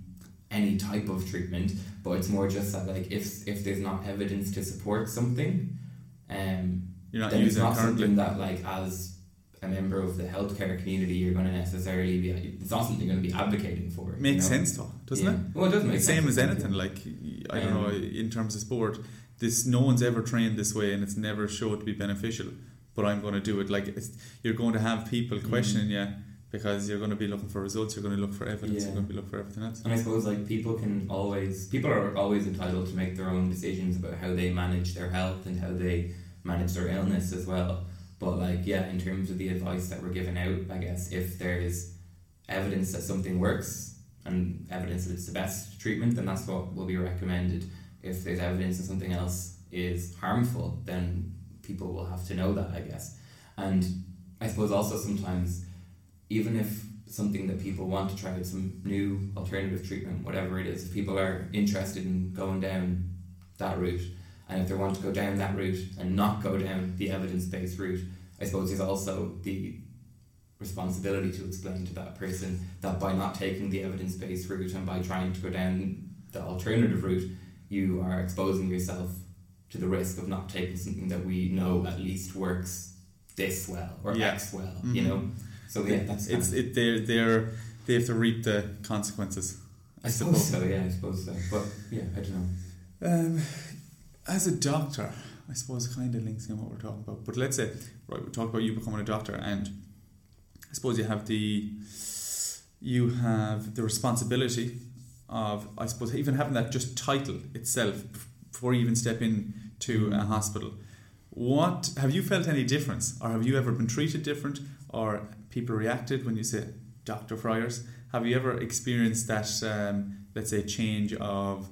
any 0.50 0.76
type 0.76 1.08
of 1.08 1.28
treatment, 1.28 1.72
but 2.02 2.12
it's 2.12 2.28
more 2.28 2.48
just 2.48 2.72
that 2.72 2.86
like 2.86 3.10
if 3.10 3.46
if 3.48 3.64
there's 3.64 3.80
not 3.80 4.06
evidence 4.06 4.52
to 4.54 4.64
support 4.64 5.08
something, 5.08 5.78
um, 6.30 6.82
You're 7.10 7.22
not 7.22 7.30
then 7.30 7.42
it's 7.42 7.56
not 7.56 7.76
currently. 7.76 8.02
something 8.02 8.16
that 8.16 8.38
like 8.38 8.64
as 8.64 9.18
a 9.62 9.68
member 9.68 10.00
of 10.00 10.16
the 10.18 10.24
healthcare 10.24 10.78
community 10.78 11.14
you're 11.14 11.32
going 11.32 11.46
to 11.46 11.52
necessarily 11.52 12.20
be. 12.20 12.30
It's 12.60 12.70
not 12.70 12.84
something 12.84 13.06
you're 13.06 13.14
going 13.16 13.22
to 13.24 13.28
be 13.30 13.34
advocating 13.34 13.90
for. 13.90 14.14
you 14.14 14.20
Makes 14.22 14.44
know? 14.50 14.56
sense 14.56 14.76
though, 14.76 14.92
doesn't 15.06 15.24
Yeah. 15.24 15.32
it? 15.32 15.54
Well, 15.54 15.66
it 15.66 15.72
does 15.72 15.84
make 15.84 15.96
It's 15.96 16.04
sense. 16.06 16.18
same 16.20 16.28
as 16.28 16.38
anything. 16.38 16.72
Like 16.72 16.98
I 17.50 17.60
don't 17.60 17.72
Um, 17.72 17.82
know 17.82 17.88
in 17.88 18.30
terms 18.30 18.54
of 18.54 18.60
sport, 18.60 18.98
this 19.38 19.66
no 19.66 19.80
one's 19.80 20.02
ever 20.02 20.22
trained 20.22 20.58
this 20.58 20.74
way, 20.74 20.92
and 20.92 21.02
it's 21.02 21.16
never 21.16 21.48
showed 21.48 21.80
to 21.80 21.86
be 21.86 21.92
beneficial. 21.92 22.48
But 22.94 23.06
I'm 23.06 23.20
going 23.22 23.34
to 23.34 23.40
do 23.40 23.58
it. 23.60 23.70
Like 23.70 23.88
it's, 23.88 24.10
you're 24.42 24.54
going 24.54 24.74
to 24.74 24.80
have 24.80 25.10
people 25.10 25.38
Mm. 25.38 25.48
questioning 25.48 25.90
you 25.90 26.06
because 26.54 26.88
you're 26.88 26.98
going 26.98 27.10
to 27.10 27.16
be 27.16 27.26
looking 27.26 27.48
for 27.48 27.60
results. 27.60 27.96
You're 27.96 28.04
going 28.04 28.14
to 28.14 28.20
look 28.20 28.32
for 28.32 28.46
evidence. 28.46 28.84
Yeah. 28.84 28.92
You're 28.92 28.94
going 28.94 29.06
to 29.06 29.12
be 29.12 29.16
looking 29.16 29.30
for 29.30 29.40
everything 29.40 29.64
else. 29.64 29.82
And 29.82 29.92
I 29.92 29.96
suppose 29.96 30.24
like 30.24 30.46
people 30.46 30.74
can 30.74 31.08
always 31.10 31.66
people 31.66 31.90
are 31.90 32.16
always 32.16 32.46
entitled 32.46 32.86
to 32.86 32.94
make 32.94 33.16
their 33.16 33.28
own 33.28 33.50
decisions 33.50 33.96
about 33.96 34.14
how 34.14 34.32
they 34.32 34.50
manage 34.50 34.94
their 34.94 35.10
health 35.10 35.46
and 35.46 35.58
how 35.58 35.72
they 35.72 36.14
manage 36.44 36.72
their 36.74 36.86
illness 36.86 37.32
as 37.32 37.44
well. 37.44 37.86
But 38.20 38.36
like 38.36 38.60
yeah, 38.62 38.86
in 38.86 39.00
terms 39.00 39.30
of 39.30 39.38
the 39.38 39.48
advice 39.48 39.88
that 39.88 40.00
we're 40.00 40.10
giving 40.10 40.38
out, 40.38 40.70
I 40.70 40.78
guess 40.78 41.10
if 41.10 41.40
there's 41.40 41.92
evidence 42.48 42.92
that 42.92 43.02
something 43.02 43.40
works 43.40 43.98
and 44.24 44.64
evidence 44.70 45.06
that 45.06 45.14
it's 45.14 45.26
the 45.26 45.32
best 45.32 45.80
treatment, 45.80 46.14
then 46.14 46.24
that's 46.24 46.46
what 46.46 46.72
will 46.72 46.86
be 46.86 46.96
recommended. 46.96 47.68
If 48.00 48.22
there's 48.22 48.38
evidence 48.38 48.78
that 48.78 48.84
something 48.84 49.12
else 49.12 49.58
is 49.72 50.14
harmful, 50.20 50.82
then 50.84 51.34
people 51.62 51.92
will 51.92 52.06
have 52.06 52.24
to 52.28 52.34
know 52.34 52.52
that, 52.52 52.70
I 52.70 52.80
guess. 52.80 53.18
And 53.56 53.84
I 54.40 54.46
suppose 54.46 54.70
also 54.70 54.96
sometimes 54.98 55.63
even 56.34 56.58
if 56.58 56.84
something 57.06 57.46
that 57.46 57.62
people 57.62 57.86
want 57.86 58.10
to 58.10 58.16
try 58.16 58.32
out 58.32 58.44
some 58.44 58.80
new 58.84 59.30
alternative 59.36 59.86
treatment, 59.86 60.24
whatever 60.24 60.58
it 60.58 60.66
is, 60.66 60.84
if 60.86 60.92
people 60.92 61.16
are 61.16 61.48
interested 61.52 62.04
in 62.04 62.32
going 62.32 62.60
down 62.60 63.08
that 63.58 63.78
route, 63.78 64.00
and 64.48 64.60
if 64.62 64.68
they 64.68 64.74
want 64.74 64.96
to 64.96 65.02
go 65.02 65.12
down 65.12 65.38
that 65.38 65.56
route 65.56 65.78
and 65.98 66.16
not 66.16 66.42
go 66.42 66.58
down 66.58 66.94
the 66.96 67.10
evidence 67.10 67.44
based 67.44 67.78
route, 67.78 68.00
I 68.40 68.44
suppose 68.46 68.68
there's 68.68 68.80
also 68.80 69.38
the 69.42 69.78
responsibility 70.58 71.30
to 71.32 71.44
explain 71.46 71.86
to 71.86 71.94
that 71.94 72.16
person 72.18 72.60
that 72.80 72.98
by 72.98 73.12
not 73.12 73.34
taking 73.36 73.70
the 73.70 73.82
evidence 73.82 74.14
based 74.16 74.48
route 74.50 74.72
and 74.74 74.84
by 74.84 74.98
trying 75.00 75.32
to 75.32 75.40
go 75.40 75.50
down 75.50 76.08
the 76.32 76.40
alternative 76.42 77.04
route, 77.04 77.30
you 77.68 78.00
are 78.00 78.20
exposing 78.20 78.68
yourself 78.68 79.10
to 79.70 79.78
the 79.78 79.86
risk 79.86 80.18
of 80.18 80.26
not 80.28 80.48
taking 80.48 80.76
something 80.76 81.06
that 81.08 81.24
we 81.24 81.48
know 81.50 81.86
at 81.86 82.00
least 82.00 82.34
works 82.34 82.96
this 83.36 83.68
well 83.68 83.98
or 84.02 84.16
Yeah. 84.16 84.32
X 84.32 84.52
well, 84.52 84.74
you 84.84 85.02
Mhm. 85.02 85.06
know. 85.06 85.30
So 85.74 85.84
yeah, 85.84 86.04
that's 86.04 86.28
It's 86.28 86.48
of- 86.52 86.58
it. 86.58 86.74
They're 86.76 87.00
they're 87.00 87.40
they 87.86 87.94
have 87.94 88.06
to 88.06 88.14
reap 88.14 88.44
the 88.44 88.58
consequences. 88.82 89.58
I 90.04 90.08
suppose 90.08 90.44
so. 90.52 90.62
Yeah, 90.62 90.84
I 90.86 90.88
suppose 90.88 91.24
so. 91.26 91.32
But 91.50 91.64
yeah, 91.90 92.04
I 92.16 92.20
don't 92.20 92.34
know. 92.38 92.48
Um, 93.10 93.40
as 94.36 94.46
a 94.46 94.54
doctor, 94.72 95.12
I 95.50 95.54
suppose 95.54 95.90
it 95.90 95.94
kind 95.96 96.14
of 96.14 96.22
links 96.22 96.48
in 96.48 96.54
what 96.60 96.70
we're 96.70 96.78
talking 96.88 97.02
about. 97.06 97.24
But 97.24 97.36
let's 97.36 97.56
say, 97.56 97.70
right, 98.08 98.24
we 98.24 98.30
talked 98.30 98.50
about 98.50 98.62
you 98.62 98.72
becoming 98.74 99.00
a 99.00 99.04
doctor, 99.04 99.34
and 99.34 99.68
I 100.70 100.74
suppose 100.74 100.96
you 100.96 101.04
have 101.04 101.26
the 101.26 101.70
you 102.80 103.10
have 103.10 103.74
the 103.74 103.82
responsibility 103.82 104.66
of 105.28 105.66
I 105.76 105.86
suppose 105.86 106.14
even 106.14 106.34
having 106.36 106.54
that 106.54 106.70
just 106.70 106.96
title 106.96 107.38
itself 107.52 107.96
before 108.52 108.74
you 108.74 108.80
even 108.82 108.94
step 108.94 109.20
in 109.20 109.54
to 109.80 109.94
a 110.12 110.24
hospital. 110.34 110.70
What 111.30 111.90
have 111.96 112.12
you 112.14 112.22
felt 112.22 112.46
any 112.46 112.62
difference, 112.62 113.18
or 113.20 113.30
have 113.30 113.44
you 113.44 113.58
ever 113.58 113.72
been 113.72 113.88
treated 113.88 114.22
different, 114.22 114.60
or 114.88 115.22
people 115.54 115.76
reacted 115.76 116.26
when 116.26 116.36
you 116.36 116.42
said 116.42 116.74
Doctor 117.04 117.36
Friars? 117.36 117.86
Have 118.12 118.26
you 118.26 118.34
ever 118.36 118.58
experienced 118.58 119.28
that, 119.28 119.48
um, 119.62 120.26
let's 120.34 120.50
say, 120.50 120.62
change 120.64 121.14
of? 121.14 121.68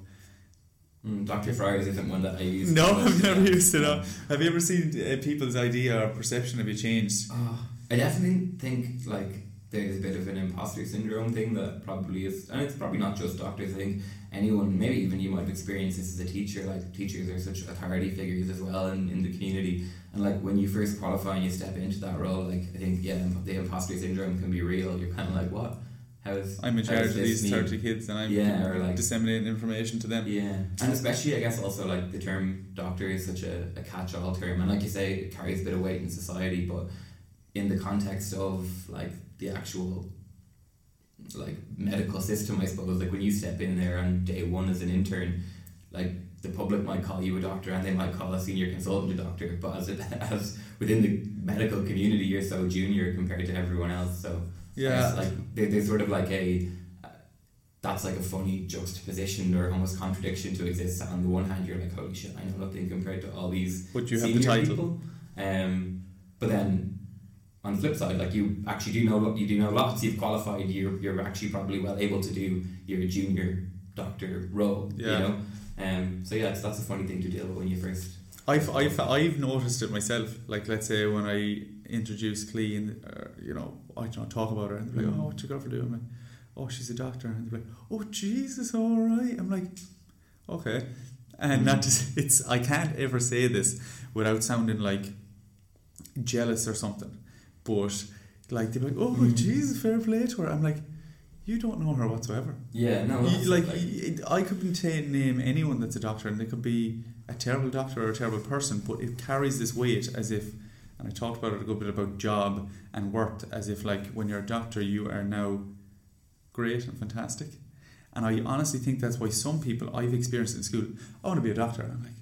Mm, 1.05 1.25
Dr. 1.25 1.53
Friars 1.53 1.85
isn't 1.87 2.07
one 2.07 2.21
that 2.21 2.35
I 2.37 2.43
use. 2.43 2.71
No, 2.71 2.85
I've 2.85 3.21
never 3.21 3.41
yeah. 3.41 3.55
used 3.55 3.75
it. 3.75 3.83
uh, 3.83 4.01
Have 4.29 4.41
you 4.41 4.47
ever 4.47 4.61
seen 4.61 4.83
uh, 5.01 5.17
people's 5.21 5.57
idea 5.57 6.01
or 6.01 6.07
perception 6.07 6.61
of 6.61 6.67
you 6.67 6.75
changed? 6.75 7.29
Oh, 7.31 7.59
I 7.91 7.97
definitely 7.97 8.57
think 8.57 9.05
like 9.05 9.33
there's 9.69 9.97
a 9.97 10.01
bit 10.01 10.15
of 10.15 10.29
an 10.29 10.37
imposter 10.37 10.85
syndrome 10.85 11.33
thing 11.33 11.53
that 11.55 11.83
probably 11.83 12.25
is, 12.25 12.49
and 12.49 12.61
it's 12.61 12.75
probably 12.75 12.99
not 12.99 13.17
just 13.17 13.37
doctors. 13.37 13.73
I 13.73 13.77
think 13.79 14.01
anyone, 14.31 14.79
maybe 14.79 14.95
even 15.01 15.19
you 15.19 15.31
might 15.31 15.41
have 15.41 15.49
experienced 15.49 15.97
this 15.97 16.13
as 16.13 16.19
a 16.21 16.29
teacher. 16.31 16.63
Like 16.63 16.93
teachers 16.93 17.27
are 17.27 17.39
such 17.39 17.67
authority 17.67 18.09
figures 18.11 18.49
as 18.49 18.61
well 18.61 18.87
in, 18.87 19.09
in 19.09 19.23
the 19.23 19.31
community, 19.33 19.85
and 20.13 20.23
like 20.23 20.39
when 20.41 20.57
you 20.57 20.67
first 20.67 20.99
qualify 20.99 21.35
and 21.35 21.43
you 21.43 21.49
step 21.49 21.75
into 21.75 21.99
that 22.01 22.19
role, 22.19 22.43
like 22.43 22.63
I 22.75 22.77
think 22.77 23.03
yeah, 23.03 23.17
the 23.43 23.55
imposter 23.55 23.97
syndrome 23.97 24.39
can 24.39 24.51
be 24.51 24.61
real. 24.61 24.97
You're 24.97 25.13
kind 25.13 25.27
of 25.29 25.35
like, 25.35 25.51
what? 25.51 25.77
How's 26.23 26.63
I'm 26.63 26.77
in 26.77 26.85
charge 26.85 27.07
of 27.07 27.15
these 27.15 27.49
thirty 27.49 27.77
kids, 27.79 28.07
and 28.07 28.17
I'm 28.17 28.31
Yeah, 28.31 28.65
or 28.65 28.79
like 28.79 28.95
disseminating 28.95 29.47
information 29.47 29.99
to 29.99 30.07
them. 30.07 30.25
yeah, 30.25 30.53
and 30.81 30.93
especially 30.93 31.35
I 31.35 31.39
guess 31.41 31.61
also 31.61 31.85
like 31.87 32.11
the 32.11 32.19
term 32.19 32.67
doctor 32.73 33.07
is 33.07 33.25
such 33.25 33.43
a, 33.43 33.67
a 33.75 33.81
catch-all 33.81 34.33
term, 34.33 34.61
and 34.61 34.69
like 34.69 34.81
you 34.83 34.87
say, 34.89 35.13
it 35.15 35.35
carries 35.35 35.61
a 35.61 35.65
bit 35.65 35.73
of 35.73 35.81
weight 35.81 36.01
in 36.01 36.09
society. 36.09 36.65
But 36.65 36.85
in 37.55 37.67
the 37.67 37.77
context 37.77 38.33
of 38.33 38.69
like 38.89 39.11
the 39.37 39.49
actual 39.49 40.09
like 41.35 41.57
medical 41.77 42.21
system, 42.21 42.61
I 42.61 42.65
suppose, 42.65 43.01
like 43.01 43.11
when 43.11 43.21
you 43.21 43.31
step 43.31 43.59
in 43.59 43.77
there 43.77 43.97
on 43.97 44.23
day 44.23 44.43
one 44.43 44.69
as 44.69 44.81
an 44.81 44.89
intern, 44.89 45.43
like 45.91 46.11
the 46.43 46.49
public 46.49 46.83
might 46.83 47.03
call 47.03 47.23
you 47.23 47.37
a 47.37 47.41
doctor 47.41 47.71
and 47.71 47.85
they 47.85 47.91
might 47.91 48.13
call 48.13 48.33
a 48.33 48.39
senior 48.39 48.69
consultant 48.69 49.17
a 49.17 49.23
doctor, 49.23 49.57
but 49.61 49.77
as 49.77 49.89
it, 49.89 49.99
as 50.19 50.59
within 50.77 51.01
the 51.01 51.23
medical 51.41 51.81
community, 51.83 52.25
you're 52.25 52.41
so 52.41 52.67
junior 52.67 53.13
compared 53.15 53.45
to 53.45 53.55
everyone 53.55 53.89
else. 53.89 54.21
So 54.21 54.41
Yeah, 54.75 55.13
like 55.15 55.55
there, 55.55 55.67
there's 55.67 55.87
sort 55.87 56.01
of 56.01 56.09
like 56.09 56.29
a 56.29 56.67
that's 57.81 58.03
like 58.05 58.17
a 58.17 58.23
funny 58.23 58.65
juxtaposition 58.67 59.55
or 59.55 59.71
almost 59.71 59.99
contradiction 59.99 60.53
to 60.55 60.67
exist. 60.67 61.01
On 61.01 61.23
the 61.23 61.29
one 61.29 61.45
hand, 61.49 61.65
you're 61.65 61.77
like, 61.77 61.93
holy 61.93 62.13
shit, 62.13 62.31
I 62.37 62.43
know 62.45 62.65
nothing 62.65 62.89
compared 62.89 63.21
to 63.21 63.33
all 63.33 63.49
these 63.49 63.87
but 63.93 64.09
you 64.11 64.19
have 64.19 64.27
the 64.27 64.33
senior 64.33 64.47
title. 64.47 64.75
people. 64.75 65.01
Um, 65.37 66.03
but 66.39 66.49
then 66.49 66.99
on 67.63 67.75
the 67.75 67.81
flip 67.81 67.95
side, 67.95 68.17
like 68.17 68.33
you 68.33 68.57
actually 68.67 68.93
do 68.93 69.09
know 69.09 69.33
you 69.33 69.47
do 69.47 69.59
know 69.59 69.69
lots. 69.69 70.03
You've 70.03 70.19
qualified. 70.19 70.69
You're 70.69 70.99
you're 70.99 71.21
actually 71.21 71.49
probably 71.49 71.79
well 71.79 71.97
able 71.97 72.21
to 72.21 72.33
do 72.33 72.63
your 72.85 73.07
junior 73.07 73.69
doctor 73.95 74.49
role. 74.51 74.91
Yeah. 74.97 75.11
You 75.11 75.19
know. 75.19 75.35
Um, 75.77 76.23
so 76.23 76.35
yeah, 76.35 76.49
it's, 76.49 76.61
that's 76.61 76.79
a 76.79 76.83
funny 76.83 77.05
thing 77.05 77.21
to 77.21 77.29
deal 77.29 77.45
with 77.47 77.57
when 77.57 77.67
you 77.67 77.77
first. 77.77 78.11
I've, 78.47 78.69
I've, 78.75 78.99
I've 78.99 79.39
noticed 79.39 79.81
it 79.81 79.89
myself. 79.91 80.35
Like, 80.47 80.67
let's 80.67 80.87
say 80.87 81.05
when 81.05 81.25
I 81.25 81.63
introduce 81.89 82.49
Clean, 82.49 83.01
uh, 83.05 83.29
you 83.41 83.53
know, 83.53 83.77
I 83.95 84.07
don't 84.07 84.29
talk 84.29 84.51
about 84.51 84.69
her, 84.71 84.77
and 84.77 84.93
they're 84.93 85.05
like, 85.05 85.15
Mm. 85.15 85.19
"Oh, 85.21 85.25
what's 85.27 85.43
your 85.43 85.47
girlfriend 85.49 85.71
do?" 85.73 85.81
I'm 85.81 85.91
like, 85.93 86.01
"Oh, 86.57 86.67
she's 86.67 86.89
a 86.89 86.93
doctor," 86.93 87.27
and 87.29 87.49
they're 87.49 87.59
like, 87.59 87.67
"Oh, 87.89 88.03
Jesus, 88.11 88.73
all 88.75 88.99
right." 88.99 89.35
I'm 89.39 89.49
like, 89.49 89.67
"Okay," 90.49 90.85
and 91.39 91.65
not 91.65 91.81
just 91.81 92.17
it's. 92.17 92.45
I 92.47 92.59
can't 92.59 92.95
ever 92.97 93.19
say 93.19 93.47
this 93.47 93.79
without 94.13 94.43
sounding 94.43 94.79
like 94.79 95.05
jealous 96.23 96.67
or 96.67 96.73
something, 96.75 97.17
but 97.63 98.03
like 98.51 98.73
they're 98.73 98.83
like, 98.83 98.97
"Oh, 98.97 99.15
Mm. 99.15 99.35
Jesus, 99.35 99.81
fair 99.81 99.99
play 99.99 100.25
to 100.27 100.41
her." 100.41 100.49
I'm 100.49 100.61
like, 100.63 100.77
"You 101.45 101.59
don't 101.59 101.79
know 101.81 101.93
her 101.93 102.07
whatsoever." 102.07 102.55
Yeah. 102.71 103.05
No. 103.05 103.21
You- 103.27 103.49
like, 103.49 103.67
y- 103.67 104.15
I 104.27 104.41
couldn't 104.43 104.83
name 104.83 105.39
anyone 105.41 105.79
that's 105.79 105.95
a 105.95 105.99
doctor, 105.99 106.27
and 106.29 106.39
they 106.39 106.45
could 106.45 106.61
be 106.61 107.03
a 107.27 107.33
terrible 107.33 107.69
doctor 107.69 108.05
or 108.05 108.11
a 108.11 108.15
terrible 108.15 108.39
person, 108.39 108.81
but 108.87 108.99
it 109.01 109.17
carries 109.17 109.59
this 109.59 109.73
weight 109.75 110.09
as 110.15 110.31
if, 110.31 110.53
and 110.99 111.07
I 111.07 111.11
talked 111.11 111.37
about 111.39 111.53
it 111.53 111.61
a 111.61 111.65
good 111.65 111.79
bit 111.79 111.89
about 111.89 112.17
job 112.17 112.69
and 112.93 113.11
worth, 113.13 113.45
as 113.51 113.67
if 113.69 113.83
like 113.85 114.07
when 114.13 114.27
you're 114.29 114.39
a 114.39 114.45
doctor, 114.45 114.81
you 114.81 115.09
are 115.09 115.23
now 115.23 115.61
great 116.53 116.85
and 116.87 116.97
fantastic. 116.97 117.49
And 118.15 118.25
I 118.25 118.41
honestly 118.45 118.79
think 118.79 118.99
that's 118.99 119.19
why 119.19 119.29
some 119.29 119.59
people 119.59 119.95
I've 119.95 120.13
experienced 120.13 120.55
in 120.55 120.63
school, 120.63 120.85
I 121.23 121.27
want 121.27 121.37
to 121.37 121.41
be 121.41 121.49
a 121.49 121.55
doctor. 121.55 121.81
I'm 121.83 122.03
like, 122.03 122.13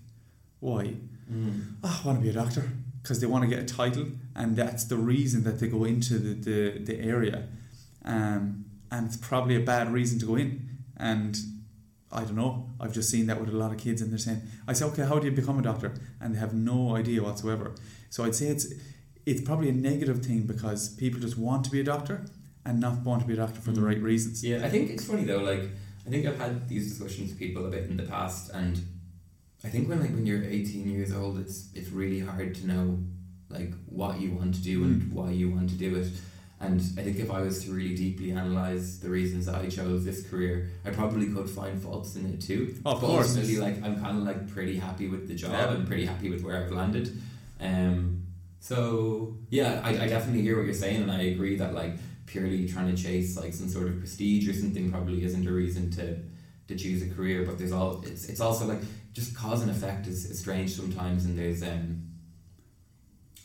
why? 0.61 0.95
Mm. 1.31 1.73
oh, 1.83 2.01
I 2.03 2.07
want 2.07 2.19
to 2.19 2.23
be 2.23 2.29
a 2.29 2.33
doctor 2.33 2.69
because 3.01 3.19
they 3.19 3.27
want 3.27 3.43
to 3.43 3.49
get 3.49 3.59
a 3.59 3.65
title, 3.65 4.05
and 4.35 4.55
that's 4.55 4.83
the 4.85 4.95
reason 4.97 5.43
that 5.43 5.59
they 5.59 5.67
go 5.67 5.83
into 5.83 6.17
the, 6.19 6.33
the, 6.33 6.79
the 6.79 6.99
area. 6.99 7.47
Um, 8.05 8.65
and 8.91 9.07
it's 9.07 9.17
probably 9.17 9.55
a 9.55 9.59
bad 9.61 9.91
reason 9.93 10.19
to 10.19 10.25
go 10.25 10.35
in. 10.35 10.67
And 10.97 11.37
I 12.11 12.21
don't 12.25 12.35
know, 12.35 12.69
I've 12.79 12.93
just 12.93 13.09
seen 13.09 13.25
that 13.27 13.39
with 13.39 13.49
a 13.49 13.57
lot 13.57 13.71
of 13.71 13.77
kids, 13.77 14.01
and 14.01 14.11
they're 14.11 14.19
saying, 14.19 14.41
I 14.67 14.73
say, 14.73 14.85
okay, 14.85 15.03
how 15.03 15.17
do 15.17 15.25
you 15.25 15.31
become 15.31 15.57
a 15.57 15.61
doctor? 15.61 15.93
And 16.19 16.35
they 16.35 16.39
have 16.39 16.53
no 16.53 16.95
idea 16.95 17.23
whatsoever. 17.23 17.73
So 18.09 18.23
I'd 18.25 18.35
say 18.35 18.47
it's 18.47 18.67
it's 19.25 19.39
probably 19.41 19.69
a 19.69 19.73
negative 19.73 20.19
thing 20.25 20.41
because 20.41 20.89
people 20.95 21.19
just 21.19 21.37
want 21.37 21.63
to 21.65 21.71
be 21.71 21.79
a 21.79 21.83
doctor 21.83 22.25
and 22.65 22.79
not 22.79 23.01
want 23.03 23.21
to 23.21 23.27
be 23.27 23.33
a 23.33 23.37
doctor 23.37 23.61
for 23.61 23.71
the 23.71 23.79
Mm. 23.81 23.85
right 23.85 24.01
reasons. 24.01 24.43
Yeah, 24.43 24.65
I 24.65 24.69
think 24.69 24.89
it's 24.89 25.05
funny 25.05 25.23
though. 25.25 25.43
Like, 25.51 25.63
I 26.05 26.09
think 26.09 26.25
I've 26.25 26.39
had 26.39 26.67
these 26.67 26.89
discussions 26.89 27.29
with 27.29 27.39
people 27.39 27.65
a 27.65 27.69
bit 27.69 27.83
in 27.89 27.97
the 27.97 28.03
past, 28.03 28.49
and 28.53 28.79
I 29.63 29.69
think 29.69 29.87
when 29.89 29.99
like 30.01 30.11
when 30.17 30.25
you're 30.25 30.43
18 30.43 30.89
years 30.89 31.11
old, 31.13 31.39
it's 31.39 31.69
it's 31.73 31.89
really 31.89 32.19
hard 32.19 32.55
to 32.55 32.67
know 32.67 32.99
like 33.49 33.71
what 33.85 34.19
you 34.19 34.31
want 34.31 34.55
to 34.55 34.61
do 34.61 34.83
and 34.83 35.01
Mm. 35.01 35.13
why 35.13 35.29
you 35.31 35.49
want 35.55 35.69
to 35.69 35.75
do 35.75 35.95
it. 35.95 36.07
And 36.61 36.79
I 36.97 37.01
think 37.01 37.17
if 37.17 37.31
I 37.31 37.41
was 37.41 37.63
to 37.65 37.71
really 37.71 37.95
deeply 37.95 38.31
analyze 38.31 38.99
the 38.99 39.09
reasons 39.09 39.47
that 39.47 39.55
I 39.55 39.67
chose 39.67 40.05
this 40.05 40.21
career, 40.29 40.69
I 40.85 40.91
probably 40.91 41.27
could 41.33 41.49
find 41.49 41.81
faults 41.81 42.15
in 42.15 42.25
it 42.31 42.39
too. 42.39 42.75
Of 42.85 43.01
but 43.01 43.07
course. 43.07 43.29
ultimately, 43.29 43.57
like 43.57 43.83
I'm 43.83 43.99
kind 43.99 44.17
of 44.19 44.23
like 44.23 44.47
pretty 44.47 44.77
happy 44.77 45.07
with 45.07 45.27
the 45.27 45.33
job 45.33 45.51
Yeah. 45.53 45.73
and 45.73 45.87
pretty 45.87 46.05
happy 46.05 46.29
with 46.29 46.43
where 46.43 46.63
I've 46.63 46.71
landed. 46.71 47.19
Um, 47.59 48.23
so 48.59 49.37
yeah, 49.49 49.81
I, 49.83 49.89
I 50.03 50.07
definitely 50.07 50.43
hear 50.43 50.55
what 50.57 50.65
you're 50.65 50.75
saying, 50.75 51.01
and 51.01 51.11
I 51.11 51.21
agree 51.33 51.57
that 51.57 51.73
like 51.73 51.93
purely 52.27 52.67
trying 52.67 52.95
to 52.95 53.01
chase 53.03 53.35
like 53.37 53.53
some 53.53 53.67
sort 53.67 53.87
of 53.87 53.97
prestige 53.99 54.47
or 54.47 54.53
something 54.53 54.91
probably 54.91 55.23
isn't 55.25 55.47
a 55.47 55.51
reason 55.51 55.89
to 55.91 56.17
to 56.67 56.75
choose 56.75 57.01
a 57.01 57.09
career. 57.09 57.43
But 57.43 57.57
there's 57.57 57.71
all 57.71 58.03
it's 58.05 58.25
it's 58.29 58.39
also 58.39 58.67
like 58.67 58.81
just 59.13 59.35
cause 59.35 59.61
and 59.63 59.71
effect 59.71 60.05
is, 60.05 60.25
is 60.29 60.39
strange 60.39 60.75
sometimes, 60.75 61.25
and 61.25 61.37
there's 61.37 61.63
um 61.63 62.03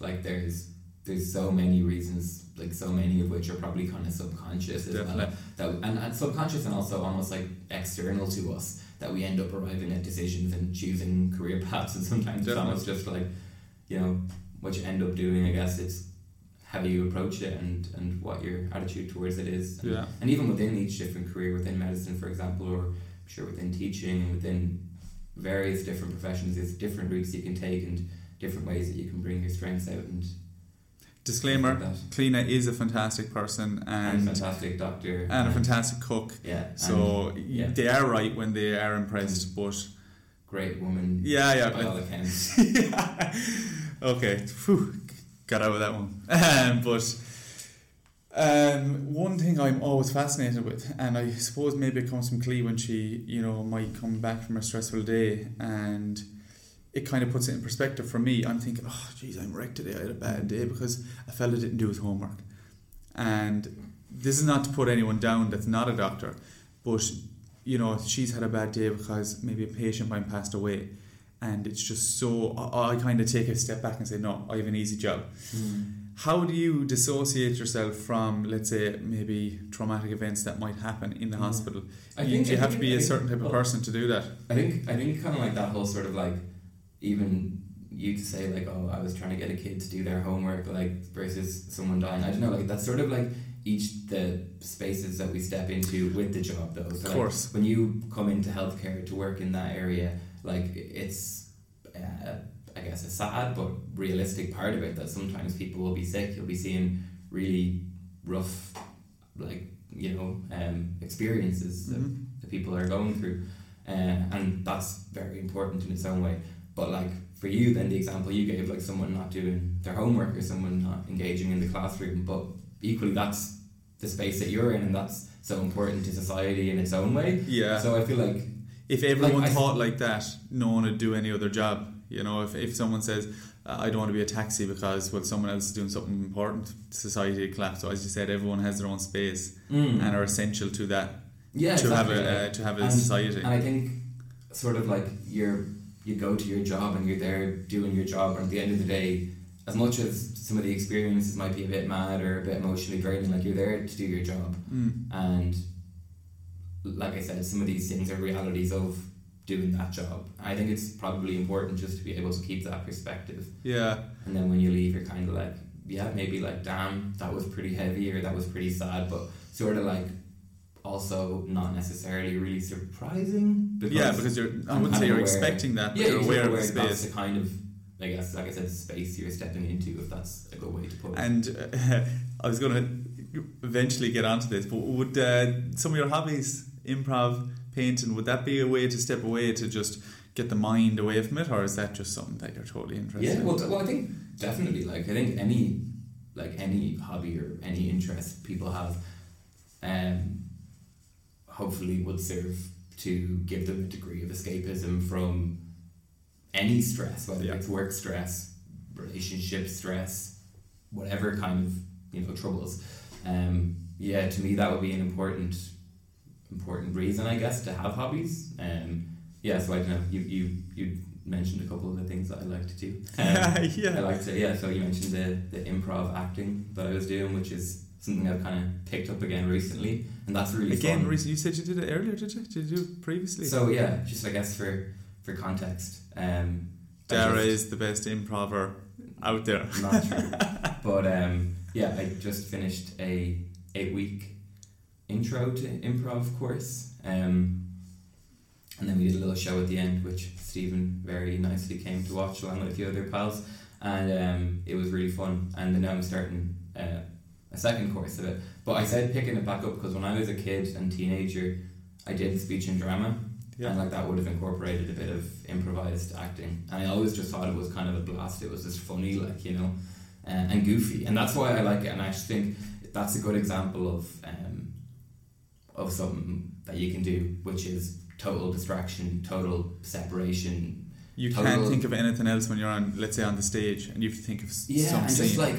like 0.00 0.22
there's 0.22 0.68
there's 1.04 1.32
so 1.32 1.50
many 1.50 1.82
reasons, 1.82 2.45
like 2.56 2.72
so 2.72 2.88
many 2.88 3.20
of 3.20 3.30
which 3.30 3.50
are 3.50 3.54
probably 3.54 3.86
kind 3.88 4.06
of 4.06 4.12
subconscious 4.12 4.86
as 4.88 4.94
well. 4.94 5.30
That 5.56 5.68
and, 5.68 5.98
and 5.98 6.14
subconscious 6.14 6.64
and 6.66 6.74
also 6.74 7.02
almost 7.02 7.30
like 7.30 7.46
external 7.70 8.26
to 8.28 8.52
us 8.54 8.82
that 8.98 9.12
we 9.12 9.24
end 9.24 9.40
up 9.40 9.52
arriving 9.52 9.92
at 9.92 10.02
decisions 10.02 10.54
and 10.54 10.74
choosing 10.74 11.32
career 11.36 11.60
paths, 11.70 11.96
and 11.96 12.04
sometimes 12.04 12.46
it's 12.48 12.56
almost 12.56 12.86
just 12.86 13.06
like 13.06 13.26
you 13.88 13.98
know 14.00 14.20
what 14.60 14.76
you 14.76 14.84
end 14.84 15.02
up 15.02 15.14
doing. 15.14 15.46
I 15.46 15.52
guess 15.52 15.78
it's 15.78 16.04
how 16.64 16.80
you 16.80 17.08
approach 17.08 17.42
it 17.42 17.60
and 17.60 17.86
and 17.96 18.20
what 18.22 18.42
your 18.42 18.68
attitude 18.72 19.10
towards 19.10 19.38
it 19.38 19.46
is. 19.48 19.78
And, 19.80 19.92
Yeah. 19.92 20.06
and 20.20 20.30
even 20.30 20.48
within 20.48 20.76
each 20.76 20.98
different 20.98 21.32
career, 21.32 21.52
within 21.52 21.78
medicine, 21.78 22.18
for 22.18 22.28
example, 22.28 22.68
or 22.68 22.86
I'm 22.86 22.96
sure 23.28 23.46
within 23.46 23.72
teaching, 23.72 24.32
within 24.32 24.88
various 25.36 25.84
different 25.84 26.12
professions, 26.18 26.56
there's 26.56 26.72
different 26.74 27.10
routes 27.12 27.34
you 27.34 27.42
can 27.42 27.54
take 27.54 27.82
and 27.84 28.08
different 28.40 28.66
ways 28.66 28.88
that 28.88 28.96
you 28.96 29.08
can 29.10 29.20
bring 29.22 29.40
your 29.42 29.50
strengths 29.50 29.88
out 29.88 29.94
and 30.12 30.24
Disclaimer. 31.26 31.74
Cleena 32.10 32.48
is 32.48 32.68
a 32.68 32.72
fantastic 32.72 33.34
person 33.34 33.82
And, 33.86 34.20
and, 34.20 34.28
a 34.28 34.32
fantastic 34.32 34.78
doctor 34.78 35.26
and 35.28 35.48
a 35.48 35.52
fantastic 35.52 36.00
cook. 36.00 36.32
yeah. 36.44 36.68
So 36.76 37.32
and 37.34 37.50
yeah. 37.50 37.66
they 37.74 37.88
are 37.88 38.06
right 38.06 38.34
when 38.34 38.52
they 38.54 38.78
are 38.78 38.94
impressed, 38.94 39.54
but 39.56 39.76
great 40.46 40.80
woman. 40.80 41.20
yeah, 41.24 41.52
yeah. 41.54 41.70
by 41.70 41.82
all 41.82 41.96
accounts. 41.96 42.56
yeah. 42.58 43.34
Okay, 44.02 44.36
Phew, 44.46 44.94
got 45.48 45.62
out 45.62 45.72
of 45.72 45.80
that 45.80 45.92
one. 45.92 46.22
Um, 46.30 46.80
but 46.82 47.04
um, 48.34 49.12
one 49.14 49.38
thing 49.38 49.58
I'm 49.58 49.82
always 49.82 50.12
fascinated 50.12 50.64
with, 50.64 50.94
and 50.98 51.16
I 51.18 51.30
suppose 51.30 51.74
maybe 51.74 52.00
it 52.02 52.10
comes 52.10 52.28
from 52.28 52.40
Clee 52.40 52.62
when 52.62 52.76
she, 52.76 53.24
you 53.26 53.40
know, 53.42 53.62
might 53.62 53.98
come 53.98 54.20
back 54.20 54.42
from 54.44 54.58
a 54.58 54.62
stressful 54.62 55.02
day, 55.02 55.48
and 55.58 56.20
it 56.96 57.02
kind 57.10 57.22
of 57.24 57.30
puts 57.34 57.46
it 57.48 57.54
in 57.56 57.62
perspective 57.68 58.06
for 58.12 58.18
me. 58.28 58.34
I'm 58.48 58.58
thinking, 58.66 58.84
oh, 58.88 59.08
geez, 59.18 59.36
I'm 59.42 59.52
wrecked 59.58 59.76
today. 59.80 59.94
I 59.98 60.02
had 60.06 60.10
a 60.18 60.20
bad 60.28 60.48
day 60.48 60.64
because 60.72 60.92
a 61.28 61.32
fella 61.38 61.56
didn't 61.64 61.76
do 61.84 61.88
his 61.88 61.98
homework, 62.06 62.38
and 63.14 63.60
this 64.10 64.38
is 64.40 64.44
not 64.52 64.64
to 64.64 64.70
put 64.70 64.88
anyone 64.88 65.18
down 65.18 65.50
that's 65.50 65.66
not 65.66 65.88
a 65.88 65.96
doctor, 66.04 66.34
but 66.84 67.02
you 67.64 67.78
know, 67.78 67.98
she's 67.98 68.32
had 68.34 68.42
a 68.42 68.48
bad 68.48 68.72
day 68.72 68.88
because 68.88 69.42
maybe 69.42 69.64
a 69.64 69.72
patient 69.84 70.08
might 70.08 70.22
have 70.24 70.30
passed 70.30 70.54
away 70.54 70.78
and 71.42 71.66
it's 71.66 71.82
just 71.82 72.18
so 72.18 72.54
I, 72.56 72.92
I 72.92 72.96
kind 72.96 73.20
of 73.20 73.26
take 73.30 73.48
a 73.48 73.54
step 73.56 73.82
back 73.82 73.98
and 73.98 74.08
say 74.08 74.16
no 74.16 74.46
I 74.48 74.56
have 74.56 74.66
an 74.68 74.74
easy 74.82 74.96
job 74.96 75.18
how 76.24 76.44
do 76.44 76.54
you 76.54 76.86
dissociate 76.86 77.58
yourself 77.58 77.94
from 77.94 78.44
let's 78.44 78.70
say 78.70 78.96
maybe 79.02 79.60
traumatic 79.70 80.10
events 80.12 80.44
that 80.44 80.58
might 80.58 80.76
happen 80.76 81.12
in 81.20 81.28
the 81.30 81.36
Mm. 81.36 81.40
hospital 81.48 81.82
I 82.16 82.22
you, 82.22 82.30
think 82.36 82.48
you 82.48 82.56
I 82.56 82.60
have 82.60 82.72
to 82.72 82.78
be 82.78 82.92
I 82.92 82.96
a 82.96 82.98
think- 82.98 83.08
certain 83.08 83.28
type 83.28 83.36
of 83.36 83.42
well, 83.42 83.50
person 83.50 83.82
to 83.82 83.90
do 83.90 84.06
that 84.08 84.24
I 84.48 84.54
think 84.54 84.88
I 84.88 84.94
think 84.96 85.22
kind 85.22 85.34
of 85.36 85.42
like 85.42 85.54
that 85.60 85.68
whole 85.74 85.84
sort 85.96 86.06
of 86.06 86.14
like 86.14 86.34
even 87.00 87.62
you 87.90 88.14
to 88.14 88.22
say 88.24 88.48
like 88.52 88.66
oh 88.68 88.90
I 88.92 89.00
was 89.00 89.14
trying 89.14 89.30
to 89.30 89.36
get 89.36 89.50
a 89.50 89.56
kid 89.56 89.80
to 89.80 89.88
do 89.88 90.04
their 90.04 90.20
homework 90.20 90.66
like 90.66 91.02
versus 91.12 91.66
someone 91.74 92.00
dying 92.00 92.22
I 92.24 92.30
don't 92.30 92.40
know 92.40 92.50
like 92.50 92.66
that's 92.66 92.84
sort 92.84 93.00
of 93.00 93.10
like 93.10 93.28
each 93.64 94.06
the 94.08 94.46
spaces 94.60 95.18
that 95.18 95.28
we 95.30 95.40
step 95.40 95.70
into 95.70 96.10
with 96.14 96.32
the 96.32 96.40
job 96.40 96.72
though. 96.74 96.88
So 96.90 96.96
Of 96.96 97.04
like, 97.04 97.14
course. 97.14 97.52
when 97.52 97.64
you 97.64 98.00
come 98.14 98.28
into 98.28 98.48
healthcare 98.50 99.04
to 99.06 99.14
work 99.16 99.40
in 99.40 99.50
that 99.52 99.74
area, 99.74 100.20
like 100.44 100.66
it's, 100.76 101.50
uh, 101.96 102.34
I 102.76 102.80
guess, 102.82 103.04
a 103.04 103.10
sad 103.10 103.56
but 103.56 103.70
realistic 103.96 104.54
part 104.54 104.74
of 104.74 104.84
it 104.84 104.94
that 104.94 105.10
sometimes 105.10 105.56
people 105.56 105.82
will 105.82 105.96
be 105.96 106.04
sick. 106.04 106.36
You'll 106.36 106.46
be 106.46 106.54
seeing 106.54 107.02
really 107.28 107.82
rough, 108.24 108.72
like 109.36 109.64
you 109.90 110.10
know, 110.14 110.40
um, 110.52 110.94
experiences 111.00 111.86
that, 111.88 111.98
Mhm. 112.00 112.24
that 112.42 112.50
people 112.50 112.76
are 112.76 112.86
going 112.86 113.14
through, 113.14 113.46
uh, 113.88 113.90
and 114.30 114.64
that's 114.64 115.04
very 115.12 115.40
important 115.40 115.84
in 115.84 115.90
its 115.90 116.04
own 116.04 116.22
way. 116.22 116.36
But 116.76 116.90
like 116.90 117.10
for 117.40 117.48
you, 117.48 117.74
then 117.74 117.88
the 117.88 117.96
example 117.96 118.30
you 118.30 118.46
gave, 118.52 118.68
like 118.70 118.80
someone 118.80 119.12
not 119.14 119.30
doing 119.30 119.78
their 119.82 119.94
homework 119.94 120.36
or 120.36 120.42
someone 120.42 120.82
not 120.84 121.00
engaging 121.08 121.50
in 121.50 121.58
the 121.60 121.68
classroom, 121.68 122.24
but 122.24 122.44
equally 122.82 123.12
that's 123.12 123.58
the 123.98 124.08
space 124.08 124.38
that 124.40 124.50
you're 124.50 124.72
in, 124.72 124.82
and 124.82 124.94
that's 124.94 125.28
so 125.42 125.60
important 125.60 126.04
to 126.04 126.12
society 126.12 126.70
in 126.70 126.78
its 126.78 126.92
own 126.92 127.14
way. 127.14 127.42
Yeah. 127.48 127.78
So 127.78 127.96
I 127.96 128.04
feel 128.04 128.18
like 128.18 128.42
if 128.88 129.02
everyone 129.02 129.40
Like, 129.42 129.50
I- 129.50 129.54
thought 129.54 129.76
like 129.76 129.98
that, 129.98 130.24
no 130.50 130.68
one 130.70 130.84
would 130.84 130.98
do 130.98 131.14
any 131.14 131.32
other 131.32 131.48
job. 131.48 131.92
You 132.08 132.22
know, 132.22 132.42
if, 132.42 132.54
if 132.54 132.76
someone 132.76 133.02
says, 133.02 133.26
uh, 133.64 133.76
I 133.80 133.86
don't 133.90 133.98
want 133.98 134.10
to 134.10 134.12
be 134.12 134.22
a 134.22 134.26
taxi 134.26 134.64
because, 134.66 135.12
well, 135.12 135.24
someone 135.24 135.50
else 135.50 135.64
is 135.64 135.72
doing 135.72 135.88
something 135.88 136.22
important, 136.22 136.72
society 136.90 137.40
would 137.40 137.54
collapse. 137.54 137.80
So, 137.80 137.90
as 137.90 138.04
you 138.04 138.10
said, 138.10 138.30
everyone 138.30 138.60
has 138.60 138.78
their 138.78 138.86
own 138.86 139.00
space 139.00 139.58
mm, 139.70 140.00
and 140.02 140.14
are 140.14 140.22
essential 140.22 140.70
to 140.70 140.86
that, 140.88 141.08
yeah, 141.52 141.74
to, 141.74 141.86
exactly, 141.88 142.14
have 142.16 142.24
yeah. 142.24 142.30
a, 142.42 142.46
uh, 142.46 142.52
to 142.52 142.62
have 142.64 142.78
a 142.78 142.82
And- 142.82 142.92
society. 142.92 143.36
And 143.38 143.46
I 143.48 143.60
think 143.60 143.90
sort 144.52 144.76
of 144.76 144.88
like 144.88 145.06
you're 145.26 145.66
you 146.06 146.14
go 146.14 146.36
to 146.36 146.44
your 146.44 146.64
job 146.64 146.94
and 146.94 147.06
you're 147.08 147.18
there 147.18 147.56
doing 147.56 147.92
your 147.92 148.04
job 148.04 148.36
and 148.36 148.44
at 148.44 148.50
the 148.50 148.60
end 148.60 148.70
of 148.70 148.78
the 148.78 148.84
day, 148.84 149.28
as 149.66 149.74
much 149.74 149.98
as 149.98 150.32
some 150.36 150.56
of 150.56 150.62
the 150.62 150.70
experiences 150.70 151.36
might 151.36 151.52
be 151.56 151.64
a 151.64 151.66
bit 151.66 151.88
mad 151.88 152.20
or 152.22 152.42
a 152.42 152.44
bit 152.44 152.58
emotionally 152.58 153.02
draining, 153.02 153.32
like 153.32 153.42
you're 153.42 153.56
there 153.56 153.84
to 153.84 153.96
do 153.96 154.04
your 154.04 154.24
job. 154.24 154.54
Mm. 154.72 155.12
And 155.12 155.56
like 156.84 157.14
I 157.14 157.20
said, 157.20 157.44
some 157.44 157.60
of 157.60 157.66
these 157.66 157.90
things 157.90 158.08
are 158.12 158.14
realities 158.14 158.72
of 158.72 158.96
doing 159.46 159.72
that 159.72 159.90
job. 159.90 160.28
I 160.40 160.54
think 160.54 160.70
it's 160.70 160.90
probably 160.90 161.36
important 161.36 161.80
just 161.80 161.98
to 161.98 162.04
be 162.04 162.14
able 162.14 162.32
to 162.32 162.40
keep 162.46 162.62
that 162.62 162.86
perspective. 162.86 163.44
Yeah. 163.64 163.98
And 164.26 164.36
then 164.36 164.48
when 164.48 164.60
you 164.60 164.70
leave, 164.70 164.94
you're 164.94 165.04
kind 165.04 165.28
of 165.28 165.34
like, 165.34 165.56
yeah, 165.88 166.08
maybe 166.14 166.38
like, 166.38 166.62
damn, 166.62 167.14
that 167.18 167.34
was 167.34 167.44
pretty 167.46 167.74
heavy 167.74 168.12
or 168.12 168.20
that 168.20 168.34
was 168.34 168.46
pretty 168.46 168.70
sad, 168.70 169.10
but 169.10 169.22
sort 169.52 169.76
of 169.76 169.84
like 169.84 170.06
also 170.84 171.44
not 171.48 171.74
necessarily 171.74 172.36
really 172.36 172.60
surprising. 172.60 173.65
Because 173.78 173.94
yeah, 173.96 174.10
because 174.12 174.36
you're, 174.36 174.52
I 174.68 174.78
wouldn't 174.78 174.96
say 174.96 175.06
you're 175.06 175.16
aware- 175.16 175.22
expecting 175.22 175.74
that, 175.76 175.92
but 175.92 176.00
yeah, 176.00 176.08
you're 176.08 176.14
you're 176.16 176.24
aware 176.24 176.40
of 176.42 176.48
aware 176.48 176.60
the 176.66 176.72
that's 176.72 176.98
space. 177.00 177.10
the 177.10 177.12
kind 177.12 177.36
of, 177.36 177.50
I 178.00 178.08
guess, 178.08 178.34
like 178.34 178.46
I 178.46 178.50
said, 178.50 178.70
space 178.70 179.18
you're 179.18 179.30
stepping 179.30 179.68
into, 179.70 179.90
if 180.00 180.08
that's 180.10 180.48
a 180.52 180.56
good 180.56 180.72
way 180.72 180.86
to 180.86 180.96
put 180.96 181.12
it. 181.12 181.18
And 181.18 181.70
uh, 181.74 182.04
I 182.40 182.48
was 182.48 182.58
going 182.58 182.72
to 183.32 183.44
eventually 183.62 184.10
get 184.12 184.24
onto 184.24 184.48
this, 184.48 184.66
but 184.66 184.76
would 184.78 185.16
uh, 185.18 185.52
some 185.76 185.92
of 185.92 185.98
your 185.98 186.08
hobbies, 186.08 186.68
improv, 186.86 187.50
painting, 187.74 188.14
would 188.14 188.24
that 188.24 188.44
be 188.44 188.60
a 188.60 188.66
way 188.66 188.88
to 188.88 188.96
step 188.98 189.22
away 189.24 189.52
to 189.52 189.68
just 189.68 189.98
get 190.34 190.48
the 190.48 190.54
mind 190.54 190.98
away 190.98 191.20
from 191.22 191.38
it, 191.38 191.50
or 191.50 191.64
is 191.64 191.76
that 191.76 191.94
just 191.94 192.14
something 192.14 192.38
that 192.38 192.54
you're 192.54 192.64
totally 192.64 192.96
interested 192.96 193.28
Yeah, 193.28 193.40
in? 193.40 193.44
well, 193.46 193.56
t- 193.58 193.66
well, 193.66 193.80
I 193.82 193.86
think 193.86 194.10
definitely. 194.38 194.84
Like, 194.84 195.02
I 195.08 195.12
think 195.14 195.38
any, 195.38 195.82
like 196.34 196.54
any 196.58 196.96
hobby 196.98 197.38
or 197.38 197.58
any 197.62 197.88
interest 197.90 198.42
people 198.44 198.70
have, 198.70 198.96
um, 199.82 200.40
hopefully 201.46 202.02
would 202.02 202.20
serve 202.20 202.56
to 202.98 203.38
give 203.44 203.66
them 203.66 203.80
a 203.84 203.88
degree 203.88 204.22
of 204.22 204.30
escapism 204.30 205.06
from 205.08 205.58
any 206.54 206.80
stress, 206.80 207.28
whether 207.28 207.44
Yeah. 207.44 207.54
it's 207.54 207.68
work 207.68 207.92
stress, 207.92 208.54
relationship 208.94 209.68
stress, 209.68 210.40
whatever 210.90 211.36
kind 211.36 211.66
of 211.66 211.74
you 212.12 212.22
know 212.22 212.34
troubles. 212.34 212.82
Um, 213.26 213.76
yeah, 213.98 214.28
to 214.28 214.40
me 214.42 214.54
that 214.56 214.70
would 214.70 214.80
be 214.80 214.92
an 214.92 215.00
important, 215.00 215.56
important 216.50 216.94
reason, 216.94 217.26
I 217.26 217.36
guess, 217.36 217.64
to 217.64 217.72
have 217.72 217.92
hobbies. 217.92 218.52
Um, 218.58 219.08
yeah, 219.42 219.58
so 219.58 219.74
I 219.74 219.78
don't 219.78 219.88
know. 219.90 220.00
You 220.10 220.20
you 220.20 220.56
you 220.74 220.98
mentioned 221.24 221.60
a 221.62 221.64
couple 221.64 221.90
of 221.90 221.96
the 221.98 222.04
things 222.04 222.28
that 222.28 222.38
I 222.38 222.42
like 222.42 222.66
to 222.68 222.74
do. 222.76 223.02
Um, 223.18 223.26
I 223.26 223.70
yeah. 223.76 224.00
like 224.00 224.24
to, 224.24 224.38
yeah. 224.38 224.56
So 224.56 224.68
you 224.68 224.80
mentioned 224.80 225.12
the, 225.12 225.58
the 225.58 225.64
improv 225.68 226.14
acting 226.16 226.66
that 226.74 226.86
I 226.86 226.90
was 226.92 227.06
doing, 227.08 227.34
which 227.34 227.50
is 227.52 227.85
something 228.06 228.28
I've 228.28 228.42
kind 228.42 228.64
of 228.64 228.90
picked 228.90 229.10
up 229.10 229.20
again 229.22 229.48
recently, 229.48 230.06
and 230.26 230.34
that's 230.34 230.52
really 230.52 230.76
Again, 230.76 231.00
fun. 231.00 231.08
recently, 231.08 231.32
you 231.32 231.36
said 231.36 231.56
you 231.56 231.64
did 231.64 231.82
it 231.82 231.92
earlier, 231.92 232.12
did 232.14 232.32
you? 232.32 232.40
Did 232.42 232.70
you 232.70 232.76
do 232.76 232.82
it 232.82 233.02
previously? 233.02 233.44
So 233.46 233.68
yeah, 233.68 233.98
just 234.06 234.26
I 234.26 234.30
guess 234.30 234.56
for 234.56 234.94
for 235.22 235.34
context, 235.34 236.00
um, 236.16 236.68
Dara 237.08 237.40
is 237.40 237.68
the 237.68 237.76
best 237.76 238.06
improver 238.06 238.76
out 239.22 239.44
there. 239.44 239.66
not 239.82 240.06
true, 240.06 240.30
but 240.84 241.06
um, 241.06 241.56
yeah, 241.74 241.94
I 241.98 242.04
just 242.20 242.46
finished 242.48 242.98
a 243.00 243.38
eight 243.74 243.92
week 243.92 244.36
intro 245.08 245.50
to 245.50 245.66
improv 245.80 246.38
course, 246.38 246.94
um, 247.04 247.64
and 248.78 248.88
then 248.88 248.98
we 248.98 249.08
did 249.08 249.16
a 249.16 249.18
little 249.18 249.34
show 249.34 249.60
at 249.60 249.68
the 249.68 249.78
end, 249.78 250.04
which 250.04 250.30
Stephen 250.38 251.00
very 251.04 251.38
nicely 251.38 251.78
came 251.78 252.04
to 252.04 252.14
watch 252.14 252.42
along 252.42 252.60
with 252.60 252.72
a 252.72 252.74
few 252.74 252.86
other 252.88 253.04
pals, 253.04 253.42
and 253.82 254.12
um, 254.12 254.62
it 254.64 254.74
was 254.76 254.90
really 254.90 255.10
fun. 255.10 255.52
And 255.58 255.74
then 255.74 255.82
now 255.82 255.90
I'm 255.90 256.02
starting 256.02 256.56
a 257.56 257.60
second 257.60 257.92
course 257.94 258.18
of 258.18 258.26
it. 258.26 258.40
But 258.64 258.74
I 258.74 258.84
said 258.84 259.12
picking 259.12 259.36
it 259.36 259.44
back 259.44 259.64
up 259.64 259.74
because 259.76 259.94
when 259.94 260.04
I 260.04 260.18
was 260.18 260.28
a 260.28 260.34
kid 260.34 260.74
and 260.76 260.90
teenager, 260.92 261.58
I 262.06 262.12
did 262.12 262.40
speech 262.40 262.68
and 262.68 262.80
drama, 262.80 263.18
and 263.58 263.78
like 263.78 263.90
that 263.90 264.06
would 264.06 264.18
have 264.18 264.26
incorporated 264.26 264.90
a 264.90 264.92
bit 264.92 265.08
of 265.10 265.46
improvised 265.46 266.14
acting. 266.16 266.64
And 266.70 266.82
I 266.82 266.86
always 266.86 267.14
just 267.14 267.30
thought 267.30 267.48
it 267.48 267.54
was 267.54 267.72
kind 267.72 267.88
of 267.88 267.96
a 267.96 268.00
blast. 268.00 268.42
It 268.42 268.50
was 268.50 268.64
just 268.64 268.80
funny, 268.80 269.14
like 269.14 269.44
you 269.44 269.52
know, 269.58 269.70
uh, 270.26 270.30
and 270.30 270.64
goofy, 270.64 271.04
and 271.06 271.16
that's 271.16 271.34
why 271.34 271.56
I 271.56 271.60
like 271.62 271.80
it. 271.84 271.88
And 271.88 272.02
I 272.02 272.08
just 272.08 272.26
think 272.28 272.56
that's 272.92 273.16
a 273.16 273.20
good 273.20 273.36
example 273.36 273.94
of 273.96 274.06
um, 274.24 274.72
of 275.74 275.92
something 275.92 276.50
that 276.64 276.76
you 276.76 276.92
can 276.92 277.02
do, 277.02 277.36
which 277.42 277.66
is 277.66 277.98
total 278.18 278.52
distraction, 278.52 279.22
total 279.22 279.72
separation. 279.82 280.82
You 281.18 281.30
Total- 281.32 281.44
can't 281.44 281.68
think 281.68 281.84
of 281.84 281.92
anything 281.94 282.26
else 282.26 282.46
when 282.48 282.58
you're 282.58 282.68
on, 282.68 282.92
let's 282.98 283.16
say, 283.16 283.22
on 283.22 283.36
the 283.36 283.42
stage, 283.42 283.86
and 283.88 284.02
you 284.02 284.10
have 284.10 284.18
to 284.18 284.24
think 284.24 284.42
of 284.42 284.50
Yeah, 284.68 284.86
some 284.88 285.00
and 285.04 285.10
scene. 285.10 285.26
just 285.28 285.38
like 285.38 285.56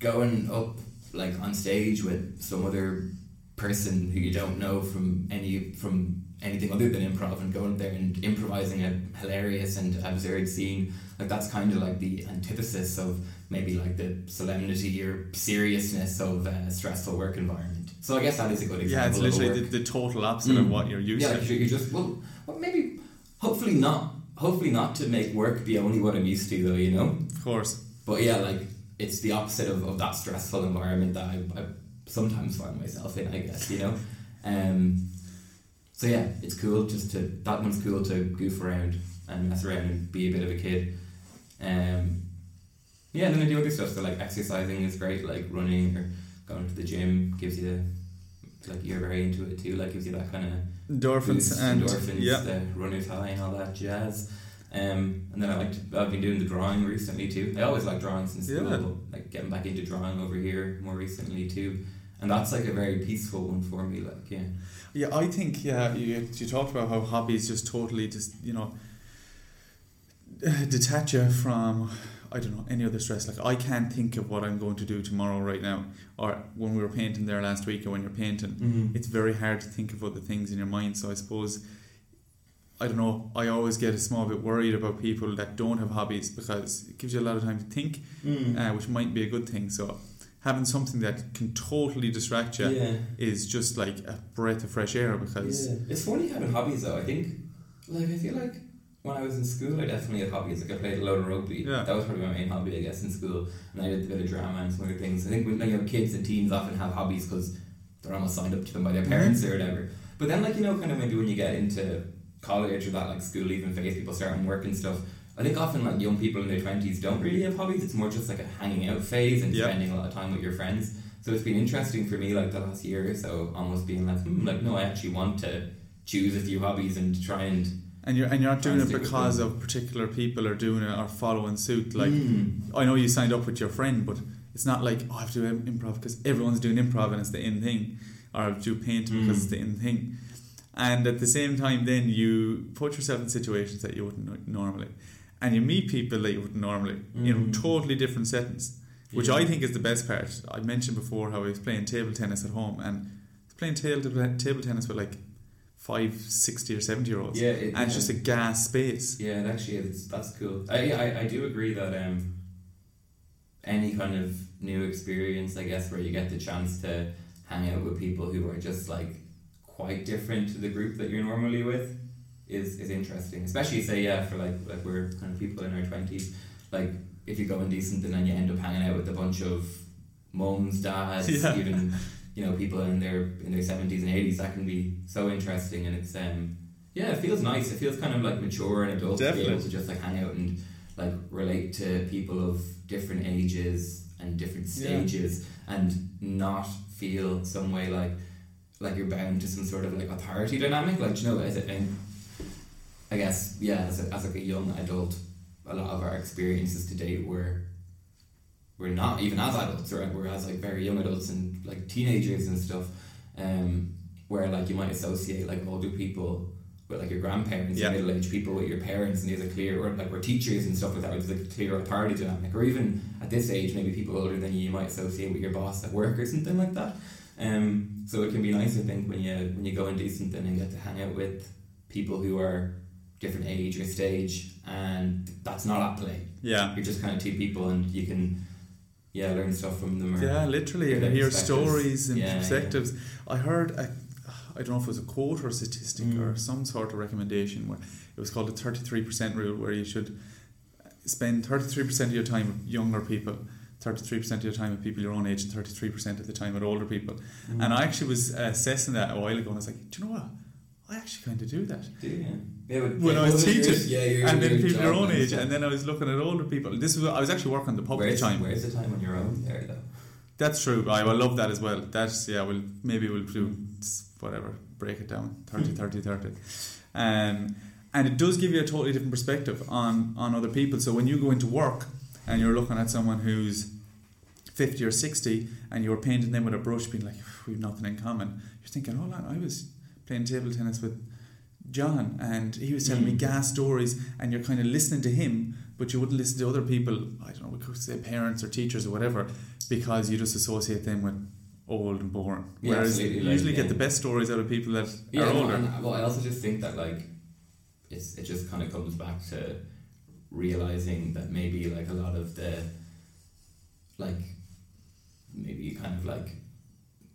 going 0.00 0.50
up 0.50 0.78
like 1.12 1.38
on 1.40 1.54
stage 1.54 2.02
with 2.02 2.40
some 2.42 2.64
other 2.66 3.10
person 3.56 4.10
who 4.10 4.18
you 4.18 4.32
don't 4.32 4.58
know 4.58 4.80
from 4.80 5.28
any 5.30 5.72
from 5.72 6.22
anything 6.42 6.72
other 6.72 6.88
than 6.88 7.02
improv 7.12 7.40
and 7.40 7.52
going 7.52 7.76
there 7.76 7.92
and 7.92 8.24
improvising 8.24 8.82
a 8.82 8.90
hilarious 9.20 9.76
and 9.76 9.94
absurd 10.04 10.48
scene 10.48 10.92
like 11.18 11.28
that's 11.28 11.48
kind 11.50 11.70
of 11.70 11.78
like 11.78 11.98
the 12.00 12.26
antithesis 12.26 12.98
of 12.98 13.24
maybe 13.50 13.74
like 13.78 13.96
the 13.96 14.16
solemnity 14.26 15.00
or 15.02 15.28
seriousness 15.34 16.18
of 16.20 16.46
a 16.46 16.70
stressful 16.70 17.16
work 17.16 17.36
environment 17.36 17.90
so 18.00 18.16
I 18.16 18.22
guess 18.22 18.38
that 18.38 18.50
is 18.50 18.62
a 18.62 18.66
good 18.66 18.80
example 18.80 19.22
yeah, 19.22 19.26
it's 19.28 19.38
literally 19.38 19.60
the, 19.60 19.78
the 19.78 19.84
total 19.84 20.24
opposite 20.24 20.56
of 20.56 20.66
Mm. 20.66 20.70
what 20.70 20.88
you're 20.88 20.98
used 20.98 21.22
yeah, 21.24 21.36
to. 21.36 21.44
you're, 21.44 21.58
you're 21.60 21.68
just 21.68 21.92
well, 21.92 22.18
well, 22.46 22.58
maybe 22.58 22.98
hopefully 23.38 23.74
not. 23.74 24.14
Hopefully 24.36 24.70
not 24.72 24.96
to 24.96 25.06
make 25.06 25.32
work 25.34 25.64
be 25.64 25.78
only 25.78 26.00
what 26.00 26.16
I'm 26.16 26.24
used 26.26 26.48
to, 26.50 26.56
though. 26.66 26.74
You 26.74 26.90
know. 26.90 27.16
Of 27.36 27.44
course. 27.44 27.80
But 28.06 28.22
yeah, 28.22 28.38
like 28.38 28.60
it's 28.98 29.20
the 29.20 29.32
opposite 29.32 29.68
of, 29.68 29.86
of 29.86 29.98
that 29.98 30.12
stressful 30.12 30.64
environment 30.64 31.14
that 31.14 31.24
I, 31.24 31.42
I 31.56 31.64
sometimes 32.06 32.56
find 32.56 32.78
myself 32.80 33.16
in. 33.18 33.32
I 33.32 33.38
guess 33.40 33.70
you 33.70 33.78
know. 33.78 33.94
Um. 34.44 35.08
So 35.92 36.06
yeah, 36.06 36.26
it's 36.42 36.58
cool 36.60 36.84
just 36.84 37.12
to 37.12 37.18
that 37.18 37.62
one's 37.62 37.82
cool 37.82 38.02
to 38.04 38.24
goof 38.24 38.60
around 38.60 38.98
and 39.28 39.48
mess 39.48 39.64
around 39.64 39.78
and 39.78 40.12
be 40.12 40.28
a 40.28 40.32
bit 40.32 40.42
of 40.42 40.50
a 40.50 40.58
kid. 40.58 40.98
Um. 41.60 42.22
Yeah, 43.12 43.26
and 43.26 43.34
then 43.36 43.46
I 43.46 43.48
do 43.48 43.58
other 43.58 43.70
stuff. 43.70 43.90
So 43.90 44.02
like 44.02 44.18
exercising 44.20 44.82
is 44.82 44.96
great, 44.96 45.24
like 45.24 45.46
running 45.50 45.96
or 45.96 46.10
going 46.46 46.66
to 46.66 46.74
the 46.74 46.82
gym 46.82 47.36
gives 47.38 47.58
you 47.58 47.84
like 48.66 48.84
you're 48.84 49.00
very 49.00 49.24
into 49.24 49.44
it 49.44 49.62
too. 49.62 49.76
Like 49.76 49.92
gives 49.92 50.06
you 50.06 50.12
that 50.12 50.30
kind 50.32 50.46
of 50.46 50.52
Endorphins 50.90 51.26
boost, 51.26 51.60
and 51.60 51.82
endorphins, 51.82 52.20
yeah, 52.20 52.40
the 52.40 52.60
runner's 52.74 53.08
high 53.08 53.28
and 53.28 53.42
all 53.42 53.52
that 53.52 53.74
jazz. 53.74 54.30
Um, 54.74 55.26
and 55.32 55.42
then 55.42 55.50
I 55.50 55.56
like 55.56 55.72
to, 55.72 56.00
I've 56.00 56.10
been 56.10 56.22
doing 56.22 56.38
the 56.38 56.46
drawing 56.46 56.84
recently 56.84 57.28
too. 57.28 57.54
I 57.58 57.62
always 57.62 57.84
like 57.84 58.00
drawing 58.00 58.26
since 58.26 58.48
Yeah. 58.48 58.60
but 58.62 58.80
like 59.12 59.30
getting 59.30 59.50
back 59.50 59.66
into 59.66 59.84
drawing 59.84 60.18
over 60.20 60.34
here 60.34 60.80
more 60.82 60.94
recently 60.94 61.46
too. 61.48 61.84
And 62.20 62.30
that's 62.30 62.52
like 62.52 62.64
a 62.64 62.72
very 62.72 63.00
peaceful 63.00 63.48
one 63.48 63.62
for 63.62 63.82
me. 63.82 64.00
Like 64.00 64.30
yeah, 64.30 64.44
yeah. 64.94 65.14
I 65.14 65.26
think 65.26 65.64
yeah. 65.64 65.94
You, 65.94 66.28
you 66.32 66.46
talked 66.46 66.70
about 66.70 66.88
how 66.88 67.00
hobbies 67.00 67.48
just 67.48 67.66
totally 67.66 68.08
just 68.08 68.34
you 68.42 68.52
know 68.52 68.74
detach 70.68 71.12
you 71.12 71.28
from 71.30 71.90
I 72.30 72.38
don't 72.40 72.56
know 72.56 72.64
any 72.70 72.84
other 72.84 72.98
stress. 72.98 73.28
Like 73.28 73.44
I 73.44 73.54
can't 73.56 73.92
think 73.92 74.16
of 74.16 74.30
what 74.30 74.42
I'm 74.42 74.58
going 74.58 74.76
to 74.76 74.84
do 74.84 75.02
tomorrow 75.02 75.38
right 75.40 75.60
now, 75.60 75.84
or 76.16 76.42
when 76.56 76.74
we 76.74 76.82
were 76.82 76.88
painting 76.88 77.26
there 77.26 77.42
last 77.42 77.66
week, 77.66 77.86
or 77.86 77.90
when 77.90 78.00
you're 78.02 78.10
painting. 78.10 78.52
mm-hmm. 78.52 78.96
it's 78.96 79.06
very 79.06 79.34
hard 79.34 79.60
to 79.60 79.68
think 79.68 79.92
of 79.92 80.02
other 80.02 80.20
things 80.20 80.50
in 80.50 80.56
your 80.58 80.66
mind. 80.66 80.96
So 80.96 81.10
I 81.10 81.14
suppose 81.14 81.66
I 82.82 82.88
don't 82.88 82.96
know. 82.96 83.30
I 83.36 83.46
always 83.46 83.76
get 83.76 83.94
a 83.94 83.98
small 83.98 84.24
bit 84.26 84.42
worried 84.42 84.74
about 84.74 85.00
people 85.00 85.36
that 85.36 85.54
don't 85.54 85.78
have 85.78 85.90
hobbies 85.90 86.30
because 86.30 86.88
it 86.88 86.98
gives 86.98 87.14
you 87.14 87.20
a 87.20 87.26
lot 87.28 87.36
of 87.36 87.44
time 87.44 87.58
to 87.58 87.64
think, 87.64 88.00
mm. 88.24 88.58
uh, 88.58 88.74
which 88.74 88.88
might 88.88 89.14
be 89.14 89.22
a 89.22 89.30
good 89.30 89.48
thing. 89.48 89.70
So 89.70 89.98
having 90.40 90.64
something 90.64 90.98
that 91.00 91.32
can 91.32 91.54
totally 91.54 92.10
distract 92.10 92.58
you 92.58 92.68
yeah. 92.70 92.96
is 93.18 93.46
just 93.46 93.78
like 93.78 93.98
a 94.00 94.18
breath 94.34 94.64
of 94.64 94.70
fresh 94.70 94.96
air 94.96 95.16
because 95.16 95.68
Yeah. 95.68 95.76
It's 95.88 96.04
funny 96.04 96.26
having 96.28 96.50
hobbies 96.50 96.82
though. 96.82 96.98
I 96.98 97.04
think, 97.04 97.28
like, 97.86 98.08
I 98.08 98.18
feel 98.18 98.34
like 98.34 98.54
when 99.02 99.16
I 99.16 99.22
was 99.22 99.36
in 99.36 99.44
school, 99.44 99.80
I 99.80 99.86
definitely 99.86 100.20
had 100.20 100.30
hobbies. 100.30 100.62
Like 100.62 100.72
I 100.72 100.80
played 100.80 100.98
a 100.98 101.04
load 101.04 101.20
of 101.20 101.28
rugby. 101.28 101.64
Yeah. 101.66 101.84
That 101.84 101.94
was 101.94 102.04
probably 102.04 102.26
my 102.26 102.32
main 102.32 102.48
hobby, 102.48 102.76
I 102.78 102.80
guess, 102.80 103.04
in 103.04 103.10
school. 103.12 103.46
And 103.74 103.82
I 103.82 103.90
did 103.90 104.04
a 104.04 104.06
bit 104.06 104.20
of 104.22 104.28
drama 104.28 104.62
and 104.62 104.72
some 104.72 104.86
other 104.86 104.94
things. 104.94 105.24
I 105.26 105.30
think 105.30 105.46
when 105.46 105.60
like, 105.60 105.68
you 105.68 105.78
know, 105.78 105.84
kids 105.84 106.14
and 106.14 106.26
teens 106.26 106.50
often 106.50 106.76
have 106.78 106.92
hobbies 106.92 107.26
because 107.26 107.56
they're 108.02 108.14
almost 108.14 108.34
signed 108.34 108.54
up 108.54 108.64
to 108.64 108.72
them 108.72 108.82
by 108.82 108.90
their 108.90 109.04
parents 109.04 109.44
or 109.44 109.52
whatever. 109.52 109.88
But 110.18 110.28
then, 110.28 110.42
like 110.42 110.56
you 110.56 110.62
know, 110.62 110.78
kind 110.78 110.92
of 110.92 110.98
maybe 110.98 111.16
when 111.16 111.26
you 111.26 111.34
get 111.34 111.54
into 111.54 112.04
college 112.42 112.86
or 112.86 112.90
that 112.90 113.08
like 113.08 113.22
school 113.22 113.44
leaving 113.44 113.72
phase, 113.72 113.94
people 113.94 114.12
starting 114.14 114.44
work 114.46 114.64
and 114.64 114.76
stuff. 114.76 114.98
I 115.38 115.42
think 115.42 115.56
often 115.56 115.84
like 115.84 115.98
young 116.00 116.18
people 116.18 116.42
in 116.42 116.48
their 116.48 116.60
twenties 116.60 117.00
don't 117.00 117.20
really 117.20 117.42
have 117.42 117.56
hobbies. 117.56 117.82
It's 117.82 117.94
more 117.94 118.10
just 118.10 118.28
like 118.28 118.40
a 118.40 118.44
hanging 118.60 118.88
out 118.88 119.02
phase 119.02 119.42
and 119.42 119.54
Yeah. 119.54 119.64
spending 119.68 119.90
a 119.90 119.96
lot 119.96 120.06
of 120.08 120.12
time 120.14 120.32
with 120.32 120.42
your 120.42 120.52
friends. 120.52 120.94
So 121.22 121.32
it's 121.32 121.42
been 121.42 121.56
interesting 121.56 122.06
for 122.06 122.16
me, 122.18 122.34
like 122.34 122.50
the 122.52 122.60
last 122.60 122.84
year 122.84 123.08
or 123.10 123.14
so, 123.14 123.52
almost 123.56 123.86
being 123.86 124.04
like, 124.06 124.20
hmm, 124.22 124.44
like 124.46 124.60
no, 124.62 124.76
I 124.76 124.82
actually 124.82 125.10
want 125.10 125.38
to 125.40 125.70
choose 126.04 126.36
a 126.36 126.40
few 126.40 126.58
hobbies 126.60 126.96
and 126.96 127.10
try 127.28 127.44
and 127.44 127.64
And 128.04 128.16
you're 128.16 128.26
and 128.26 128.42
you're 128.42 128.52
not 128.52 128.62
doing 128.62 128.80
it 128.80 128.90
because 128.90 129.38
of 129.38 129.60
particular 129.60 130.06
people 130.08 130.48
are 130.48 130.56
doing 130.56 130.82
it 130.82 130.98
or 131.02 131.06
following 131.08 131.56
suit. 131.56 131.94
Like 131.94 132.10
Mm. 132.12 132.70
I 132.74 132.84
know 132.84 132.96
you 132.96 133.08
signed 133.08 133.32
up 133.32 133.46
with 133.46 133.58
your 133.60 133.68
friend, 133.78 134.04
but 134.04 134.18
it's 134.54 134.66
not 134.66 134.82
like 134.88 135.00
oh, 135.08 135.14
I 135.16 135.20
have 135.20 135.32
to 135.36 135.40
do 135.40 135.60
improv 135.72 135.94
because 135.94 136.16
everyone's 136.24 136.60
doing 136.66 136.76
improv 136.84 137.12
and 137.12 137.20
it's 137.22 137.30
the 137.30 137.40
in 137.48 137.62
thing, 137.62 137.98
or 138.34 138.40
I 138.42 138.50
do 138.68 138.74
painting 138.74 139.20
because 139.20 139.38
Mm. 139.38 139.42
it's 139.42 139.50
the 139.54 139.58
in 139.66 139.72
thing. 139.84 139.98
And 140.74 141.06
at 141.06 141.20
the 141.20 141.26
same 141.26 141.56
time, 141.56 141.84
then 141.84 142.08
you 142.08 142.70
put 142.74 142.94
yourself 142.96 143.20
in 143.20 143.28
situations 143.28 143.82
that 143.82 143.94
you 143.96 144.04
wouldn't 144.06 144.48
normally, 144.48 144.88
and 145.40 145.54
you 145.54 145.60
meet 145.60 145.88
people 145.88 146.18
that 146.22 146.32
you 146.32 146.40
wouldn't 146.40 146.60
normally 146.60 147.00
in 147.14 147.48
Mm. 147.52 147.62
totally 147.62 147.94
different 147.94 148.26
settings, 148.28 148.78
which 149.12 149.28
Yeah. 149.28 149.34
I 149.34 149.44
think 149.44 149.62
is 149.62 149.72
the 149.72 149.78
best 149.90 150.06
part. 150.08 150.40
I 150.50 150.60
mentioned 150.60 150.96
before 150.96 151.30
how 151.30 151.38
I 151.44 151.48
was 151.48 151.58
playing 151.58 151.84
table 151.84 152.12
tennis 152.12 152.42
at 152.44 152.52
home 152.52 152.80
and 152.80 153.10
playing 153.58 153.74
table 153.74 154.02
table 154.38 154.62
tennis 154.62 154.88
with 154.88 154.96
like 154.96 155.18
five, 155.76 156.14
60 156.20 156.74
or 156.76 156.80
seventy 156.80 157.10
year 157.10 157.20
olds, 157.20 157.38
Yeah, 157.40 157.50
it, 157.50 157.74
and 157.74 157.84
it's 157.86 157.94
just 157.94 158.08
a 158.08 158.14
gas 158.14 158.64
space. 158.64 159.18
yeah, 159.20 159.40
it 159.42 159.46
actually 159.46 159.76
is. 159.78 160.08
That's 160.08 160.30
cool. 160.38 160.64
I, 160.70 160.92
I 160.92 161.20
I 161.22 161.26
do 161.26 161.44
agree 161.44 161.74
that 161.74 161.92
um, 162.06 162.34
any 163.64 163.92
kind 163.92 164.14
of 164.14 164.36
new 164.60 164.82
experience, 164.84 165.56
I 165.56 165.64
guess, 165.64 165.90
where 165.90 166.00
you 166.00 166.12
get 166.12 166.30
the 166.30 166.38
chance 166.38 166.80
to 166.82 167.12
hang 167.46 167.68
out 167.70 167.82
with 167.84 167.98
people 167.98 168.32
who 168.32 168.48
are 168.48 168.56
just 168.58 168.88
like 168.88 169.16
quite 169.82 170.04
different 170.12 170.44
to 170.52 170.58
the 170.64 170.68
group 170.76 170.92
that 170.98 171.08
you're 171.10 171.24
normally 171.32 171.62
with, 171.72 171.86
is 172.58 172.68
is 172.82 172.90
interesting. 172.98 173.40
Especially 173.50 173.82
say 173.90 173.98
yeah, 174.08 174.20
for 174.28 174.36
like 174.44 174.56
like 174.70 174.82
we're 174.86 175.06
kind 175.20 175.30
of 175.34 175.38
people 175.44 175.60
in 175.66 175.72
our 175.76 175.84
twenties, 175.90 176.24
like 176.76 176.90
if 177.30 177.34
you 177.38 177.46
go 177.52 177.56
in 177.64 177.68
decent 177.76 178.04
and 178.04 178.12
then 178.14 178.24
you 178.26 178.34
end 178.40 178.50
up 178.52 178.58
hanging 178.58 178.82
out 178.88 178.96
with 178.96 179.08
a 179.14 179.16
bunch 179.22 179.38
of 179.52 179.58
mums, 180.32 180.74
dads, 180.82 181.28
Yeah. 181.42 181.56
even 181.60 181.92
you 182.36 182.42
know 182.46 182.52
people 182.62 182.80
in 182.90 182.98
their 183.04 183.20
in 183.44 183.50
their 183.54 183.62
seventies 183.72 184.02
and 184.04 184.10
eighties. 184.18 184.38
That 184.38 184.52
can 184.54 184.64
be 184.66 184.78
so 185.06 185.20
interesting, 185.36 185.86
and 185.86 185.94
it's 186.00 186.14
um 186.16 186.56
yeah, 186.94 187.08
it 187.14 187.18
feels 187.24 187.40
nice. 187.52 187.66
It 187.72 187.78
feels 187.82 187.96
kind 187.98 188.14
of 188.14 188.22
like 188.28 188.38
mature 188.46 188.84
and 188.84 188.92
adult 188.98 189.18
to 189.18 189.32
be 189.32 189.46
able 189.46 189.60
to 189.66 189.68
just 189.78 189.88
like 189.88 190.00
hang 190.06 190.18
out 190.24 190.34
and 190.34 190.46
like 191.02 191.14
relate 191.30 191.68
to 191.80 192.06
people 192.10 192.38
of 192.50 192.56
different 192.86 193.22
ages 193.26 193.80
and 194.20 194.36
different 194.42 194.66
Yeah. 194.68 194.88
stages, 194.88 195.32
and 195.74 195.88
not 196.20 196.66
feel 197.00 197.44
some 197.54 197.72
way 197.76 197.86
like 198.00 198.12
like 198.82 198.96
you're 198.96 199.06
bound 199.06 199.40
to 199.40 199.46
some 199.48 199.64
sort 199.64 199.84
of 199.84 199.96
like 199.98 200.10
authority 200.10 200.58
dynamic. 200.58 200.98
Like 201.00 201.20
you 201.22 201.28
know, 201.28 201.38
a, 201.38 201.44
and 201.46 201.98
I 203.10 203.16
guess 203.16 203.56
yeah, 203.60 203.86
as 203.88 204.06
a, 204.06 204.14
as 204.14 204.24
like 204.26 204.34
a 204.34 204.40
young 204.40 204.70
adult, 204.78 205.14
a 205.66 205.74
lot 205.74 205.90
of 205.90 206.02
our 206.02 206.16
experiences 206.16 206.86
to 206.86 206.94
date 206.94 207.26
were 207.26 207.62
we're 208.78 208.88
not 208.88 209.20
even 209.20 209.38
as 209.38 209.54
adults, 209.54 209.92
right? 209.92 210.12
We're 210.12 210.26
as 210.26 210.46
like 210.46 210.56
very 210.56 210.84
young 210.84 210.98
adults 210.98 211.28
and 211.28 211.64
like 211.64 211.88
teenagers 211.88 212.48
and 212.48 212.58
stuff. 212.58 212.86
Um, 213.38 213.94
where 214.28 214.48
like 214.48 214.68
you 214.70 214.74
might 214.74 214.90
associate 214.90 215.46
like 215.46 215.66
older 215.68 215.90
people 215.90 216.52
with 216.88 217.00
like 217.00 217.10
your 217.10 217.20
grandparents, 217.20 217.78
Yeah. 217.78 217.90
middle 217.90 218.10
aged 218.10 218.30
people 218.30 218.54
with 218.54 218.66
your 218.68 218.80
parents, 218.80 219.22
and 219.22 219.30
there's 219.30 219.42
a 219.42 219.52
clear 219.54 219.82
or 219.82 219.90
like 219.90 220.10
we're 220.10 220.20
teachers 220.20 220.66
and 220.66 220.76
stuff 220.76 220.92
like 220.94 221.02
that. 221.02 221.10
There's 221.12 221.28
like 221.30 221.40
a 221.40 221.54
clear 221.54 221.78
authority 221.78 222.14
dynamic, 222.14 222.54
or 222.54 222.64
even 222.64 223.02
at 223.20 223.28
this 223.30 223.50
age, 223.50 223.74
maybe 223.74 223.92
people 223.92 224.16
older 224.16 224.36
than 224.38 224.52
you, 224.54 224.60
you 224.60 224.70
might 224.70 224.88
associate 224.88 225.32
with 225.32 225.42
your 225.42 225.52
boss 225.52 225.84
at 225.84 225.92
work 225.92 226.18
or 226.18 226.24
something 226.26 226.56
like 226.58 226.72
that. 226.74 226.96
Um, 227.38 228.04
so 228.06 228.22
it 228.22 228.32
can 228.32 228.42
be 228.42 228.52
nice, 228.52 228.78
I 228.78 228.82
think, 228.82 229.08
when 229.08 229.20
you 229.22 229.34
when 229.54 229.64
you 229.64 229.72
go 229.72 229.86
in 229.88 229.96
decent 229.96 230.34
and 230.34 230.58
get 230.58 230.70
to 230.70 230.76
hang 230.76 231.02
out 231.02 231.14
with 231.14 231.50
people 231.88 232.18
who 232.22 232.38
are 232.38 232.74
different 233.20 233.46
age 233.46 233.78
or 233.80 233.84
stage, 233.84 234.52
and 234.66 235.28
that's 235.42 235.64
not 235.64 235.80
at 235.92 235.98
play. 235.98 236.26
Yeah. 236.42 236.74
You're 236.74 236.84
just 236.84 237.00
kind 237.00 237.16
of 237.16 237.22
two 237.22 237.32
people, 237.36 237.68
and 237.70 237.86
you 237.86 238.06
can 238.06 238.44
yeah 239.12 239.32
learn 239.32 239.52
stuff 239.52 239.78
from 239.80 239.98
them. 239.98 240.16
Or, 240.16 240.24
Yeah, 240.24 240.44
literally, 240.46 240.94
and 240.94 241.14
hear 241.14 241.30
stories 241.30 242.08
and 242.10 242.18
Yeah, 242.18 242.26
yeah. 242.26 242.38
perspectives. 242.38 242.92
I 243.28 243.36
heard, 243.38 243.70
a, 243.72 243.90
I 244.56 244.58
don't 244.62 244.70
know 244.70 244.76
if 244.76 244.82
it 244.82 244.88
was 244.88 244.98
a 244.98 245.02
quote 245.02 245.42
or 245.44 245.48
a 245.48 245.52
statistic 245.52 246.06
Mm. 246.06 246.20
or 246.20 246.36
some 246.36 246.64
sort 246.64 246.92
of 246.92 246.98
recommendation 246.98 247.68
where 247.68 247.78
it 248.16 248.20
was 248.20 248.30
called 248.30 248.48
the 248.48 248.52
33% 248.52 249.34
rule, 249.36 249.56
where 249.56 249.72
you 249.72 249.84
should 249.84 250.18
spend 251.04 251.44
33% 251.44 252.00
of 252.06 252.14
your 252.14 252.22
time 252.24 252.46
with 252.48 252.66
younger 252.68 253.00
people, 253.00 253.36
33% 253.82 254.30
of 254.32 254.44
your 254.44 254.52
time 254.52 254.70
with 254.70 254.82
people 254.82 255.02
your 255.02 255.12
own 255.12 255.26
age, 255.26 255.42
and 255.42 255.52
33% 255.52 256.20
of 256.20 256.26
the 256.26 256.32
time 256.32 256.54
with 256.54 256.62
older 256.62 256.84
people. 256.84 257.16
Mm. 257.50 257.64
And 257.64 257.74
I 257.74 257.82
actually 257.82 258.08
was 258.08 258.34
uh, 258.34 258.42
assessing 258.52 258.94
that 258.94 259.10
a 259.10 259.20
while 259.20 259.36
ago, 259.36 259.50
and 259.50 259.52
I 259.52 259.54
was 259.54 259.66
like, 259.66 259.90
do 259.90 260.02
you 260.02 260.04
know 260.04 260.12
what? 260.12 260.24
I 260.88 260.96
actually 260.96 261.24
kind 261.24 261.42
of 261.42 261.50
do 261.50 261.66
that. 261.66 262.00
Do 262.00 262.08
you? 262.08 262.26
Yeah, 262.68 262.80
but- 262.80 262.98
When 262.98 263.14
yeah, 263.14 263.22
I 263.22 263.30
was 263.30 263.44
teaching, 263.44 263.74
yeah, 263.86 264.04
you're, 264.04 264.28
and 264.28 264.42
then 264.42 264.62
people 264.62 264.82
your 264.82 264.94
own 264.94 265.10
age, 265.10 265.28
stuff. 265.28 265.40
and 265.40 265.50
then 265.50 265.64
I 265.64 265.68
was 265.68 265.86
looking 265.86 266.08
at 266.08 266.18
older 266.18 266.44
people. 266.44 266.76
This 266.78 266.96
was 266.96 267.06
I 267.06 267.20
was 267.20 267.30
actually 267.30 267.52
working 267.52 267.70
on 267.70 267.76
the 267.76 267.82
public 267.82 268.08
where's, 268.08 268.20
time. 268.20 268.40
Where's 268.40 268.62
the 268.64 268.70
time 268.78 268.92
on 268.92 269.00
your 269.00 269.16
own 269.16 269.42
there 269.42 269.64
though? 269.66 269.78
That's 270.38 270.62
true. 270.62 270.88
I 270.90 271.02
will 271.02 271.16
love 271.16 271.36
that 271.36 271.50
as 271.50 271.60
well. 271.60 271.80
That's 271.80 272.28
yeah. 272.28 272.42
We'll 272.42 272.62
maybe 272.84 273.08
we'll 273.08 273.24
do 273.24 273.56
whatever. 274.20 274.56
Break 274.78 275.00
it 275.00 275.08
down 275.08 275.42
30, 275.46 275.72
30, 275.72 276.00
30. 276.00 276.28
Um, 276.94 277.56
and 277.94 278.06
it 278.06 278.16
does 278.16 278.36
give 278.36 278.50
you 278.50 278.60
a 278.60 278.64
totally 278.64 278.92
different 278.92 279.12
perspective 279.12 279.64
on 279.68 280.14
on 280.18 280.34
other 280.34 280.48
people. 280.48 280.78
So 280.80 280.92
when 280.92 281.06
you 281.06 281.18
go 281.18 281.30
into 281.30 281.46
work 281.46 281.86
and 282.26 282.40
you're 282.40 282.54
looking 282.54 282.78
at 282.78 282.90
someone 282.90 283.20
who's 283.20 283.70
fifty 284.54 284.84
or 284.84 284.90
sixty, 284.90 285.48
and 285.70 285.84
you're 285.84 285.96
painting 285.96 286.32
them 286.32 286.44
with 286.44 286.54
a 286.54 286.58
brush, 286.58 286.86
being 286.86 287.04
like, 287.04 287.16
"We've 287.46 287.58
nothing 287.58 287.86
in 287.86 287.96
common." 287.98 288.40
You're 288.62 288.68
thinking, 288.68 288.96
"Hold 288.96 289.14
on, 289.14 289.24
I 289.24 289.38
was 289.38 289.66
playing 290.06 290.24
table 290.24 290.52
tennis 290.52 290.80
with." 290.82 291.00
John 291.70 292.18
and 292.20 292.54
he 292.56 292.74
was 292.74 292.86
telling 292.86 293.04
me 293.04 293.12
Mm. 293.12 293.18
gas 293.18 293.48
stories 293.50 293.98
and 294.18 294.30
you're 294.30 294.42
kind 294.42 294.60
of 294.60 294.66
listening 294.66 295.00
to 295.02 295.10
him 295.10 295.54
but 295.78 295.92
you 295.92 296.00
wouldn't 296.00 296.18
listen 296.18 296.36
to 296.40 296.48
other 296.48 296.60
people 296.60 296.94
I 297.24 297.30
don't 297.32 297.42
know 297.44 297.48
we 297.48 297.60
could 297.60 297.78
say 297.78 297.96
parents 297.96 298.42
or 298.44 298.48
teachers 298.48 298.84
or 298.84 298.90
whatever 298.90 299.28
because 299.70 300.10
you 300.10 300.18
just 300.18 300.34
associate 300.34 300.84
them 300.84 301.00
with 301.02 301.14
old 301.68 302.00
and 302.00 302.12
boring. 302.12 302.44
Yeah, 302.60 302.70
Whereas 302.70 302.98
you 302.98 303.20
like, 303.20 303.32
usually 303.36 303.54
get 303.54 303.68
the 303.68 303.74
best 303.74 303.96
stories 303.96 304.28
out 304.30 304.38
of 304.40 304.48
people 304.50 304.72
that 304.74 304.88
Yeah, 305.12 305.22
are 305.22 305.32
older. 305.32 305.54
and, 305.54 305.82
well, 305.82 305.94
I 305.94 306.02
also 306.02 306.20
just 306.20 306.42
think 306.42 306.60
that 306.60 306.76
like 306.76 307.04
it's 307.88 308.16
it 308.18 308.24
just 308.24 308.50
kind 308.50 308.62
of 308.64 308.70
comes 308.70 308.94
back 308.96 309.24
to 309.30 309.56
realizing 310.32 311.12
that 311.14 311.30
maybe 311.30 311.68
like 311.70 311.88
a 311.88 311.92
lot 311.92 312.16
of 312.16 312.34
the 312.34 312.62
like 313.98 314.16
maybe 315.34 315.70
kind 315.80 315.94
of 315.98 316.04
like 316.04 316.36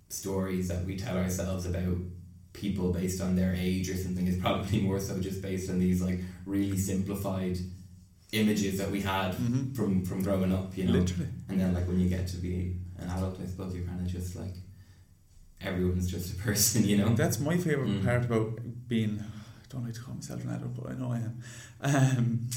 stories 0.09 0.67
that 0.69 0.85
we 0.85 0.95
tell 0.97 1.17
ourselves 1.17 1.65
about 1.65 1.97
people 2.53 2.91
based 2.93 3.21
on 3.21 3.35
their 3.35 3.53
age 3.53 3.89
or 3.89 3.95
something 3.97 4.27
is 4.27 4.37
probably 4.37 4.81
more 4.89 4.99
so 4.99 5.19
just 5.19 5.41
based 5.41 5.69
on 5.69 5.79
these 5.79 6.01
like 6.01 6.19
really 6.45 6.77
simplified 6.77 7.57
images 8.31 8.77
that 8.77 8.89
we 8.91 9.01
had 9.01 9.33
Mhm. 9.35 9.75
from 9.75 10.03
from 10.05 10.21
growing 10.21 10.51
up 10.53 10.77
you 10.77 10.85
know 10.85 10.93
Literally. 10.93 11.29
and 11.49 11.59
then 11.59 11.73
like 11.73 11.87
when 11.87 11.99
you 11.99 12.09
get 12.09 12.27
to 12.29 12.37
be 12.37 12.77
an 12.97 13.09
adult 13.09 13.39
I 13.41 13.45
suppose 13.45 13.75
you're 13.75 13.85
kind 13.85 13.99
of 14.01 14.07
just 14.07 14.35
like 14.35 14.53
everyone's 15.61 16.09
just 16.09 16.33
a 16.33 16.37
person 16.37 16.83
you 16.85 16.97
know 16.97 17.09
That's 17.15 17.39
my 17.39 17.57
favourite 17.57 17.89
Mm. 17.89 18.03
part 18.05 18.25
about 18.25 18.59
being, 18.87 19.19
I 19.19 19.65
don't 19.69 19.83
like 19.85 19.93
to 19.95 20.01
call 20.01 20.15
myself 20.15 20.43
an 20.43 20.49
adult, 20.51 20.75
but 20.75 20.91
I 20.91 20.93
know 20.95 21.11
I 21.11 21.17
am, 21.19 21.35
um, 21.81 22.47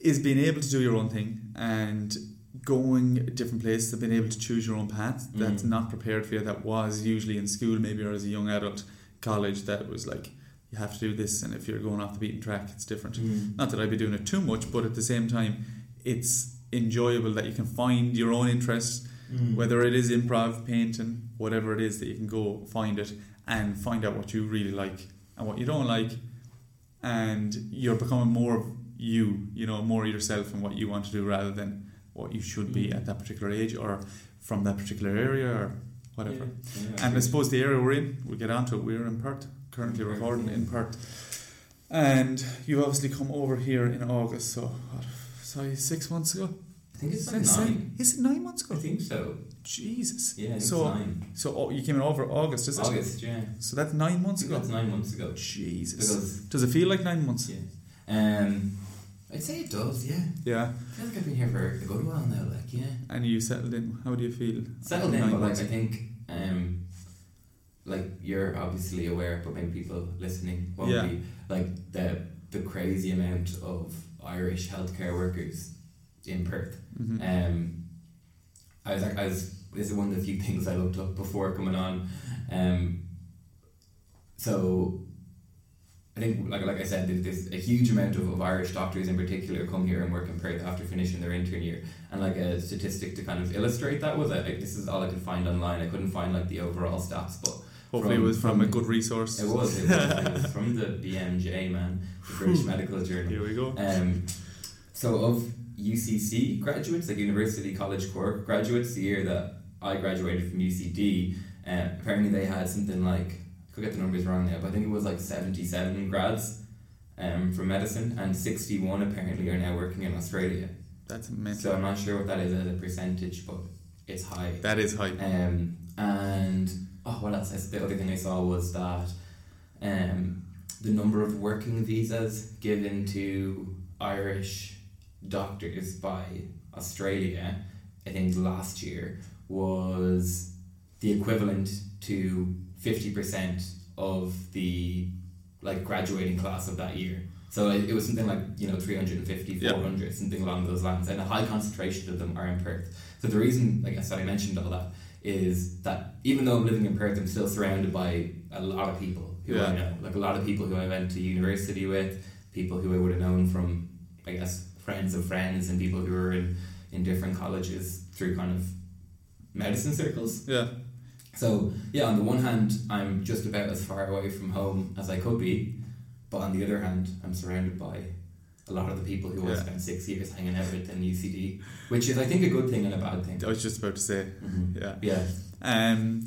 is 0.00 0.18
being 0.18 0.38
able 0.38 0.60
to 0.60 0.70
do 0.70 0.80
your 0.80 0.94
own 0.96 1.08
thing 1.08 1.40
and 1.56 2.16
going 2.64 3.14
different 3.34 3.62
places 3.62 3.92
and 3.92 4.00
being 4.00 4.12
able 4.12 4.28
to 4.28 4.38
choose 4.38 4.66
your 4.66 4.76
own 4.76 4.88
path 4.88 5.28
that's 5.34 5.62
Mm. 5.62 5.68
not 5.68 5.88
prepared 5.90 6.26
for 6.26 6.34
you, 6.34 6.40
that 6.40 6.64
was 6.64 7.04
usually 7.04 7.36
in 7.38 7.46
school, 7.46 7.78
maybe 7.78 8.02
or 8.02 8.12
as 8.12 8.24
a 8.24 8.28
young 8.28 8.48
adult, 8.48 8.84
college, 9.20 9.62
that 9.64 9.88
was 9.88 10.06
like, 10.06 10.30
you 10.70 10.78
have 10.78 10.92
to 10.94 11.00
do 11.00 11.14
this, 11.14 11.42
and 11.42 11.54
if 11.54 11.66
you're 11.66 11.78
going 11.78 12.00
off 12.00 12.12
the 12.14 12.18
beaten 12.20 12.40
track, 12.40 12.68
it's 12.72 12.84
different. 12.84 13.16
Mm. 13.18 13.56
Not 13.56 13.70
that 13.70 13.80
I'd 13.80 13.90
be 13.90 13.96
doing 13.96 14.12
it 14.14 14.26
too 14.26 14.40
much, 14.40 14.70
but 14.70 14.84
at 14.84 14.94
the 14.94 15.02
same 15.02 15.26
time, 15.28 15.64
it's 16.04 16.56
enjoyable 16.72 17.32
that 17.32 17.46
you 17.46 17.52
can 17.52 17.64
find 17.64 18.16
your 18.16 18.32
own 18.32 18.48
interests 18.48 19.06
Mm. 19.32 19.56
whether 19.56 19.82
it 19.82 19.94
is 19.94 20.10
improv, 20.10 20.64
painting, 20.64 21.28
whatever 21.36 21.74
it 21.74 21.82
is 21.82 21.98
that 22.00 22.06
you 22.06 22.14
can 22.14 22.26
go 22.26 22.64
find 22.66 22.98
it 22.98 23.12
and 23.46 23.76
find 23.78 24.04
out 24.06 24.16
what 24.16 24.32
you 24.32 24.44
really 24.44 24.70
like 24.70 25.06
and 25.36 25.46
what 25.46 25.58
you 25.58 25.66
don't 25.66 25.86
like, 25.86 26.12
and 27.02 27.54
you're 27.70 27.94
becoming 27.96 28.28
more 28.32 28.72
you, 28.98 29.46
you 29.54 29.66
know, 29.66 29.80
more 29.82 30.06
yourself 30.06 30.52
and 30.52 30.62
what 30.62 30.74
you 30.76 30.88
want 30.88 31.04
to 31.06 31.12
do 31.12 31.24
rather 31.24 31.50
than 31.52 31.90
what 32.12 32.32
you 32.34 32.40
should 32.40 32.72
be 32.72 32.88
Mm. 32.88 32.96
at 32.96 33.06
that 33.06 33.18
particular 33.18 33.50
age 33.52 33.74
or 33.76 34.00
from 34.40 34.64
that 34.64 34.76
particular 34.76 35.16
area 35.16 35.48
or 35.60 35.72
whatever. 36.16 36.46
Yeah, 36.46 36.82
yeah, 36.96 37.06
And 37.06 37.16
I 37.16 37.20
suppose 37.20 37.48
the 37.50 37.60
area 37.62 37.78
we're 37.80 37.92
in, 37.92 38.16
we'll 38.26 38.38
get 38.38 38.50
onto 38.50 38.74
it. 38.76 38.82
We're 38.84 39.06
in 39.06 39.20
Perth, 39.20 39.46
currently 39.70 40.04
recording 40.04 40.48
in 40.48 40.66
Perth, 40.66 40.96
and 41.90 42.44
you 42.66 42.80
obviously 42.80 43.08
come 43.08 43.30
over 43.30 43.56
here 43.56 43.86
in 43.86 44.02
August. 44.10 44.52
So, 44.52 44.62
what, 44.62 45.04
sorry, 45.42 45.76
six 45.76 46.10
months 46.10 46.34
ago. 46.34 46.48
I 46.94 46.98
think 46.98 47.12
it's 47.14 47.32
like 47.32 47.44
nine. 47.68 47.92
is 47.98 48.18
it 48.18 48.20
nine 48.22 48.42
months 48.42 48.62
ago? 48.64 48.74
I 48.74 48.78
think 48.78 49.00
so. 49.00 49.36
Jesus. 49.62 50.36
Yeah, 50.36 50.58
So- 50.58 50.88
nine. 50.92 51.26
So 51.34 51.54
oh, 51.56 51.70
you 51.70 51.82
came 51.82 51.94
in 51.94 52.02
over 52.02 52.24
August, 52.28 52.66
is 52.68 52.78
it? 52.80 52.84
August, 52.84 53.22
yeah. 53.22 53.42
So 53.60 53.76
that's 53.76 53.92
nine 53.92 54.20
months 54.22 54.42
ago. 54.42 54.56
that's 54.58 54.68
nine 54.68 54.90
months 54.90 55.14
ago. 55.14 55.30
Jesus. 55.36 55.98
Because 56.00 56.40
Does 56.52 56.62
it 56.64 56.70
feel 56.70 56.88
like 56.88 57.04
nine 57.04 57.24
months? 57.24 57.48
yeah, 57.48 57.58
Um, 58.08 58.72
I'd 59.32 59.42
say 59.42 59.60
it 59.60 59.70
does, 59.70 60.06
yeah. 60.08 60.24
Yeah. 60.44 60.72
I 60.72 60.94
feel 60.94 61.06
like 61.06 61.16
I've 61.18 61.24
been 61.24 61.36
here 61.36 61.48
for 61.48 61.66
a 61.68 61.78
good 61.78 62.06
while 62.06 62.24
now, 62.26 62.44
like, 62.50 62.72
yeah. 62.72 62.86
And 63.10 63.26
you 63.26 63.40
settled 63.40 63.74
in. 63.74 63.98
How 64.04 64.14
do 64.14 64.24
you 64.24 64.32
feel? 64.32 64.62
Settled 64.80 65.12
in, 65.14 65.30
but 65.30 65.40
like. 65.40 65.52
I 65.58 65.64
think, 65.64 66.02
um, 66.30 66.86
like, 67.84 68.06
you're 68.22 68.56
obviously 68.56 69.06
aware, 69.06 69.42
but 69.44 69.54
maybe 69.54 69.80
people 69.82 70.08
listening 70.18 70.72
won't 70.76 70.90
Yeah. 70.92 71.06
be, 71.06 71.22
like, 71.48 71.92
the, 71.92 72.22
the 72.50 72.60
crazy 72.60 73.10
amount 73.10 73.54
of 73.62 73.94
Irish 74.24 74.68
healthcare 74.70 75.12
workers 75.12 75.74
in 76.26 76.44
Perth. 76.44 76.80
Mhm. 76.98 77.20
Um, 77.22 77.84
I 78.86 78.94
was, 78.94 79.02
like, 79.02 79.18
I 79.18 79.26
was, 79.26 79.62
this 79.74 79.88
is 79.90 79.94
one 79.94 80.08
of 80.08 80.16
the 80.16 80.22
few 80.22 80.40
things 80.40 80.66
I 80.66 80.76
looked 80.76 80.98
up 80.98 81.14
before 81.16 81.54
coming 81.54 81.74
on. 81.74 82.08
Um, 82.50 83.02
so, 84.36 85.04
I 86.18 86.20
think, 86.20 86.50
like, 86.50 86.62
like 86.66 86.78
I 86.80 86.84
said, 86.84 87.08
there's, 87.24 87.50
a 87.52 87.56
huge 87.56 87.90
amount 87.90 88.16
of, 88.16 88.28
of 88.32 88.40
Irish 88.42 88.72
doctors 88.72 89.06
in 89.08 89.16
particular 89.16 89.66
come 89.66 89.86
here 89.86 90.02
and 90.02 90.12
work 90.12 90.28
in 90.28 90.38
Perth 90.40 90.62
after 90.64 90.84
finishing 90.84 91.20
their 91.20 91.32
intern 91.32 91.62
year. 91.62 91.82
And 92.10 92.20
like 92.20 92.36
a 92.36 92.60
statistic 92.60 93.14
to 93.16 93.22
kind 93.24 93.42
of 93.42 93.54
illustrate 93.54 94.00
that 94.00 94.18
was, 94.18 94.30
I, 94.32 94.38
I- 94.38 94.56
this 94.58 94.76
is 94.76 94.88
all 94.88 95.02
I 95.02 95.08
could 95.08 95.22
find 95.22 95.46
online. 95.46 95.80
I 95.80 95.86
couldn't 95.86 96.10
find 96.10 96.32
like 96.34 96.48
the 96.48 96.60
overall 96.60 96.98
stats, 97.00 97.40
but 97.42 97.54
Hopefully, 97.92 98.16
from- 98.16 98.24
it 98.24 98.26
was 98.26 98.40
from, 98.40 98.50
from- 98.58 98.60
a 98.62 98.66
good 98.66 98.86
resource. 98.86 99.40
it 99.40 99.48
was, 99.48 99.78
it 99.78 99.88
was, 99.88 100.26
it 100.26 100.32
was 100.32 100.46
from 100.52 100.74
the 100.74 100.86
BMJ, 100.86 101.70
man, 101.70 102.00
the 102.28 102.34
British 102.34 102.64
Medical 102.64 103.04
Journal. 103.04 103.30
Here 103.30 103.42
we 103.42 103.54
go. 103.54 103.74
Um, 103.78 104.26
so 104.92 105.24
of 105.24 105.36
UCC 105.78 106.60
graduates, 106.60 107.08
like 107.08 107.18
University 107.18 107.74
College 107.74 108.12
Cork 108.12 108.44
graduates, 108.44 108.94
the 108.94 109.02
year 109.02 109.24
that 109.24 109.54
I 109.80 109.96
graduated 109.96 110.50
from 110.50 110.58
UCD, 110.58 111.36
uh, 111.66 111.88
apparently 112.00 112.30
they 112.30 112.46
had 112.46 112.68
something 112.68 113.04
like 113.04 113.40
could 113.78 113.90
get 113.90 113.96
the 113.96 114.02
numbers 114.02 114.26
wrong 114.26 114.46
now, 114.46 114.58
but 114.60 114.68
I 114.68 114.70
think 114.72 114.84
it 114.84 114.90
was 114.90 115.04
like 115.04 115.20
seventy 115.20 115.64
seven 115.64 116.10
grads 116.10 116.62
um, 117.16 117.52
from 117.52 117.68
medicine, 117.68 118.18
and 118.18 118.36
sixty 118.36 118.78
one 118.78 119.02
apparently 119.02 119.48
are 119.50 119.58
now 119.58 119.76
working 119.76 120.02
in 120.02 120.14
Australia. 120.16 120.68
That's 121.06 121.30
mental. 121.30 121.62
So 121.62 121.72
I'm 121.74 121.82
not 121.82 121.96
sure 121.96 122.18
what 122.18 122.26
that 122.26 122.40
is 122.40 122.52
as 122.52 122.66
a 122.66 122.76
percentage, 122.76 123.46
but 123.46 123.56
it's 124.06 124.24
high. 124.24 124.52
that 124.62 124.78
is 124.78 124.96
high. 124.96 125.10
Um, 125.10 125.78
and 125.96 126.70
oh, 127.06 127.18
what 127.20 127.34
else? 127.34 127.50
The 127.50 127.84
other 127.84 127.96
thing 127.96 128.10
I 128.10 128.16
saw 128.16 128.42
was 128.42 128.72
that 128.72 129.08
um, 129.80 130.42
the 130.80 130.90
number 130.90 131.22
of 131.22 131.38
working 131.40 131.84
visas 131.84 132.52
given 132.60 133.06
to 133.06 133.76
Irish 134.00 134.78
doctors 135.26 135.96
by 135.96 136.24
Australia, 136.76 137.64
I 138.06 138.10
think 138.10 138.36
last 138.36 138.82
year 138.82 139.20
was 139.48 140.52
the 141.00 141.12
equivalent 141.12 141.70
to 142.02 142.54
fifty 142.88 143.10
percent 143.12 143.60
of 143.96 144.34
the 144.52 145.08
like 145.62 145.84
graduating 145.84 146.38
class 146.38 146.68
of 146.68 146.76
that 146.76 146.96
year. 146.96 147.22
So 147.50 147.70
it, 147.70 147.88
it 147.90 147.94
was 147.94 148.06
something 148.06 148.26
like 148.26 148.38
you 148.58 148.68
know 148.70 148.78
350, 148.78 149.52
Yeah. 149.54 149.72
400, 149.72 150.14
something 150.14 150.42
along 150.42 150.66
those 150.66 150.82
lines, 150.82 151.08
and 151.08 151.20
a 151.20 151.24
high 151.24 151.44
concentration 151.46 152.04
of 152.12 152.18
them 152.18 152.36
are 152.38 152.46
in 152.46 152.60
Perth. 152.60 152.86
So 153.20 153.28
the 153.28 153.38
reason, 153.38 153.84
I 153.86 153.90
guess, 153.90 154.08
that 154.10 154.18
I 154.18 154.24
mentioned 154.24 154.58
all 154.58 154.70
that 154.70 154.88
is 155.22 155.80
that 155.82 156.00
even 156.24 156.44
though 156.44 156.56
I'm 156.58 156.66
living 156.66 156.86
in 156.86 156.96
Perth, 156.96 157.18
I'm 157.18 157.26
still 157.26 157.48
surrounded 157.48 157.92
by 157.92 158.30
a 158.52 158.62
lot 158.62 158.88
of 158.90 159.00
people 159.00 159.26
who 159.46 159.54
I 159.54 159.58
Yeah. 159.58 159.72
know, 159.78 159.90
like 160.02 160.14
a 160.14 160.18
lot 160.26 160.36
of 160.36 160.44
people 160.46 160.66
who 160.66 160.76
I 160.76 160.86
went 160.86 161.10
to 161.14 161.20
university 161.20 161.84
with, 161.86 162.10
people 162.52 162.78
who 162.82 162.94
I 162.94 162.98
would 162.98 163.12
have 163.12 163.20
known 163.20 163.46
from, 163.48 163.88
I 164.26 164.32
guess, 164.38 164.52
friends 164.86 165.14
of 165.14 165.24
friends, 165.24 165.68
and 165.70 165.80
people 165.80 166.00
who 166.00 166.12
were 166.12 166.32
in 166.32 166.56
in 166.92 167.02
different 167.10 167.34
colleges 167.42 167.84
through 168.14 168.36
kind 168.40 168.52
of 168.56 168.62
medicine 169.54 169.94
circles. 169.94 170.46
Yeah. 170.48 170.68
So 171.38 171.72
yeah, 171.92 172.04
on 172.10 172.16
the 172.16 172.24
one 172.32 172.38
hand, 172.38 172.72
I'm 172.90 173.22
just 173.24 173.46
about 173.46 173.68
as 173.68 173.84
far 173.84 174.06
away 174.08 174.28
from 174.28 174.50
home 174.50 174.94
as 174.98 175.08
I 175.08 175.18
could 175.20 175.38
be, 175.38 175.74
but 176.30 176.38
on 176.38 176.50
the 176.58 176.64
other 176.64 176.80
hand, 176.80 177.08
I'm 177.22 177.32
surrounded 177.32 177.78
by 177.78 177.96
a 178.68 178.72
lot 178.72 178.90
of 178.90 178.98
the 178.98 179.04
people 179.04 179.30
who 179.30 179.50
I 179.50 179.54
spent 179.54 179.80
six 179.80 180.08
years 180.08 180.32
hanging 180.32 180.56
out 180.56 180.70
with 180.72 180.90
in 180.90 181.00
UCD, 181.02 181.60
which 181.90 182.08
is 182.08 182.18
I 182.18 182.24
think 182.24 182.42
a 182.42 182.48
good 182.48 182.68
thing 182.68 182.84
and 182.86 182.94
a 182.94 182.98
bad 182.98 183.24
thing. 183.24 183.42
I 183.44 183.48
was 183.48 183.62
just 183.62 183.78
about 183.78 183.94
to 183.94 184.00
say. 184.00 184.26
Mhm. 184.44 184.76
Yeah. 184.82 184.96
Yeah. 185.00 185.22
Um, 185.62 186.26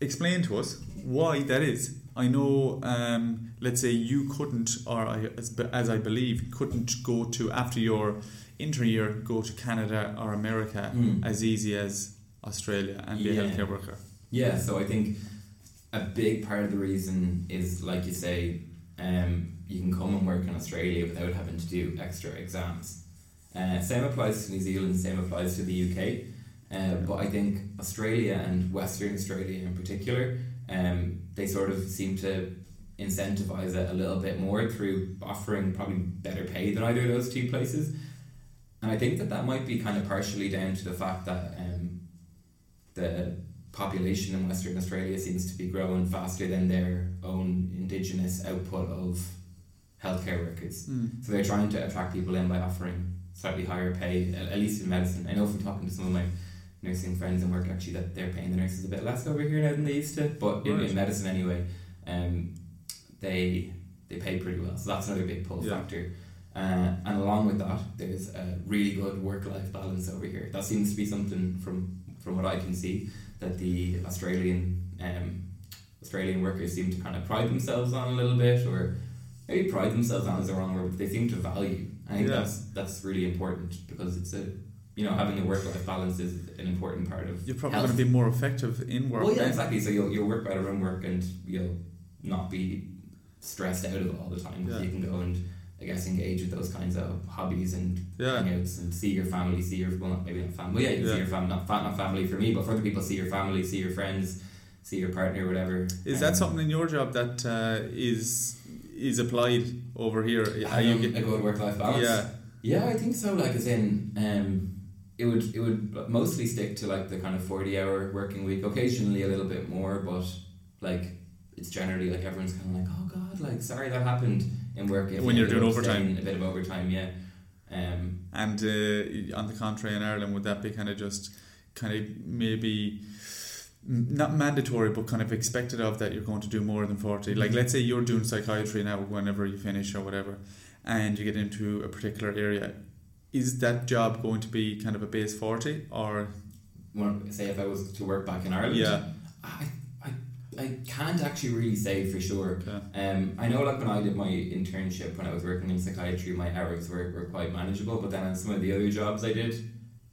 explain 0.00 0.42
to 0.44 0.56
us 0.56 0.78
why 1.04 1.42
that 1.42 1.62
is. 1.62 1.96
I 2.16 2.28
know, 2.28 2.80
um, 2.82 3.52
let's 3.60 3.80
say 3.80 3.90
you 3.90 4.28
couldn't, 4.28 4.70
or 4.86 5.06
I, 5.06 5.28
as, 5.38 5.58
as 5.72 5.88
I 5.88 5.98
believe, 5.98 6.48
couldn't 6.50 7.02
go 7.02 7.24
to, 7.24 7.50
after 7.52 7.78
your 7.80 8.20
inter 8.58 8.84
year, 8.84 9.12
go 9.12 9.42
to 9.42 9.52
Canada 9.52 10.14
or 10.18 10.32
America 10.32 10.92
Mm. 10.94 11.24
as 11.24 11.42
easy 11.42 11.76
as 11.76 12.11
Australia 12.44 13.02
and 13.06 13.18
be 13.18 13.36
a 13.38 13.42
healthcare 13.42 13.68
worker. 13.68 13.98
Yeah, 14.30 14.58
so 14.58 14.78
I 14.78 14.84
think 14.84 15.18
a 15.92 16.00
big 16.00 16.46
part 16.46 16.64
of 16.64 16.70
the 16.70 16.78
reason 16.78 17.46
is, 17.48 17.82
like 17.82 18.06
you 18.06 18.12
say, 18.12 18.62
um, 18.98 19.52
you 19.68 19.80
can 19.80 19.92
come 19.92 20.14
and 20.14 20.26
work 20.26 20.42
in 20.42 20.54
Australia 20.54 21.04
without 21.06 21.32
having 21.32 21.58
to 21.58 21.66
do 21.66 21.98
extra 22.00 22.30
exams. 22.30 23.04
Uh, 23.54 23.80
same 23.80 24.04
applies 24.04 24.46
to 24.46 24.52
New 24.52 24.60
Zealand, 24.60 24.98
same 24.98 25.18
applies 25.18 25.56
to 25.56 25.62
the 25.62 25.90
UK. 25.90 26.26
Uh, 26.74 26.94
but 27.06 27.16
I 27.16 27.26
think 27.26 27.58
Australia 27.78 28.34
and 28.34 28.72
Western 28.72 29.14
Australia 29.14 29.66
in 29.66 29.76
particular, 29.76 30.38
um, 30.70 31.20
they 31.34 31.46
sort 31.46 31.70
of 31.70 31.86
seem 31.88 32.16
to 32.18 32.56
incentivize 32.98 33.74
it 33.74 33.90
a 33.90 33.92
little 33.92 34.18
bit 34.18 34.40
more 34.40 34.70
through 34.70 35.16
offering 35.22 35.72
probably 35.72 35.96
better 35.96 36.44
pay 36.44 36.72
than 36.72 36.82
either 36.84 37.02
of 37.02 37.08
those 37.08 37.32
two 37.32 37.50
places. 37.50 37.94
And 38.80 38.90
I 38.90 38.96
think 38.96 39.18
that 39.18 39.28
that 39.30 39.44
might 39.44 39.66
be 39.66 39.78
kind 39.78 39.98
of 39.98 40.08
partially 40.08 40.48
down 40.48 40.74
to 40.76 40.84
the 40.84 40.94
fact 40.94 41.26
that 41.26 41.54
um, 41.58 41.81
the 42.94 43.36
population 43.72 44.34
in 44.34 44.48
Western 44.48 44.76
Australia 44.76 45.18
seems 45.18 45.50
to 45.50 45.56
be 45.56 45.68
growing 45.68 46.04
faster 46.06 46.46
than 46.46 46.68
their 46.68 47.08
own 47.22 47.70
indigenous 47.76 48.44
output 48.44 48.88
of 48.90 49.20
healthcare 50.02 50.38
workers. 50.46 50.88
Mm. 50.88 51.24
So 51.24 51.32
they're 51.32 51.44
trying 51.44 51.68
to 51.70 51.86
attract 51.86 52.12
people 52.12 52.34
in 52.34 52.48
by 52.48 52.58
offering 52.60 53.14
slightly 53.34 53.64
higher 53.64 53.94
pay, 53.94 54.34
at 54.34 54.52
at 54.52 54.58
least 54.58 54.82
in 54.82 54.88
medicine. 54.90 55.26
I 55.28 55.34
know 55.34 55.46
from 55.46 55.62
talking 55.62 55.88
to 55.88 55.94
some 55.94 56.06
of 56.06 56.12
my 56.12 56.24
nursing 56.82 57.16
friends 57.16 57.42
and 57.42 57.52
work 57.52 57.66
actually 57.70 57.94
that 57.94 58.14
they're 58.14 58.32
paying 58.32 58.50
the 58.50 58.56
nurses 58.56 58.84
a 58.84 58.88
bit 58.88 59.04
less 59.04 59.26
over 59.26 59.40
here 59.40 59.62
now 59.62 59.70
than 59.70 59.84
they 59.84 59.92
used 59.94 60.16
to. 60.16 60.24
But 60.28 60.66
in, 60.66 60.78
Right. 60.78 60.88
in 60.90 60.94
medicine 60.94 61.28
anyway, 61.28 61.64
um, 62.06 62.54
they 63.20 63.72
they 64.08 64.16
pay 64.18 64.38
pretty 64.38 64.58
well. 64.60 64.76
So 64.76 64.90
that's 64.90 65.08
another 65.08 65.24
big 65.26 65.46
pull 65.48 65.64
Yeah. 65.64 65.78
factor. 65.78 66.12
Uh, 66.54 66.96
and 67.06 67.16
along 67.22 67.46
with 67.46 67.58
that, 67.60 67.80
there's 67.96 68.28
a 68.34 68.58
really 68.66 68.94
good 68.94 69.22
work 69.22 69.46
life 69.46 69.72
balance 69.72 70.10
over 70.10 70.26
here. 70.26 70.50
That 70.52 70.64
seems 70.64 70.90
to 70.90 70.96
be 70.96 71.06
something 71.06 71.54
from 71.64 72.01
from 72.22 72.36
what 72.36 72.46
I 72.46 72.56
can 72.56 72.74
see 72.74 73.10
that 73.40 73.58
the 73.58 73.98
Australian 74.06 74.82
um, 75.00 75.42
Australian 76.02 76.42
workers 76.42 76.72
seem 76.74 76.90
to 76.90 77.00
kind 77.00 77.16
of 77.16 77.24
pride 77.24 77.48
themselves 77.48 77.92
on 77.92 78.08
a 78.08 78.12
little 78.12 78.36
bit, 78.36 78.66
or 78.66 78.96
maybe 79.48 79.70
pride 79.70 79.92
themselves 79.92 80.26
on 80.26 80.40
is 80.40 80.46
the 80.48 80.54
wrong 80.54 80.74
word, 80.74 80.90
but 80.90 80.98
they 80.98 81.08
seem 81.08 81.28
to 81.28 81.36
value. 81.36 81.86
I 82.08 82.14
think 82.16 82.28
Yeah. 82.28 82.36
that's 82.36 82.56
that's 82.72 83.04
really 83.04 83.24
important 83.32 83.74
because 83.88 84.16
it's 84.16 84.32
a 84.34 84.44
you 84.94 85.04
know 85.06 85.12
having 85.12 85.38
a 85.38 85.44
work 85.44 85.64
life 85.64 85.84
balance 85.86 86.18
is 86.20 86.32
an 86.58 86.66
important 86.66 87.08
part 87.08 87.28
of 87.28 87.46
You're 87.46 87.56
probably 87.56 87.76
health. 87.78 87.88
going 87.88 87.98
to 87.98 88.04
be 88.04 88.10
more 88.10 88.28
effective 88.28 88.88
in 88.88 89.08
work. 89.10 89.24
Well, 89.24 89.34
yeah, 89.36 89.44
exactly. 89.48 89.80
So 89.80 89.90
you'll, 89.90 90.10
you'll 90.12 90.28
work 90.28 90.44
better 90.44 90.68
in 90.70 90.80
work 90.80 91.04
and 91.04 91.22
you'll 91.46 91.76
not 92.22 92.50
be 92.50 92.88
stressed 93.40 93.84
out 93.86 93.94
of 93.96 94.06
it 94.06 94.20
all 94.20 94.28
the 94.28 94.40
time. 94.40 94.66
Yeah. 94.68 94.80
You 94.80 94.90
can 94.90 95.00
go 95.02 95.20
and, 95.20 95.36
I 95.82 95.86
guess, 95.86 96.06
engage 96.06 96.40
with 96.42 96.50
those 96.52 96.72
kinds 96.72 96.96
of 96.96 97.20
hobbies 97.28 97.74
and 97.74 97.98
Yeah. 98.18 98.42
hangouts 98.42 98.78
and 98.80 98.94
see 98.94 99.10
your 99.10 99.24
family, 99.24 99.60
see 99.60 99.76
your, 99.76 99.90
well, 99.98 100.10
not, 100.10 100.24
maybe 100.24 100.40
not 100.42 100.54
family, 100.54 100.74
well, 100.74 100.82
yeah, 100.84 100.98
you 100.98 101.04
Yeah. 101.06 101.12
see 101.12 101.18
your 101.18 101.26
family, 101.26 101.48
not, 101.48 101.68
not 101.68 101.96
family 101.96 102.24
for 102.26 102.36
me, 102.36 102.54
but 102.54 102.64
for 102.64 102.72
other 102.72 102.82
people, 102.82 103.02
see 103.02 103.16
your 103.16 103.26
family, 103.26 103.62
see 103.64 103.78
your 103.78 103.90
friends, 103.90 104.42
see 104.82 104.98
your 105.00 105.10
partner, 105.10 105.46
whatever. 105.46 105.88
Is 106.04 106.20
that 106.20 106.28
Um, 106.30 106.34
something 106.34 106.60
in 106.66 106.70
your 106.70 106.86
job 106.86 107.12
that 107.14 107.44
uh, 107.44 107.88
is 107.92 108.56
is 108.96 109.18
applied 109.18 109.64
over 109.96 110.22
here? 110.22 110.44
Are 110.70 110.80
you 110.80 110.94
get- 111.00 111.16
a 111.20 111.22
good 111.28 111.42
work 111.42 111.58
life 111.58 111.76
balance? 111.78 112.04
yeah, 112.06 112.28
Yeah, 112.62 112.84
I 112.92 112.94
think 112.94 113.16
so. 113.16 113.34
Like, 113.34 113.54
as 113.56 113.66
in, 113.66 114.12
um, 114.16 114.48
it 115.18 115.24
would 115.24 115.44
it 115.56 115.60
would 115.60 115.82
mostly 116.08 116.46
stick 116.46 116.76
to 116.76 116.86
like 116.86 117.08
the 117.08 117.18
kind 117.18 117.34
of 117.34 117.42
forty 117.42 117.72
hour 117.80 118.12
working 118.12 118.44
week. 118.44 118.64
Occasionally, 118.64 119.22
a 119.24 119.28
little 119.28 119.46
bit 119.56 119.68
more, 119.68 119.94
but 120.10 120.24
like 120.80 121.04
it's 121.56 121.70
generally 121.70 122.08
like 122.10 122.24
everyone's 122.24 122.52
kind 122.52 122.68
of 122.70 122.74
like, 122.80 122.88
oh 122.96 123.04
god, 123.16 123.40
like 123.40 123.60
sorry 123.62 123.88
that 123.90 124.02
happened 124.02 124.42
in 124.76 124.86
work. 124.86 125.10
If 125.10 125.22
When 125.22 125.36
you 125.36 125.42
you're 125.42 125.50
doing 125.50 125.64
overtime. 125.64 126.16
A 126.18 126.22
bit 126.22 126.36
of 126.36 126.42
overtime, 126.42 126.90
yeah. 126.90 127.10
Um, 127.70 128.20
and 128.32 128.58
uh, 128.62 129.36
on 129.38 129.46
the 129.46 129.54
contrary, 129.58 129.96
in 129.96 130.02
Ireland, 130.02 130.34
would 130.34 130.44
that 130.44 130.62
be 130.62 130.70
kind 130.70 130.88
of 130.88 130.96
just 130.98 131.30
kind 131.74 131.94
of 131.94 132.26
maybe 132.26 133.00
not 133.86 134.34
mandatory, 134.34 134.90
but 134.90 135.06
kind 135.06 135.22
of 135.22 135.32
expected 135.32 135.80
of 135.80 135.98
that 135.98 136.12
you're 136.12 136.22
going 136.22 136.40
to 136.42 136.48
do 136.48 136.60
more 136.60 136.86
than 136.86 136.96
forty? 136.96 137.34
Like, 137.34 137.50
Mhm. 137.50 137.54
let's 137.56 137.72
say 137.72 137.78
you're 137.78 138.02
doing 138.04 138.24
psychiatry 138.24 138.82
now, 138.84 138.98
whenever 139.00 139.46
you 139.46 139.56
finish 139.56 139.94
or 139.94 140.00
whatever, 140.02 140.38
and 140.84 141.18
you 141.18 141.24
get 141.24 141.36
into 141.36 141.82
a 141.82 141.88
particular 141.88 142.32
area. 142.32 142.74
Is 143.32 143.58
that 143.60 143.86
job 143.86 144.22
going 144.22 144.40
to 144.42 144.48
be 144.48 144.76
kind 144.76 144.94
of 144.94 145.02
a 145.02 145.06
base 145.06 145.34
forty, 145.38 145.86
or 145.90 146.28
when, 146.92 147.32
say 147.32 147.46
if 147.46 147.58
I 147.58 147.66
was 147.66 147.90
to 147.94 148.04
work 148.04 148.26
back 148.26 148.44
in 148.44 148.52
Ireland, 148.52 148.76
yeah, 148.76 149.04
I, 149.42 149.64
I, 150.58 150.78
can't 150.86 151.22
actually 151.22 151.54
really 151.54 151.76
say 151.76 152.10
for 152.10 152.20
sure. 152.20 152.62
okay. 152.62 153.08
Um, 153.08 153.36
I 153.38 153.48
know 153.48 153.62
like 153.62 153.78
when 153.78 153.88
I 153.88 154.02
did 154.02 154.16
my 154.16 154.26
internship 154.26 155.16
when 155.16 155.26
I 155.26 155.32
was 155.32 155.44
working 155.44 155.70
in 155.70 155.78
psychiatry, 155.78 156.32
my 156.32 156.54
hours 156.54 156.88
were, 156.90 157.12
were 157.14 157.24
quite 157.30 157.52
manageable. 157.52 158.00
But 158.00 158.10
then 158.10 158.24
on 158.24 158.34
some 158.34 158.52
of 158.52 158.60
the 158.60 158.72
other 158.72 158.90
jobs 158.90 159.24
I 159.24 159.32
did, 159.32 159.54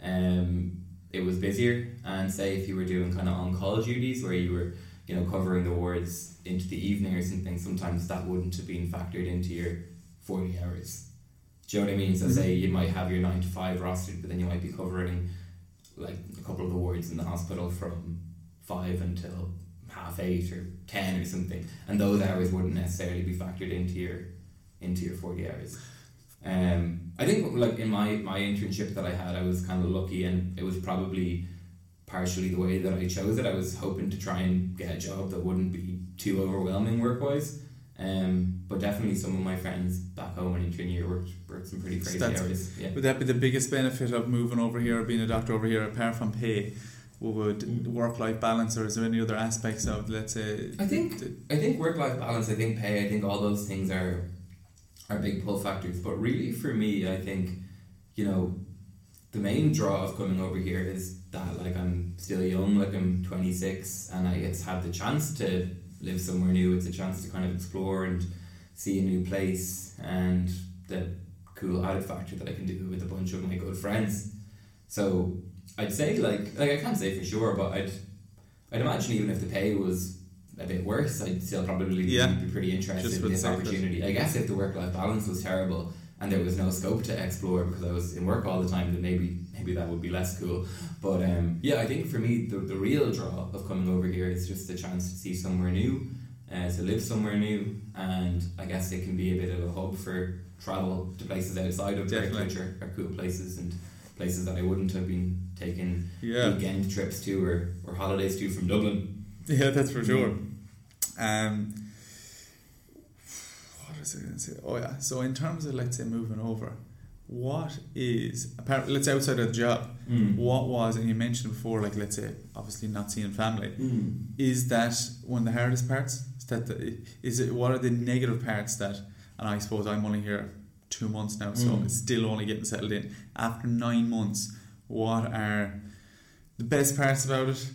um, 0.02 0.84
it 1.12 1.22
was 1.22 1.38
busier. 1.38 1.98
And 2.06 2.32
say 2.32 2.58
if 2.58 2.68
you 2.68 2.76
were 2.76 2.86
doing 2.86 3.14
kind 3.14 3.28
of 3.28 3.36
on 3.36 3.58
call 3.58 3.82
duties 3.82 4.24
where 4.24 4.34
you 4.34 4.54
were, 4.54 4.74
you 5.08 5.16
know, 5.16 5.30
covering 5.30 5.64
the 5.64 5.72
wards 5.72 6.38
into 6.46 6.68
the 6.68 6.88
evening 6.88 7.16
or 7.16 7.22
something, 7.22 7.58
sometimes 7.58 8.08
that 8.08 8.26
wouldn't 8.26 8.56
have 8.56 8.68
been 8.68 8.88
factored 8.88 9.28
into 9.28 9.50
your 9.50 9.78
40 10.22 10.58
hours. 10.64 11.10
Do 11.68 11.78
you 11.78 11.84
know 11.84 11.92
what 11.92 11.96
I 11.96 11.98
mean? 11.98 12.16
So, 12.16 12.30
say 12.30 12.54
you 12.54 12.70
might 12.70 12.90
have 12.90 13.12
your 13.12 13.20
9 13.22 13.42
to 13.42 13.48
5 13.48 13.80
rostered, 13.80 14.22
but 14.22 14.30
then 14.30 14.40
you 14.40 14.46
might 14.46 14.62
be 14.62 14.72
covering 14.72 15.30
like 15.98 16.18
a 16.40 16.42
couple 16.44 16.66
of 16.66 16.72
the 16.72 16.78
wards 16.78 17.12
in 17.12 17.18
the 17.18 17.24
hospital 17.24 17.70
from 17.70 18.20
5 18.64 19.02
until 19.02 19.52
half 20.00 20.20
8 20.20 20.52
or 20.54 20.66
10 20.88 21.22
or 21.22 21.26
something. 21.26 21.66
And 21.88 22.00
those 22.00 22.22
hours 22.22 22.52
wouldn't 22.52 22.74
necessarily 22.74 23.22
be 23.22 23.36
factored 23.36 23.72
into 23.72 23.94
your 23.94 24.20
into 24.82 25.04
your 25.04 25.16
40 25.16 25.50
hours. 25.50 25.78
Um, 26.46 27.12
I 27.20 27.26
think 27.26 27.54
like 27.58 27.80
in 27.80 27.90
my, 27.90 28.16
my 28.16 28.40
internship 28.40 28.96
that 28.96 29.06
I 29.06 29.12
had, 29.12 29.36
I 29.36 29.42
was 29.42 29.66
kind 29.66 29.84
of 29.84 29.92
lucky 29.92 30.24
and 30.24 30.58
it 30.58 30.64
was 30.64 30.78
probably 30.78 31.48
partially 32.06 32.50
the 32.50 32.60
way 32.60 32.80
that 32.80 32.94
I 32.94 33.08
chose 33.08 33.38
it. 33.38 33.46
I 33.46 33.54
was 33.54 33.78
hoping 33.78 34.10
to 34.10 34.18
try 34.18 34.40
and 34.40 34.78
get 34.78 34.96
a 34.96 34.98
job 34.98 35.32
that 35.32 35.44
wouldn't 35.44 35.74
be 35.74 36.00
too 36.18 36.42
overwhelming 36.42 37.02
work 37.02 37.22
wise. 37.22 37.62
Um, 38.00 38.62
but 38.70 38.80
definitely 38.80 39.16
some 39.16 39.34
of 39.36 39.42
my 39.42 39.58
friends 39.58 40.00
back 40.00 40.34
home 40.36 40.56
in 40.56 40.64
intern 40.64 40.88
year 40.88 41.06
worked, 41.06 41.32
worked 41.50 41.68
some 41.68 41.82
pretty 41.82 42.00
crazy 42.00 42.18
That's- 42.18 42.42
hours. 42.42 42.80
Yeah. 42.80 42.92
Would 42.92 43.04
that 43.04 43.20
be 43.20 43.26
the 43.26 43.34
biggest 43.34 43.70
benefit 43.70 44.14
of 44.14 44.30
moving 44.30 44.60
over 44.60 44.80
here, 44.80 45.04
being 45.04 45.20
a 45.20 45.28
doctor 45.28 45.52
over 45.54 45.68
here, 45.68 45.84
apart 45.84 46.16
from 46.16 46.32
pay? 46.32 46.76
Would 47.22 47.60
Mm. 47.60 47.88
work 47.88 48.18
life 48.18 48.40
balance, 48.40 48.78
or 48.78 48.86
is 48.86 48.96
there 48.96 49.04
any 49.04 49.20
other 49.20 49.36
aspects 49.36 49.86
of, 49.86 50.10
let's 50.10 50.34
say, 50.34 50.72
I 50.80 50.88
think- 50.88 51.20
the- 51.20 51.34
I 51.54 51.58
think 51.58 51.78
work 51.78 51.98
life 51.98 52.18
balance, 52.18 52.48
I 52.50 52.56
think 52.56 52.78
pay, 52.80 53.06
I 53.06 53.10
think 53.10 53.24
all 53.26 53.42
those 53.42 53.68
things 53.68 53.90
are 53.92 54.30
are 55.10 55.18
big 55.18 55.44
pull 55.44 55.60
factors. 55.60 56.00
But 56.00 56.22
really 56.22 56.52
for 56.52 56.72
me, 56.72 57.10
I 57.12 57.20
think, 57.20 57.50
you 58.16 58.26
know, 58.26 58.60
the 59.32 59.40
main 59.40 59.74
draw 59.74 60.04
of 60.06 60.16
coming 60.16 60.40
over 60.40 60.58
here 60.60 60.82
is 60.82 61.18
that 61.32 61.58
like 61.60 61.76
I'm 61.76 62.14
still 62.18 62.44
young, 62.44 62.78
like 62.78 62.94
I'm 62.94 63.24
twenty 63.24 63.52
six 63.52 64.10
and 64.14 64.28
I 64.28 64.36
it's 64.36 64.62
had 64.62 64.84
the 64.84 64.92
chance 64.92 65.34
to 65.40 65.68
live 66.02 66.22
somewhere 66.22 66.54
new, 66.54 66.76
it's 66.76 66.86
a 66.86 66.92
chance 66.92 67.24
to 67.24 67.30
kind 67.30 67.44
of 67.44 67.56
explore 67.56 68.06
and 68.06 68.24
see 68.76 69.00
a 69.00 69.04
new 69.04 69.26
place 69.26 69.96
and 70.02 70.48
the 70.88 71.08
cool 71.56 71.84
added 71.84 72.06
factor 72.06 72.36
that 72.38 72.48
I 72.48 72.54
can 72.54 72.66
do 72.68 72.88
with 72.90 73.02
a 73.02 73.06
bunch 73.08 73.34
of 73.34 73.44
my 73.48 73.58
good 73.58 73.76
friends. 73.76 74.30
So 74.88 75.42
I'd 75.80 75.94
say 75.94 76.18
like 76.18 76.42
like 76.58 76.72
I 76.72 76.78
can't 76.78 76.98
say 76.98 77.18
for 77.18 77.26
sure, 77.26 77.56
but 77.56 77.72
I'd 77.78 77.92
I'd 78.72 78.82
imagine 78.82 79.14
even 79.14 79.30
if 79.30 79.40
the 79.42 79.48
pay 79.48 79.74
was 79.76 80.18
a 80.60 80.66
bit 80.66 80.84
worse, 80.84 81.22
I'd 81.22 81.42
still 81.42 81.64
probably 81.64 82.04
Yeah. 82.04 82.28
be 82.28 82.52
pretty 82.52 82.72
interested 82.78 83.14
in 83.24 83.32
this 83.32 83.46
opportunity. 83.46 84.04
I 84.04 84.12
guess 84.12 84.36
if 84.36 84.48
the 84.48 84.56
work 84.56 84.76
life 84.76 84.94
balance 84.94 85.26
was 85.28 85.42
terrible 85.42 85.94
and 86.20 86.30
there 86.32 86.44
was 86.44 86.58
no 86.58 86.70
scope 86.70 87.04
to 87.04 87.14
explore 87.26 87.64
because 87.64 87.84
I 87.84 87.94
was 87.94 88.18
in 88.18 88.26
work 88.26 88.46
all 88.46 88.62
the 88.62 88.70
time, 88.70 88.92
then 88.94 89.02
maybe 89.02 89.28
maybe 89.58 89.74
that 89.76 89.88
would 89.88 90.02
be 90.02 90.10
less 90.10 90.40
cool. 90.40 90.66
But 91.02 91.24
um, 91.24 91.60
yeah, 91.62 91.80
I 91.84 91.86
think 91.86 92.08
for 92.08 92.20
me 92.20 92.46
the, 92.52 92.58
the 92.58 92.76
real 92.76 93.10
draw 93.12 93.50
of 93.54 93.68
coming 93.68 93.88
over 93.96 94.08
here 94.08 94.30
is 94.30 94.48
just 94.48 94.68
the 94.68 94.76
chance 94.76 95.10
to 95.12 95.16
see 95.18 95.34
somewhere 95.34 95.72
new, 95.72 96.08
uh, 96.54 96.70
to 96.70 96.82
live 96.82 97.02
somewhere 97.02 97.38
new, 97.38 97.80
and 97.96 98.44
I 98.58 98.66
guess 98.66 98.92
it 98.92 99.04
can 99.06 99.16
be 99.16 99.38
a 99.38 99.42
bit 99.42 99.52
of 99.58 99.64
a 99.68 99.72
hub 99.72 99.98
for 99.98 100.40
travel 100.62 101.14
to 101.18 101.24
places 101.26 101.58
outside 101.58 101.98
of 101.98 102.10
Definitely. 102.10 102.44
Which 102.48 102.58
are, 102.58 102.76
are 102.82 102.92
cool 102.98 103.08
places 103.16 103.58
and 103.60 103.74
places 104.18 104.44
that 104.46 104.58
I 104.58 104.62
wouldn't 104.62 104.92
have 104.92 105.08
been 105.08 105.49
taking 105.60 106.10
yeah, 106.22 106.54
weekend 106.54 106.90
trips 106.92 107.22
to 107.26 107.44
or, 107.46 107.74
or 107.86 107.94
holidays 107.96 108.38
to 108.40 108.50
from 108.50 108.68
Dublin. 108.68 109.26
yeah, 109.46 109.70
that's 109.72 109.92
for 109.92 110.04
sure. 110.04 110.38
Um, 111.20 111.74
what 113.86 114.00
was 114.00 114.16
I 114.16 114.20
going 114.22 114.34
to 114.34 114.40
say? 114.40 114.54
Oh 114.66 114.78
yeah. 114.78 114.98
So 115.00 115.22
in 115.22 115.34
terms 115.34 115.66
of 115.66 115.74
let's 115.74 115.98
say 115.98 116.04
moving 116.04 116.40
over, 116.40 116.74
what 117.28 117.78
is 117.96 118.56
apart? 118.58 118.88
Let's 118.88 119.06
say 119.06 119.14
outside 119.14 119.40
of 119.40 119.48
the 119.48 119.54
job. 119.54 119.90
What 120.36 120.68
was 120.68 120.96
and 120.96 121.08
you 121.08 121.14
mentioned 121.16 121.54
before, 121.54 121.82
like 121.82 121.96
let's 121.96 122.16
say 122.16 122.32
obviously 122.56 122.88
not 122.88 123.12
seeing 123.12 123.32
family. 123.32 123.70
Mm. 123.80 124.26
Is 124.38 124.68
that 124.70 124.96
one 125.24 125.48
of 125.48 125.54
the 125.54 125.60
hardest 125.60 125.88
parts? 125.88 126.24
Is 126.38 126.46
that 126.46 126.66
the, 126.66 126.98
is 127.22 127.40
it? 127.40 127.54
What 127.54 127.72
are 127.72 127.78
the 127.78 127.92
negative 127.92 128.44
parts 128.44 128.76
that? 128.78 128.96
And 129.38 129.48
I 129.48 129.58
suppose 129.60 129.86
I'm 129.88 130.04
only 130.06 130.22
here 130.22 130.52
two 130.90 131.08
months 131.08 131.40
now, 131.40 131.54
so 131.54 131.68
Mm. 131.68 131.86
it's 131.86 131.96
still 131.96 132.26
only 132.26 132.46
getting 132.46 132.66
settled 132.66 132.92
in. 132.92 133.16
After 133.36 133.68
nine 133.68 134.10
months, 134.10 134.52
what 134.90 135.26
are 135.34 135.80
the 136.58 136.66
best 136.66 136.98
parts 136.98 137.24
about 137.26 137.48
it? 137.50 137.70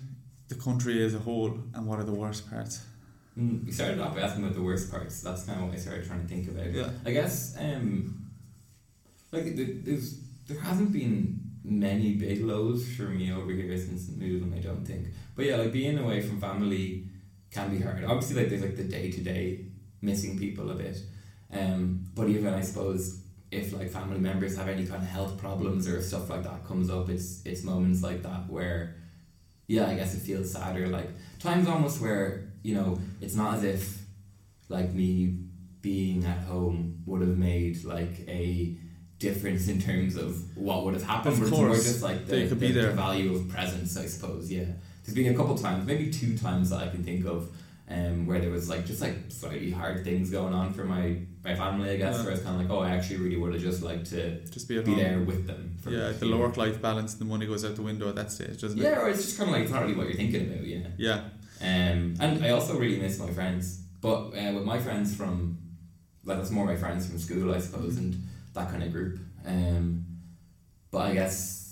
The 0.48 0.56
country 0.56 1.02
as 1.02 1.14
a 1.14 1.18
whole, 1.18 1.58
and 1.74 1.86
what 1.86 1.98
are 1.98 2.04
the 2.04 2.12
worst 2.12 2.50
parts? 2.50 2.84
Mm, 3.38 3.64
we 3.64 3.72
started 3.72 3.98
off 3.98 4.14
by 4.14 4.20
asking 4.20 4.44
about 4.44 4.54
the 4.54 4.62
worst 4.62 4.90
parts. 4.90 5.22
That's 5.22 5.44
kind 5.44 5.58
of 5.60 5.66
what 5.68 5.74
I 5.74 5.78
started 5.80 6.06
trying 6.06 6.20
to 6.22 6.28
think 6.28 6.48
about. 6.48 6.70
Yeah. 6.70 6.90
I 7.04 7.10
guess, 7.12 7.56
um, 7.58 8.30
like 9.32 9.56
there- 9.56 9.78
there's 9.82 10.20
there 10.46 10.60
hasn't 10.60 10.92
been 10.92 11.40
many 11.64 12.16
big 12.16 12.44
lows 12.44 12.86
for 12.94 13.04
me 13.08 13.32
over 13.32 13.50
here 13.50 13.76
since 13.78 14.10
moving. 14.10 14.52
I 14.54 14.60
don't 14.60 14.84
think, 14.86 15.06
but 15.34 15.46
yeah, 15.46 15.56
like 15.56 15.72
being 15.72 15.96
away 15.98 16.20
from 16.20 16.38
family 16.40 17.08
can 17.50 17.70
be 17.70 17.80
hard. 17.82 18.04
Obviously, 18.04 18.36
like 18.40 18.50
there's 18.50 18.62
like 18.62 18.76
the 18.76 18.84
day 18.84 19.10
to 19.10 19.20
day 19.22 19.64
missing 20.02 20.38
people 20.38 20.70
a 20.70 20.74
bit, 20.74 20.96
um, 21.50 22.04
but 22.14 22.28
even 22.28 22.52
I 22.52 22.60
suppose 22.60 23.23
if 23.54 23.72
like 23.72 23.90
family 23.90 24.18
members 24.18 24.56
have 24.56 24.68
any 24.68 24.86
kind 24.86 25.02
of 25.02 25.08
health 25.08 25.38
problems 25.38 25.88
or 25.88 26.02
stuff 26.02 26.28
like 26.30 26.42
that 26.42 26.64
comes 26.66 26.90
up, 26.90 27.08
it's 27.08 27.44
it's 27.44 27.62
moments 27.62 28.02
like 28.02 28.22
that 28.22 28.48
where, 28.48 28.96
yeah, 29.66 29.86
I 29.86 29.94
guess 29.94 30.14
it 30.14 30.20
feels 30.20 30.52
sadder. 30.52 30.88
Like 30.88 31.08
times 31.38 31.68
almost 31.68 32.00
where 32.00 32.52
you 32.62 32.74
know 32.74 32.98
it's 33.20 33.34
not 33.34 33.56
as 33.56 33.64
if 33.64 33.98
like 34.68 34.92
me 34.92 35.38
being 35.80 36.24
at 36.24 36.38
home 36.44 37.02
would 37.06 37.20
have 37.20 37.36
made 37.36 37.84
like 37.84 38.20
a 38.28 38.76
difference 39.18 39.68
in 39.68 39.80
terms 39.80 40.16
of 40.16 40.56
what 40.56 40.84
would 40.84 40.94
have 40.94 41.02
happened. 41.02 41.34
Of 41.34 41.40
but 41.40 41.48
it's 41.48 41.56
more 41.56 41.68
course, 41.68 41.84
just 41.84 42.02
like 42.02 42.26
the, 42.26 42.48
could 42.48 42.50
the, 42.50 42.56
be 42.56 42.72
there. 42.72 42.88
the 42.88 42.92
value 42.92 43.34
of 43.34 43.48
presence, 43.48 43.96
I 43.96 44.06
suppose. 44.06 44.50
Yeah, 44.50 44.64
there's 45.04 45.14
been 45.14 45.32
a 45.32 45.36
couple 45.36 45.56
times, 45.56 45.86
maybe 45.86 46.10
two 46.10 46.36
times 46.36 46.70
that 46.70 46.80
I 46.80 46.88
can 46.88 47.04
think 47.04 47.26
of, 47.26 47.50
um, 47.88 48.26
where 48.26 48.40
there 48.40 48.50
was 48.50 48.68
like 48.68 48.86
just 48.86 49.00
like 49.00 49.16
slightly 49.28 49.70
hard 49.70 50.04
things 50.04 50.30
going 50.30 50.54
on 50.54 50.72
for 50.72 50.84
my 50.84 51.18
my 51.44 51.54
family. 51.54 51.90
I 51.90 51.96
guess 51.96 52.16
Yeah. 52.16 52.24
where 52.24 52.32
it's 52.32 52.42
kind 52.42 52.56
of 52.56 52.62
like, 52.62 52.70
oh, 52.70 52.80
I 52.80 52.90
actually 52.96 53.18
really 53.18 53.36
would 53.36 53.52
have 53.52 53.62
just 53.62 53.82
liked 53.82 54.06
to 54.10 54.40
Just 54.46 54.68
be 54.68 54.80
be 54.80 54.94
there 54.94 55.20
with 55.20 55.46
them. 55.46 55.76
Yeah, 55.88 56.12
the 56.12 56.36
work 56.36 56.56
life 56.56 56.80
balance, 56.80 57.14
the 57.14 57.26
money 57.26 57.46
goes 57.46 57.64
out 57.64 57.76
the 57.76 57.82
window 57.82 58.08
at 58.08 58.14
that 58.14 58.32
stage, 58.32 58.60
doesn't 58.60 58.78
it? 58.78 58.82
Yeah, 58.82 59.00
or 59.02 59.08
it's 59.10 59.22
just 59.24 59.36
kind 59.38 59.50
of 59.50 59.54
like 59.54 59.64
it's 59.64 59.72
not 59.72 59.82
really 59.82 59.94
what 59.94 60.06
you're 60.06 60.16
thinking 60.16 60.50
about. 60.50 60.64
Yeah. 60.64 60.86
Yeah. 60.96 61.20
Um, 61.60 62.14
and 62.20 62.44
I 62.44 62.50
also 62.50 62.78
really 62.78 62.98
miss 62.98 63.18
my 63.18 63.30
friends. 63.30 63.82
But 64.00 64.32
uh, 64.36 64.52
with 64.54 64.64
my 64.64 64.78
friends 64.78 65.14
from, 65.14 65.58
like, 66.24 66.36
that's 66.38 66.50
more 66.50 66.66
my 66.66 66.76
friends 66.76 67.06
from 67.06 67.18
school, 67.18 67.54
I 67.54 67.58
suppose, 67.58 67.96
and 67.96 68.14
that 68.54 68.70
kind 68.70 68.82
of 68.82 68.92
group. 68.92 69.18
Um, 69.46 70.04
but 70.90 71.02
I 71.10 71.14
guess 71.14 71.63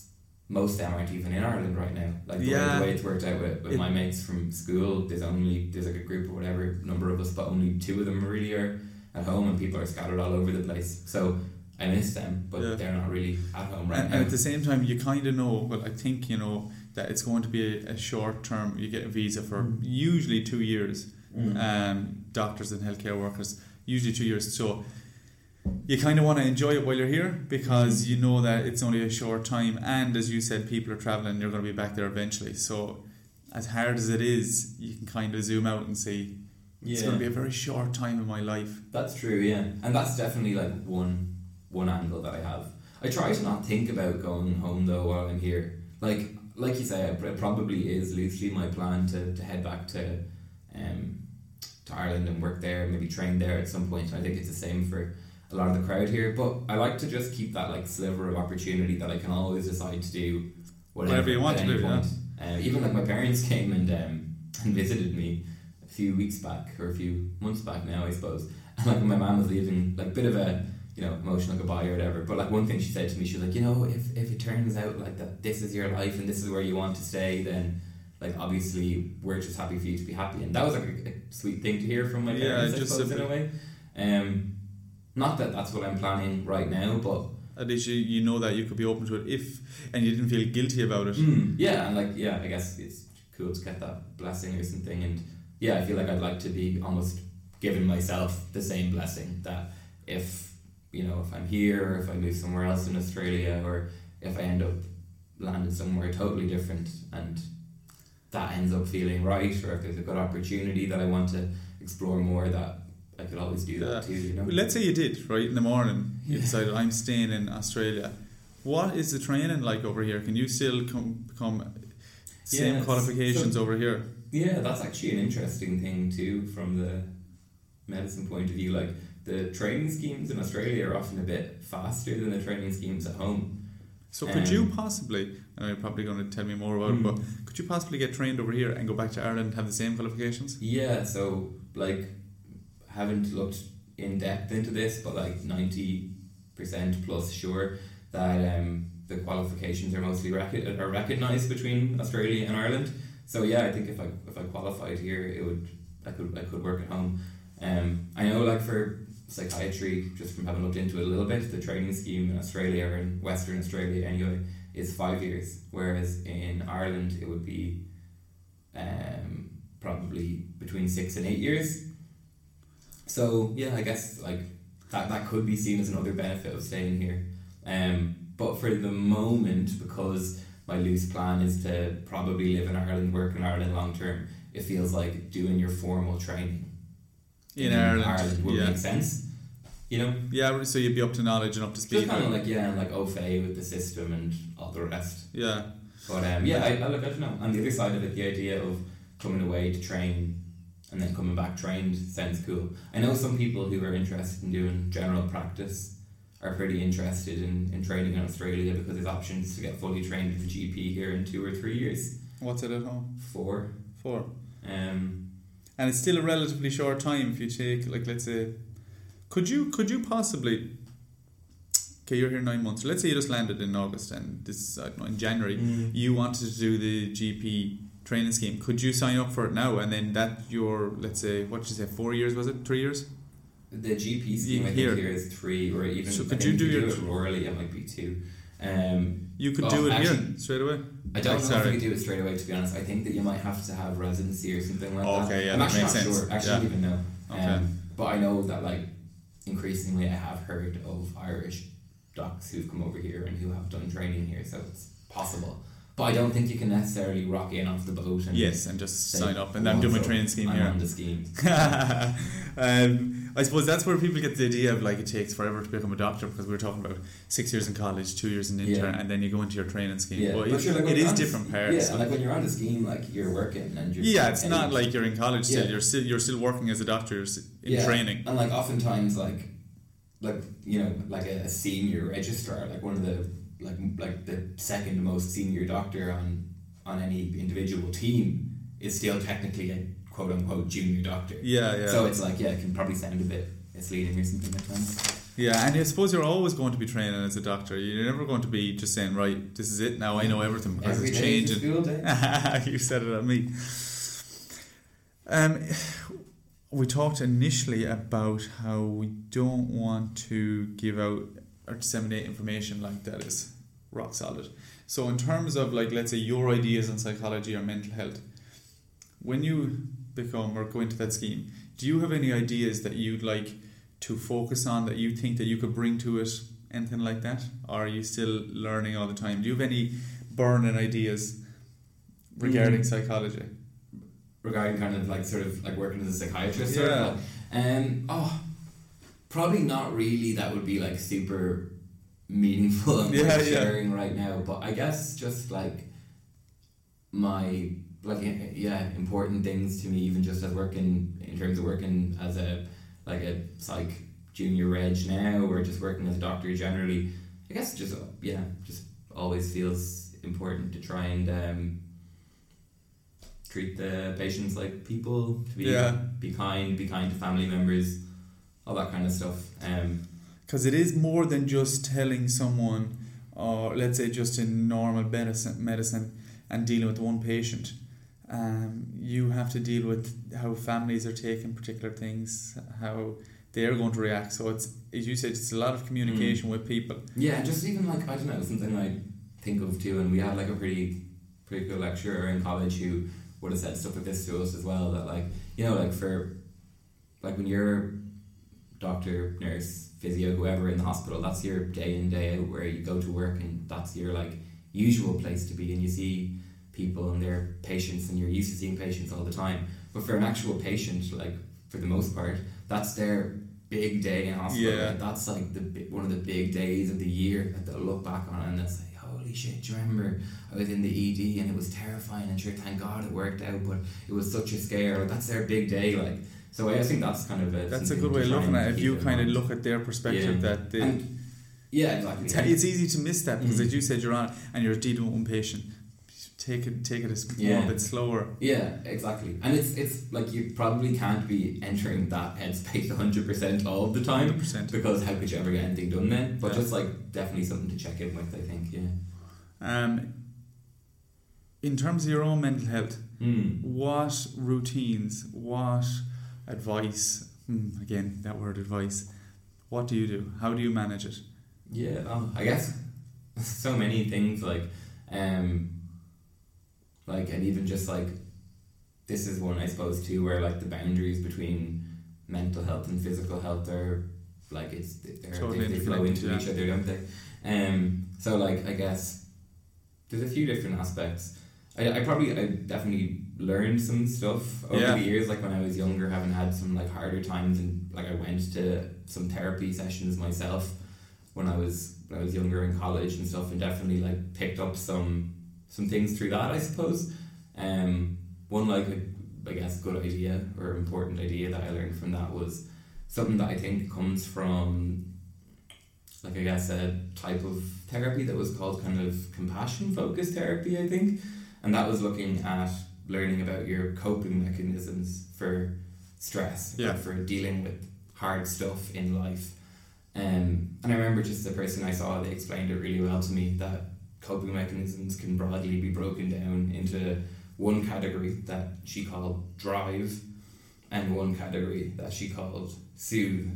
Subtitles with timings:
[0.52, 2.10] most of them aren't even in Ireland right now.
[2.26, 5.08] Like, the, way, the way it's worked out with, with It- my mates from school,
[5.08, 8.06] there's only, there's like a group or whatever, number of us, but only two of
[8.06, 8.80] them really are
[9.14, 11.02] at home, and people are scattered all over the place.
[11.06, 11.38] So
[11.80, 12.74] I miss them, but Yeah.
[12.76, 14.16] they're not really at home right and, now.
[14.16, 17.10] and at the same time, you kind of know, well, I think you know that
[17.10, 18.78] it's going to be a, a short term.
[18.78, 19.78] You get a visa for Mm.
[19.82, 21.06] usually two years.
[21.36, 21.56] Mm.
[21.68, 21.98] Um,
[22.32, 24.54] doctors and healthcare workers usually two years.
[24.56, 24.84] So
[25.86, 28.82] you kind of want to enjoy it while you're here because you know that it's
[28.82, 29.78] only a short time.
[29.84, 31.40] And as you said, people are traveling.
[31.40, 32.54] You're going to be back there eventually.
[32.54, 33.04] So
[33.52, 36.38] as hard as it is, you can kind of zoom out and see
[36.84, 38.80] it's going to be a very short time in my life.
[38.90, 41.36] That's true, yeah, and that's definitely like one
[41.70, 42.72] one angle that I have.
[43.02, 45.80] I try to not think about going home though while I'm here.
[46.00, 50.18] Like like you say, it probably is loosely my plan to, to head back to
[50.74, 51.18] um,
[51.86, 54.12] to Ireland and work there, maybe train there at some point.
[54.12, 55.14] I think it's the same for
[55.52, 56.32] a lot of the crowd here.
[56.36, 59.68] But I like to just keep that like sliver of opportunity that I can always
[59.68, 60.50] decide to do
[60.92, 62.06] whatever, Whatever you want to do, point.
[62.40, 65.46] Uh, even like my parents came and um, and visited me
[65.84, 68.50] a few weeks back or a few months back now, I suppose.
[68.78, 71.86] And like when my mom was leaving, like bit of a you know emotional goodbye
[71.86, 72.22] or whatever.
[72.22, 74.32] But like one thing she said to me, she was like, you know, if if
[74.32, 76.96] it turns out like that this is your life and this is where you want
[76.96, 77.80] to stay, then
[78.20, 80.42] like obviously we're just happy for you to be happy.
[80.42, 82.78] And that was like a, a sweet thing to hear from my Yeah, parents, I
[82.78, 83.50] just suppose, in a way.
[83.96, 84.51] Um,
[85.14, 87.26] not that that's what I'm planning right now, but
[87.60, 89.60] At least you, you know that you could be open to it if,
[89.92, 91.16] and you didn't feel guilty about it.
[91.16, 93.04] Mm, yeah, and like yeah, I guess it's
[93.36, 95.22] cool to get that blessing or something, and
[95.60, 97.20] yeah, I feel like I'd like to be almost
[97.60, 99.70] giving myself the same blessing that
[100.06, 100.52] if
[100.92, 103.88] you know, if I'm here or if I move somewhere else in Australia or
[104.20, 104.74] if I end up
[105.38, 107.40] landing somewhere totally different and
[108.30, 111.48] that ends up feeling right or if there's a good opportunity that I want to
[111.80, 112.78] explore more that
[113.18, 114.44] I could always do that too, you know.
[114.44, 116.20] Let's say you did right in the morning.
[116.26, 116.40] You Yeah.
[116.42, 118.12] decided I'm staying in Australia.
[118.64, 120.20] What is the training like over here?
[120.20, 121.56] Can you still come become
[122.44, 124.04] same qualifications So- over here?
[124.30, 127.02] Yeah, that's actually an interesting thing too from the
[127.86, 128.72] medicine point of view.
[128.72, 128.90] Like
[129.24, 133.16] the training schemes in Australia are often a bit faster than the training schemes at
[133.16, 133.58] home.
[134.10, 135.22] So could you Um, possibly?
[135.56, 137.02] I know you're probably going to tell me more about it, Mm.
[137.08, 139.66] but could you possibly get trained over here and go back to Ireland and have
[139.66, 140.56] the same qualifications?
[140.60, 142.08] Yeah, so like
[142.94, 143.58] haven't looked
[143.98, 146.14] in depth into this, but like ninety
[146.54, 147.78] percent plus sure
[148.12, 152.92] that um, the qualifications are mostly rec- are recognised between Australia and Ireland.
[153.26, 155.68] So yeah, I think if I if I qualified here, it would
[156.06, 157.20] I could I could work at home.
[157.60, 161.50] Um, I know like for psychiatry, just from having looked into it a little bit,
[161.50, 164.40] the training scheme in Australia or in Western Australia anyway
[164.74, 167.84] is five years, whereas in Ireland it would be
[168.74, 171.84] um, probably between six and eight years.
[173.06, 174.40] So yeah, I guess like
[174.90, 177.26] that that could be seen as another benefit of staying here.
[177.66, 183.12] Um, but for the moment, because my loose plan is to probably live in Ireland,
[183.12, 186.64] work in Ireland long term, it feels like doing your formal training
[187.56, 188.66] In Ireland, would yeah.
[188.66, 189.26] make sense.
[189.88, 191.96] You know, Yeah, so you'd be up to knowledge and up to speed.
[192.00, 195.26] just kind of like yeah, like au fait with the system and all the rest.
[195.34, 195.62] yeah,
[196.08, 197.38] But um, yeah, I, I look, I don't know.
[197.42, 198.78] On the other side of it, the idea of
[199.18, 200.41] coming away to train
[200.92, 202.68] and then coming back trained sounds cool.
[202.94, 205.96] I know some people who are interested in doing general practice
[206.42, 210.34] are pretty interested in, in training in Australia because there's options to get fully trained
[210.36, 212.18] as a GP here in two or three years.
[212.40, 213.72] what's it at home Four.
[214.02, 214.26] Four.
[214.68, 215.30] Um,
[215.78, 218.54] And it's still a relatively short time if you take like let's say,
[219.30, 220.70] could you could you possibly?
[222.04, 222.84] Okay, you're here nine months.
[222.84, 225.56] Let's say you just landed in August and this I don't know in January.
[226.02, 229.78] you wanted to do the GP training scheme, could you sign up for it now
[229.78, 232.80] and then that your let's say what did you say four years was it three
[232.80, 233.06] years?
[233.70, 234.94] the GP scheme I think Here.
[234.94, 237.82] here is three, or even So could you do your- it rurally, it might be
[237.84, 238.20] two.
[238.60, 240.78] Um, You could Oh, do it here straight away.
[241.14, 242.36] I don't Oh, know if you could do it straight away.
[242.36, 245.04] To be honest, I think that you might have to have residency or something like
[245.06, 245.24] that.
[245.26, 246.16] Okay, yeah, I'm that actually makes not sense.
[246.18, 246.30] sure.
[246.30, 246.56] Actually, Yeah.
[246.58, 246.98] don't even know.
[247.30, 247.40] Okay.
[247.44, 248.82] Um, but I know that like
[249.46, 251.64] increasingly, I have heard of Irish
[252.14, 255.64] docs who've come over here and who have done training here, so it's possible.
[255.94, 258.78] But I don't think you can necessarily rock in off the boat and Yes, and
[258.78, 260.66] just say, sign up and I'm doing my training scheme I'm here.
[260.66, 261.26] on the scheme.
[262.56, 265.68] um, I suppose that's where people get the idea of like it takes forever to
[265.68, 268.60] become a doctor because we were talking about six years in college, two years in
[268.60, 269.00] intern, Yeah.
[269.00, 270.20] and then you go into your training scheme.
[270.22, 271.74] Yeah, but but it, you're like, it is different parts.
[271.76, 274.44] Yeah, and like when you're on the scheme, like you're working and you're yeah, it's
[274.44, 275.64] not like you're in college still.
[275.64, 275.70] Yeah.
[275.72, 277.16] You're still you're still working as a doctor.
[277.16, 278.24] You're in Yeah, training.
[278.26, 279.48] And like oftentimes like
[280.20, 283.30] like you know, like a, a senior registrar, like one of the
[283.64, 286.48] like like the second most senior doctor on
[286.84, 291.36] on any individual team is still technically a quote unquote junior doctor.
[291.42, 294.52] Yeah, yeah, So it's like yeah, it can probably sound a bit misleading or something
[294.52, 295.14] like that.
[295.36, 295.66] yeah.
[295.66, 297.76] And I suppose you're always going to be training as a doctor.
[297.78, 299.98] You're never going to be just saying, right, this is it.
[299.98, 302.66] Now I know everything because Every it's day is a changing.
[302.72, 303.48] you said it on me.
[305.26, 305.64] Um,
[306.70, 311.24] we talked initially about how we don't want to give out
[311.66, 313.52] or disseminate information like that is
[313.92, 314.48] rock solid.
[314.86, 318.20] So, in terms of like, let's say your ideas on psychology or mental health,
[319.22, 319.78] when you
[320.14, 323.52] become or go into that scheme, do you have any ideas that you'd like
[324.00, 326.28] to focus on that you think that you could bring to it?
[326.70, 329.42] Anything like that, or are you still learning all the time?
[329.42, 329.92] Do you have any
[330.30, 331.38] burning ideas
[332.38, 332.86] regarding Mm.
[332.86, 333.42] psychology?
[334.42, 337.06] regarding kind of like sort of like working as a psychiatrist sort Yeah.
[337.12, 337.20] of
[337.52, 338.40] like, um oh
[339.32, 340.34] probably not really.
[340.36, 341.72] That would be like super
[342.28, 344.34] meaningful and Yeah, sharing right now.
[344.46, 345.78] But I guess just like
[347.10, 347.70] my
[348.04, 348.18] like
[348.54, 352.66] yeah important things to me even just as working in terms of working as a
[353.06, 353.92] like a psych
[354.32, 357.12] junior reg now or just working as a doctor generally
[357.50, 361.80] I guess just yeah just always feels important to try and um,
[363.48, 365.92] treat the patients like people to be Yeah.
[366.18, 367.98] be kind be kind to family members
[368.66, 370.02] all that kind of stuff um,
[370.46, 372.96] Because it is more than just telling someone,
[373.34, 376.18] or let's say just in normal medicine, medicine
[376.50, 377.72] and dealing with one patient.
[378.30, 383.16] Um, you have to deal with how families are taking particular things, how
[383.52, 384.32] they're going to react.
[384.32, 386.96] So it's, as you said, it's a lot of communication with people.
[387.16, 389.00] Yeah, and just even like I don't know something I
[389.42, 391.02] think of too, and we had like a pretty
[391.46, 393.08] pretty cool lecturer in college who
[393.42, 394.92] would have said stuff like this to us as well.
[394.92, 395.24] That like
[395.56, 396.36] you know like for
[397.20, 397.92] like when you're
[398.82, 401.22] doctor, nurse, physio, whoever in the hospital.
[401.22, 404.32] That's your day in day out where you go to work, and that's your like
[404.72, 406.40] usual place to be, and you see
[406.72, 409.66] people and their patients, and you're used to seeing patients all the time.
[409.94, 411.34] But for an actual patient, like
[411.70, 412.36] for the most part,
[412.68, 413.38] that's their
[413.70, 414.74] big day in hospital.
[414.74, 414.88] Yeah.
[414.88, 418.04] Like, that's like the one of the big days of the year that they'll look
[418.04, 419.62] back on, and they'll say, "Holy shit!
[419.62, 420.20] Do you remember
[420.52, 423.42] I was in the ED and it was terrifying, and sure, thank God it worked
[423.42, 423.78] out, but
[424.08, 426.18] it was such a scare." That's their big day, like.
[426.52, 428.74] So I think that's kind of a That's a good way of looking at it.
[428.74, 430.48] If you in kind of look at their perspective, Yeah.
[430.48, 431.18] that they, And-
[431.70, 432.26] yeah, exactly.
[432.26, 433.66] it's, it's easy to miss that because, Mhm.
[433.66, 435.64] as you said, you're on and you're dealing with patient.
[436.36, 437.66] Take it, take it a Yeah.
[437.68, 438.26] bit slower.
[438.40, 439.38] Yeah, exactly.
[439.42, 444.02] And it's it's like you probably can't be entering that headspace hundred percent all the
[444.04, 444.72] time Hundred percent.
[444.72, 446.38] because how could you ever get anything done then?
[446.40, 446.58] But Yeah.
[446.60, 448.34] just like definitely something to check in with.
[448.34, 448.72] I think.
[448.72, 448.88] Yeah.
[449.60, 449.92] Um,
[451.62, 453.62] in terms of your own mental health, Hmm.
[453.62, 455.84] what routines, what
[456.46, 457.28] advice?
[457.46, 459.10] Hmm, again, that word advice.
[459.68, 460.32] What do you do?
[460.40, 461.18] How do you manage it?
[461.70, 462.78] Yeah, um, I guess
[463.36, 464.62] so many things like,
[465.10, 465.70] um,
[467.06, 468.08] like and even just like,
[469.06, 471.86] this is one I suppose too where like the boundaries between
[472.28, 474.08] mental health and physical health are
[474.50, 477.00] like it's they're, Totally they, they flow into each other, don't they?
[477.44, 479.26] Um, so like I guess
[480.08, 481.38] there's a few different aspects.
[481.78, 484.94] I, I probably I definitely learned some stuff over Yeah.
[484.96, 485.28] the years.
[485.28, 488.52] Like when I was younger, having had some like harder times, and like I went
[488.54, 490.72] to some therapy sessions myself
[491.34, 494.58] when I was when I was younger in college and stuff, and definitely like picked
[494.58, 495.34] up some
[495.68, 496.50] some things through that.
[496.52, 497.12] I suppose.
[497.56, 498.18] Um,
[498.48, 498.86] one like
[499.46, 502.66] I guess good idea or important idea that I learned from that was
[503.08, 505.06] something that I think comes from
[506.22, 510.78] like I guess a type of therapy that was called kind of compassion focused therapy.
[510.78, 511.20] I think,
[511.62, 512.70] and that was looking at
[513.08, 515.76] learning about your coping mechanisms for
[516.18, 516.94] stress, Yeah.
[516.94, 519.52] for dealing with hard stuff in life.
[520.14, 523.32] Um, and I remember just the person I saw, they explained it really well to
[523.32, 523.90] me that
[524.20, 527.22] coping mechanisms can broadly be broken down into
[527.56, 530.20] one category that she called drive
[530.90, 533.50] and one category that she called soothe.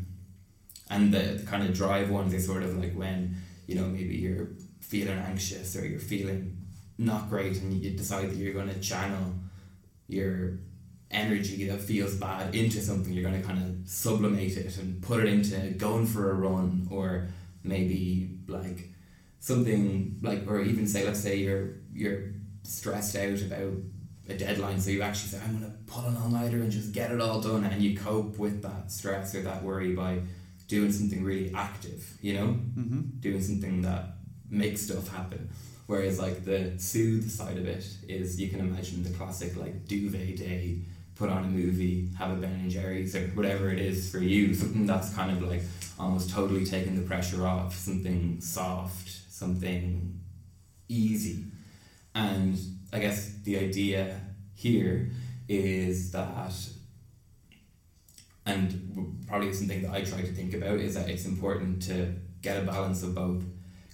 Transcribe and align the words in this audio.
And 0.90 1.12
the, 1.12 1.18
the 1.38 1.46
kind 1.46 1.62
of 1.68 1.74
drive 1.74 2.10
ones 2.10 2.32
is 2.32 2.46
sort 2.46 2.62
of 2.62 2.76
like 2.78 2.94
when, 2.94 3.36
you 3.66 3.74
know, 3.74 3.86
maybe 3.86 4.16
you're 4.16 4.48
feeling 4.80 5.18
anxious 5.18 5.76
or 5.76 5.86
you're 5.86 5.98
feeling 6.00 6.55
not 6.98 7.28
great 7.28 7.56
and 7.60 7.72
you 7.72 7.90
decide 7.90 8.30
that 8.30 8.36
you're 8.36 8.54
going 8.54 8.68
to 8.72 8.80
channel 8.80 9.34
your 10.08 10.58
energy 11.10 11.68
that 11.68 11.80
feels 11.80 12.14
bad 12.16 12.54
into 12.54 12.80
something 12.80 13.12
you're 13.12 13.28
going 13.28 13.40
to 13.40 13.46
kind 13.46 13.62
of 13.62 13.88
sublimate 13.88 14.56
it 14.56 14.76
and 14.78 15.00
put 15.02 15.20
it 15.20 15.28
into 15.28 15.56
going 15.78 16.06
for 16.06 16.30
a 16.30 16.34
run 16.34 16.86
or 16.90 17.28
maybe 17.62 18.30
like 18.48 18.88
something 19.38 20.16
like 20.22 20.42
or 20.48 20.60
even 20.62 20.86
say 20.86 21.04
let's 21.04 21.20
say 21.20 21.36
you're 21.36 21.74
you're 21.92 22.32
stressed 22.62 23.14
out 23.16 23.40
about 23.42 23.72
a 24.28 24.34
deadline 24.34 24.80
so 24.80 24.90
you 24.90 25.02
actually 25.02 25.28
say 25.30 25.40
I'm 25.44 25.58
going 25.58 25.70
to 25.70 25.76
pull 25.86 26.04
an 26.06 26.16
all-nighter 26.16 26.56
and 26.56 26.70
just 26.72 26.92
get 26.92 27.12
it 27.12 27.20
all 27.20 27.40
done 27.40 27.64
and 27.64 27.80
you 27.80 27.96
cope 27.96 28.38
with 28.38 28.62
that 28.62 28.90
stress 28.90 29.34
or 29.36 29.42
that 29.42 29.62
worry 29.62 29.94
by 29.94 30.20
doing 30.66 30.90
something 30.90 31.22
really 31.22 31.52
active 31.54 32.16
you 32.20 32.34
know 32.34 32.46
Mm-hmm. 32.76 33.00
doing 33.20 33.40
something 33.42 33.82
that 33.82 34.16
makes 34.50 34.82
stuff 34.82 35.08
happen. 35.08 35.48
Whereas 35.86 36.18
like 36.18 36.44
the 36.44 36.72
soothe 36.78 37.30
side 37.30 37.58
of 37.58 37.66
it 37.66 37.86
is 38.08 38.40
you 38.40 38.48
can 38.48 38.60
imagine 38.60 39.02
the 39.02 39.10
classic 39.10 39.56
like 39.56 39.86
duvet 39.86 40.36
day, 40.36 40.80
put 41.14 41.30
on 41.30 41.44
a 41.44 41.48
movie, 41.48 42.08
have 42.18 42.30
a 42.30 42.40
Ben 42.40 42.52
and 42.52 42.70
Jerry's 42.70 43.14
or 43.14 43.26
whatever 43.28 43.70
it 43.70 43.78
is 43.78 44.10
for 44.10 44.18
you, 44.18 44.54
something 44.54 44.86
that's 44.92 45.14
kind 45.14 45.30
of 45.36 45.48
like 45.48 45.62
almost 45.98 46.30
totally 46.30 46.64
taking 46.64 46.96
the 46.96 47.06
pressure 47.06 47.46
off, 47.46 47.74
something 47.74 48.40
soft, 48.40 49.08
something 49.30 50.20
easy. 50.88 51.44
And 52.14 52.58
I 52.92 52.98
guess 52.98 53.32
the 53.44 53.58
idea 53.58 54.20
here 54.54 55.10
is 55.48 56.10
that 56.12 56.52
and 58.46 59.24
probably 59.26 59.52
something 59.52 59.82
that 59.82 59.92
I 59.92 60.02
try 60.02 60.20
to 60.20 60.32
think 60.32 60.54
about 60.54 60.78
is 60.78 60.94
that 60.94 61.10
it's 61.10 61.26
important 61.26 61.82
to 61.82 62.14
get 62.42 62.62
a 62.62 62.62
balance 62.62 63.02
of 63.02 63.14
both. 63.14 63.42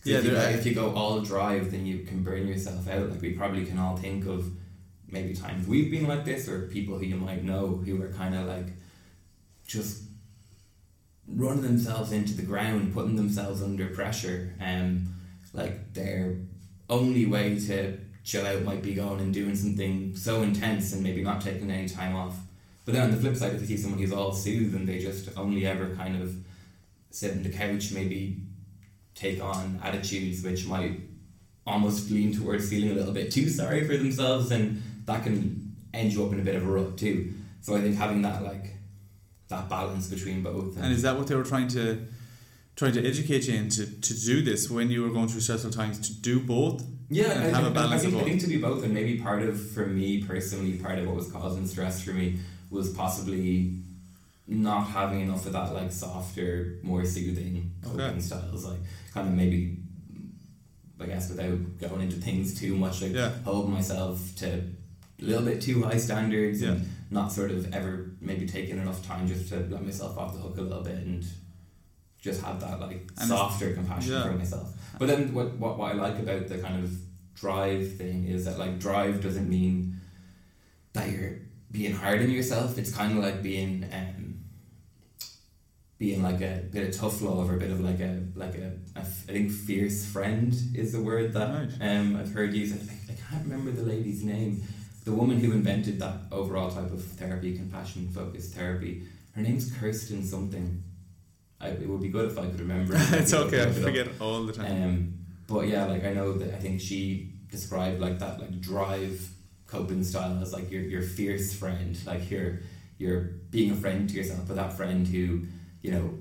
Yeah, 0.04 0.18
if, 0.18 0.24
you, 0.24 0.30
go- 0.32 0.40
if 0.48 0.66
you 0.66 0.74
go 0.74 0.92
all 0.94 1.20
drive, 1.20 1.70
then 1.70 1.86
you 1.86 2.00
can 2.04 2.22
burn 2.22 2.46
yourself 2.48 2.88
out. 2.88 3.10
Like 3.10 3.22
we 3.22 3.32
probably 3.32 3.64
can 3.64 3.78
all 3.78 3.96
think 3.96 4.26
of 4.26 4.50
maybe 5.08 5.34
times 5.34 5.66
we've 5.68 5.90
been 5.90 6.08
like 6.08 6.24
this, 6.24 6.48
or 6.48 6.62
people 6.68 6.98
who 6.98 7.04
you 7.04 7.16
might 7.16 7.44
know 7.44 7.66
who 7.84 8.02
are 8.02 8.08
kind 8.08 8.34
of 8.34 8.46
like 8.46 8.66
just 9.66 10.02
running 11.28 11.62
themselves 11.62 12.12
into 12.12 12.34
the 12.34 12.42
ground, 12.42 12.92
putting 12.92 13.16
themselves 13.16 13.62
under 13.62 13.86
pressure, 13.88 14.54
and 14.60 15.06
like 15.52 15.92
their 15.94 16.36
only 16.90 17.26
way 17.26 17.58
to 17.58 17.98
chill 18.24 18.46
out 18.46 18.62
might 18.62 18.82
be 18.82 18.94
going 18.94 19.20
and 19.20 19.34
doing 19.34 19.54
something 19.54 20.14
so 20.16 20.42
intense 20.42 20.92
and 20.92 21.02
maybe 21.02 21.22
not 21.22 21.40
taking 21.40 21.70
any 21.70 21.88
time 21.88 22.14
off. 22.14 22.36
But 22.84 22.94
then 22.94 23.04
on 23.04 23.10
the 23.12 23.16
flip 23.16 23.36
side, 23.36 23.54
if 23.54 23.60
you 23.60 23.66
see 23.66 23.76
someone 23.76 24.00
who's 24.00 24.12
all 24.12 24.32
soothed 24.32 24.74
and 24.74 24.88
they 24.88 24.98
just 24.98 25.28
only 25.36 25.66
ever 25.66 25.94
kind 25.94 26.20
of 26.20 26.34
sit 27.10 27.32
on 27.32 27.42
the 27.42 27.50
couch, 27.50 27.92
maybe 27.92 28.40
take 29.22 29.42
on 29.42 29.80
attitudes 29.82 30.42
which 30.42 30.66
might 30.66 31.00
almost 31.66 32.10
lean 32.10 32.34
towards 32.36 32.68
feeling 32.68 32.90
a 32.90 32.94
little 32.94 33.12
bit 33.12 33.30
too 33.30 33.48
sorry 33.48 33.86
for 33.86 33.96
themselves, 33.96 34.50
and 34.50 34.82
that 35.06 35.22
can 35.22 35.74
end 35.94 36.12
you 36.12 36.26
up 36.26 36.32
in 36.32 36.40
a 36.40 36.42
bit 36.42 36.56
of 36.56 36.66
a 36.66 36.70
rut 36.70 36.98
too. 36.98 37.32
So 37.60 37.76
I 37.76 37.80
think 37.80 37.96
having 37.96 38.22
that 38.22 38.42
like 38.42 38.66
that 39.48 39.68
balance 39.68 40.08
between 40.08 40.42
both. 40.42 40.76
And 40.76 40.92
is 40.92 41.02
that 41.02 41.16
what 41.16 41.26
they 41.28 41.36
were 41.36 41.44
trying 41.44 41.68
to 41.68 42.04
trying 42.74 42.94
to 42.94 43.06
educate 43.06 43.46
you 43.46 43.54
into 43.54 43.86
to, 44.00 44.14
do 44.24 44.42
this 44.42 44.70
when 44.70 44.90
you 44.90 45.02
were 45.02 45.10
going 45.10 45.28
through 45.28 45.40
stressful 45.40 45.70
times 45.70 45.98
to 46.08 46.20
do 46.20 46.40
both? 46.40 46.82
Yeah, 47.10 47.30
and 47.32 47.54
I, 47.54 47.60
have 47.60 47.66
a 47.66 47.70
I- 47.70 47.72
balance 47.80 48.02
I 48.02 48.06
think, 48.06 48.22
I 48.22 48.24
think 48.24 48.40
to 48.40 48.46
do 48.46 48.60
both, 48.60 48.82
and 48.82 48.94
maybe 48.94 49.18
part 49.20 49.42
of, 49.42 49.70
for 49.72 49.86
me 49.86 50.24
personally, 50.24 50.78
part 50.78 50.98
of 50.98 51.06
what 51.06 51.14
was 51.14 51.30
causing 51.30 51.66
stress 51.66 52.02
for 52.02 52.12
me 52.12 52.38
was 52.70 52.90
possibly 52.94 53.74
not 54.46 54.88
having 54.88 55.20
enough 55.20 55.46
of 55.46 55.52
that 55.52 55.72
like 55.72 55.92
softer, 55.92 56.78
more 56.82 57.04
soothing 57.04 57.72
coping 57.82 58.00
Okay. 58.00 58.20
styles. 58.20 58.64
Like 58.64 58.80
kind 59.14 59.28
of 59.28 59.34
maybe, 59.34 59.78
I 61.00 61.06
guess, 61.06 61.30
without 61.30 61.78
going 61.78 62.02
into 62.02 62.16
things 62.16 62.58
too 62.58 62.76
much, 62.76 63.02
like 63.02 63.12
Yeah. 63.12 63.30
holding 63.44 63.72
myself 63.72 64.34
to 64.36 64.48
a 65.20 65.24
little 65.24 65.44
bit 65.44 65.60
too 65.60 65.82
high 65.82 65.96
standards 65.98 66.60
Yeah. 66.62 66.72
and 66.72 66.88
not 67.10 67.30
sort 67.32 67.50
of 67.50 67.72
ever 67.72 68.10
maybe 68.20 68.46
taking 68.46 68.78
enough 68.78 69.04
time 69.06 69.26
just 69.28 69.48
to 69.50 69.56
let 69.70 69.84
myself 69.84 70.16
off 70.18 70.34
the 70.34 70.40
hook 70.40 70.58
a 70.58 70.62
little 70.62 70.82
bit 70.82 70.98
and 71.06 71.24
just 72.20 72.40
have 72.42 72.60
that 72.60 72.80
like 72.80 73.10
And 73.18 73.28
softer 73.28 73.72
compassion 73.74 74.12
yeah. 74.12 74.24
for 74.24 74.32
myself. 74.32 74.72
But 74.98 75.06
then 75.08 75.32
what, 75.34 75.52
what 75.58 75.78
what 75.78 75.92
I 75.92 75.94
like 75.94 76.18
about 76.18 76.48
the 76.48 76.58
kind 76.58 76.82
of 76.82 76.90
drive 77.34 77.94
thing 77.96 78.26
is 78.26 78.44
that 78.44 78.58
like 78.58 78.78
drive 78.78 79.20
doesn't 79.22 79.48
mean 79.48 80.00
that 80.94 81.10
you're 81.10 81.38
being 81.70 81.92
hard 81.94 82.20
on 82.20 82.30
yourself. 82.30 82.76
It's 82.78 82.92
kind 82.94 83.16
of 83.16 83.24
like 83.24 83.42
being 83.42 83.84
um, 83.92 84.21
being 86.02 86.20
like 86.20 86.40
a 86.40 86.64
bit 86.72 86.88
of 86.88 87.00
tough 87.00 87.22
love 87.22 87.48
or 87.48 87.54
a 87.54 87.58
bit 87.60 87.70
of 87.70 87.78
like 87.80 88.00
a 88.00 88.20
like 88.34 88.56
a, 88.56 88.72
a 88.96 89.00
I 89.02 89.32
think 89.34 89.52
fierce 89.52 90.04
friend 90.04 90.52
is 90.74 90.90
the 90.90 91.00
word 91.00 91.32
that 91.34 91.48
Right. 91.80 91.96
um, 91.96 92.16
I've 92.16 92.32
heard 92.32 92.52
used. 92.52 92.74
I, 92.74 93.12
I 93.12 93.14
can't 93.14 93.44
remember 93.44 93.70
the 93.70 93.84
lady's 93.84 94.24
name. 94.24 94.64
The 95.04 95.12
woman 95.12 95.38
who 95.38 95.52
invented 95.52 96.00
that 96.00 96.16
overall 96.32 96.70
type 96.72 96.90
of 96.92 97.04
therapy, 97.04 97.56
compassion 97.56 98.08
focused 98.08 98.52
therapy. 98.52 99.02
Her 99.36 99.42
name's 99.42 99.70
Kirsten 99.76 100.24
something. 100.24 100.82
I, 101.60 101.68
it 101.68 101.88
would 101.88 102.02
be 102.02 102.08
good 102.08 102.32
if 102.32 102.36
I 102.36 102.46
could 102.46 102.58
remember. 102.58 102.94
it's 102.98 103.32
okay. 103.32 103.60
I 103.62 103.66
look 103.66 103.76
it 103.76 103.78
up. 103.78 103.84
forget 103.84 104.08
all 104.20 104.42
the 104.42 104.52
time. 104.52 104.82
Um, 104.82 105.14
but 105.46 105.68
yeah, 105.68 105.84
like 105.86 106.04
I 106.04 106.12
know 106.14 106.32
that 106.32 106.52
I 106.52 106.58
think 106.58 106.80
she 106.80 107.34
described 107.48 108.00
like 108.00 108.18
that 108.18 108.40
like 108.40 108.60
drive 108.60 109.24
coping 109.68 110.02
style 110.02 110.42
as 110.42 110.52
like 110.52 110.68
your 110.68 110.82
your 110.82 111.02
fierce 111.02 111.54
friend, 111.54 111.96
like 112.04 112.28
you're 112.28 112.58
you're 112.98 113.20
being 113.50 113.70
a 113.70 113.76
friend 113.76 114.08
to 114.08 114.16
yourself, 114.16 114.40
but 114.48 114.56
that 114.56 114.72
friend 114.72 115.06
who 115.06 115.42
you 115.82 115.90
know 115.92 116.14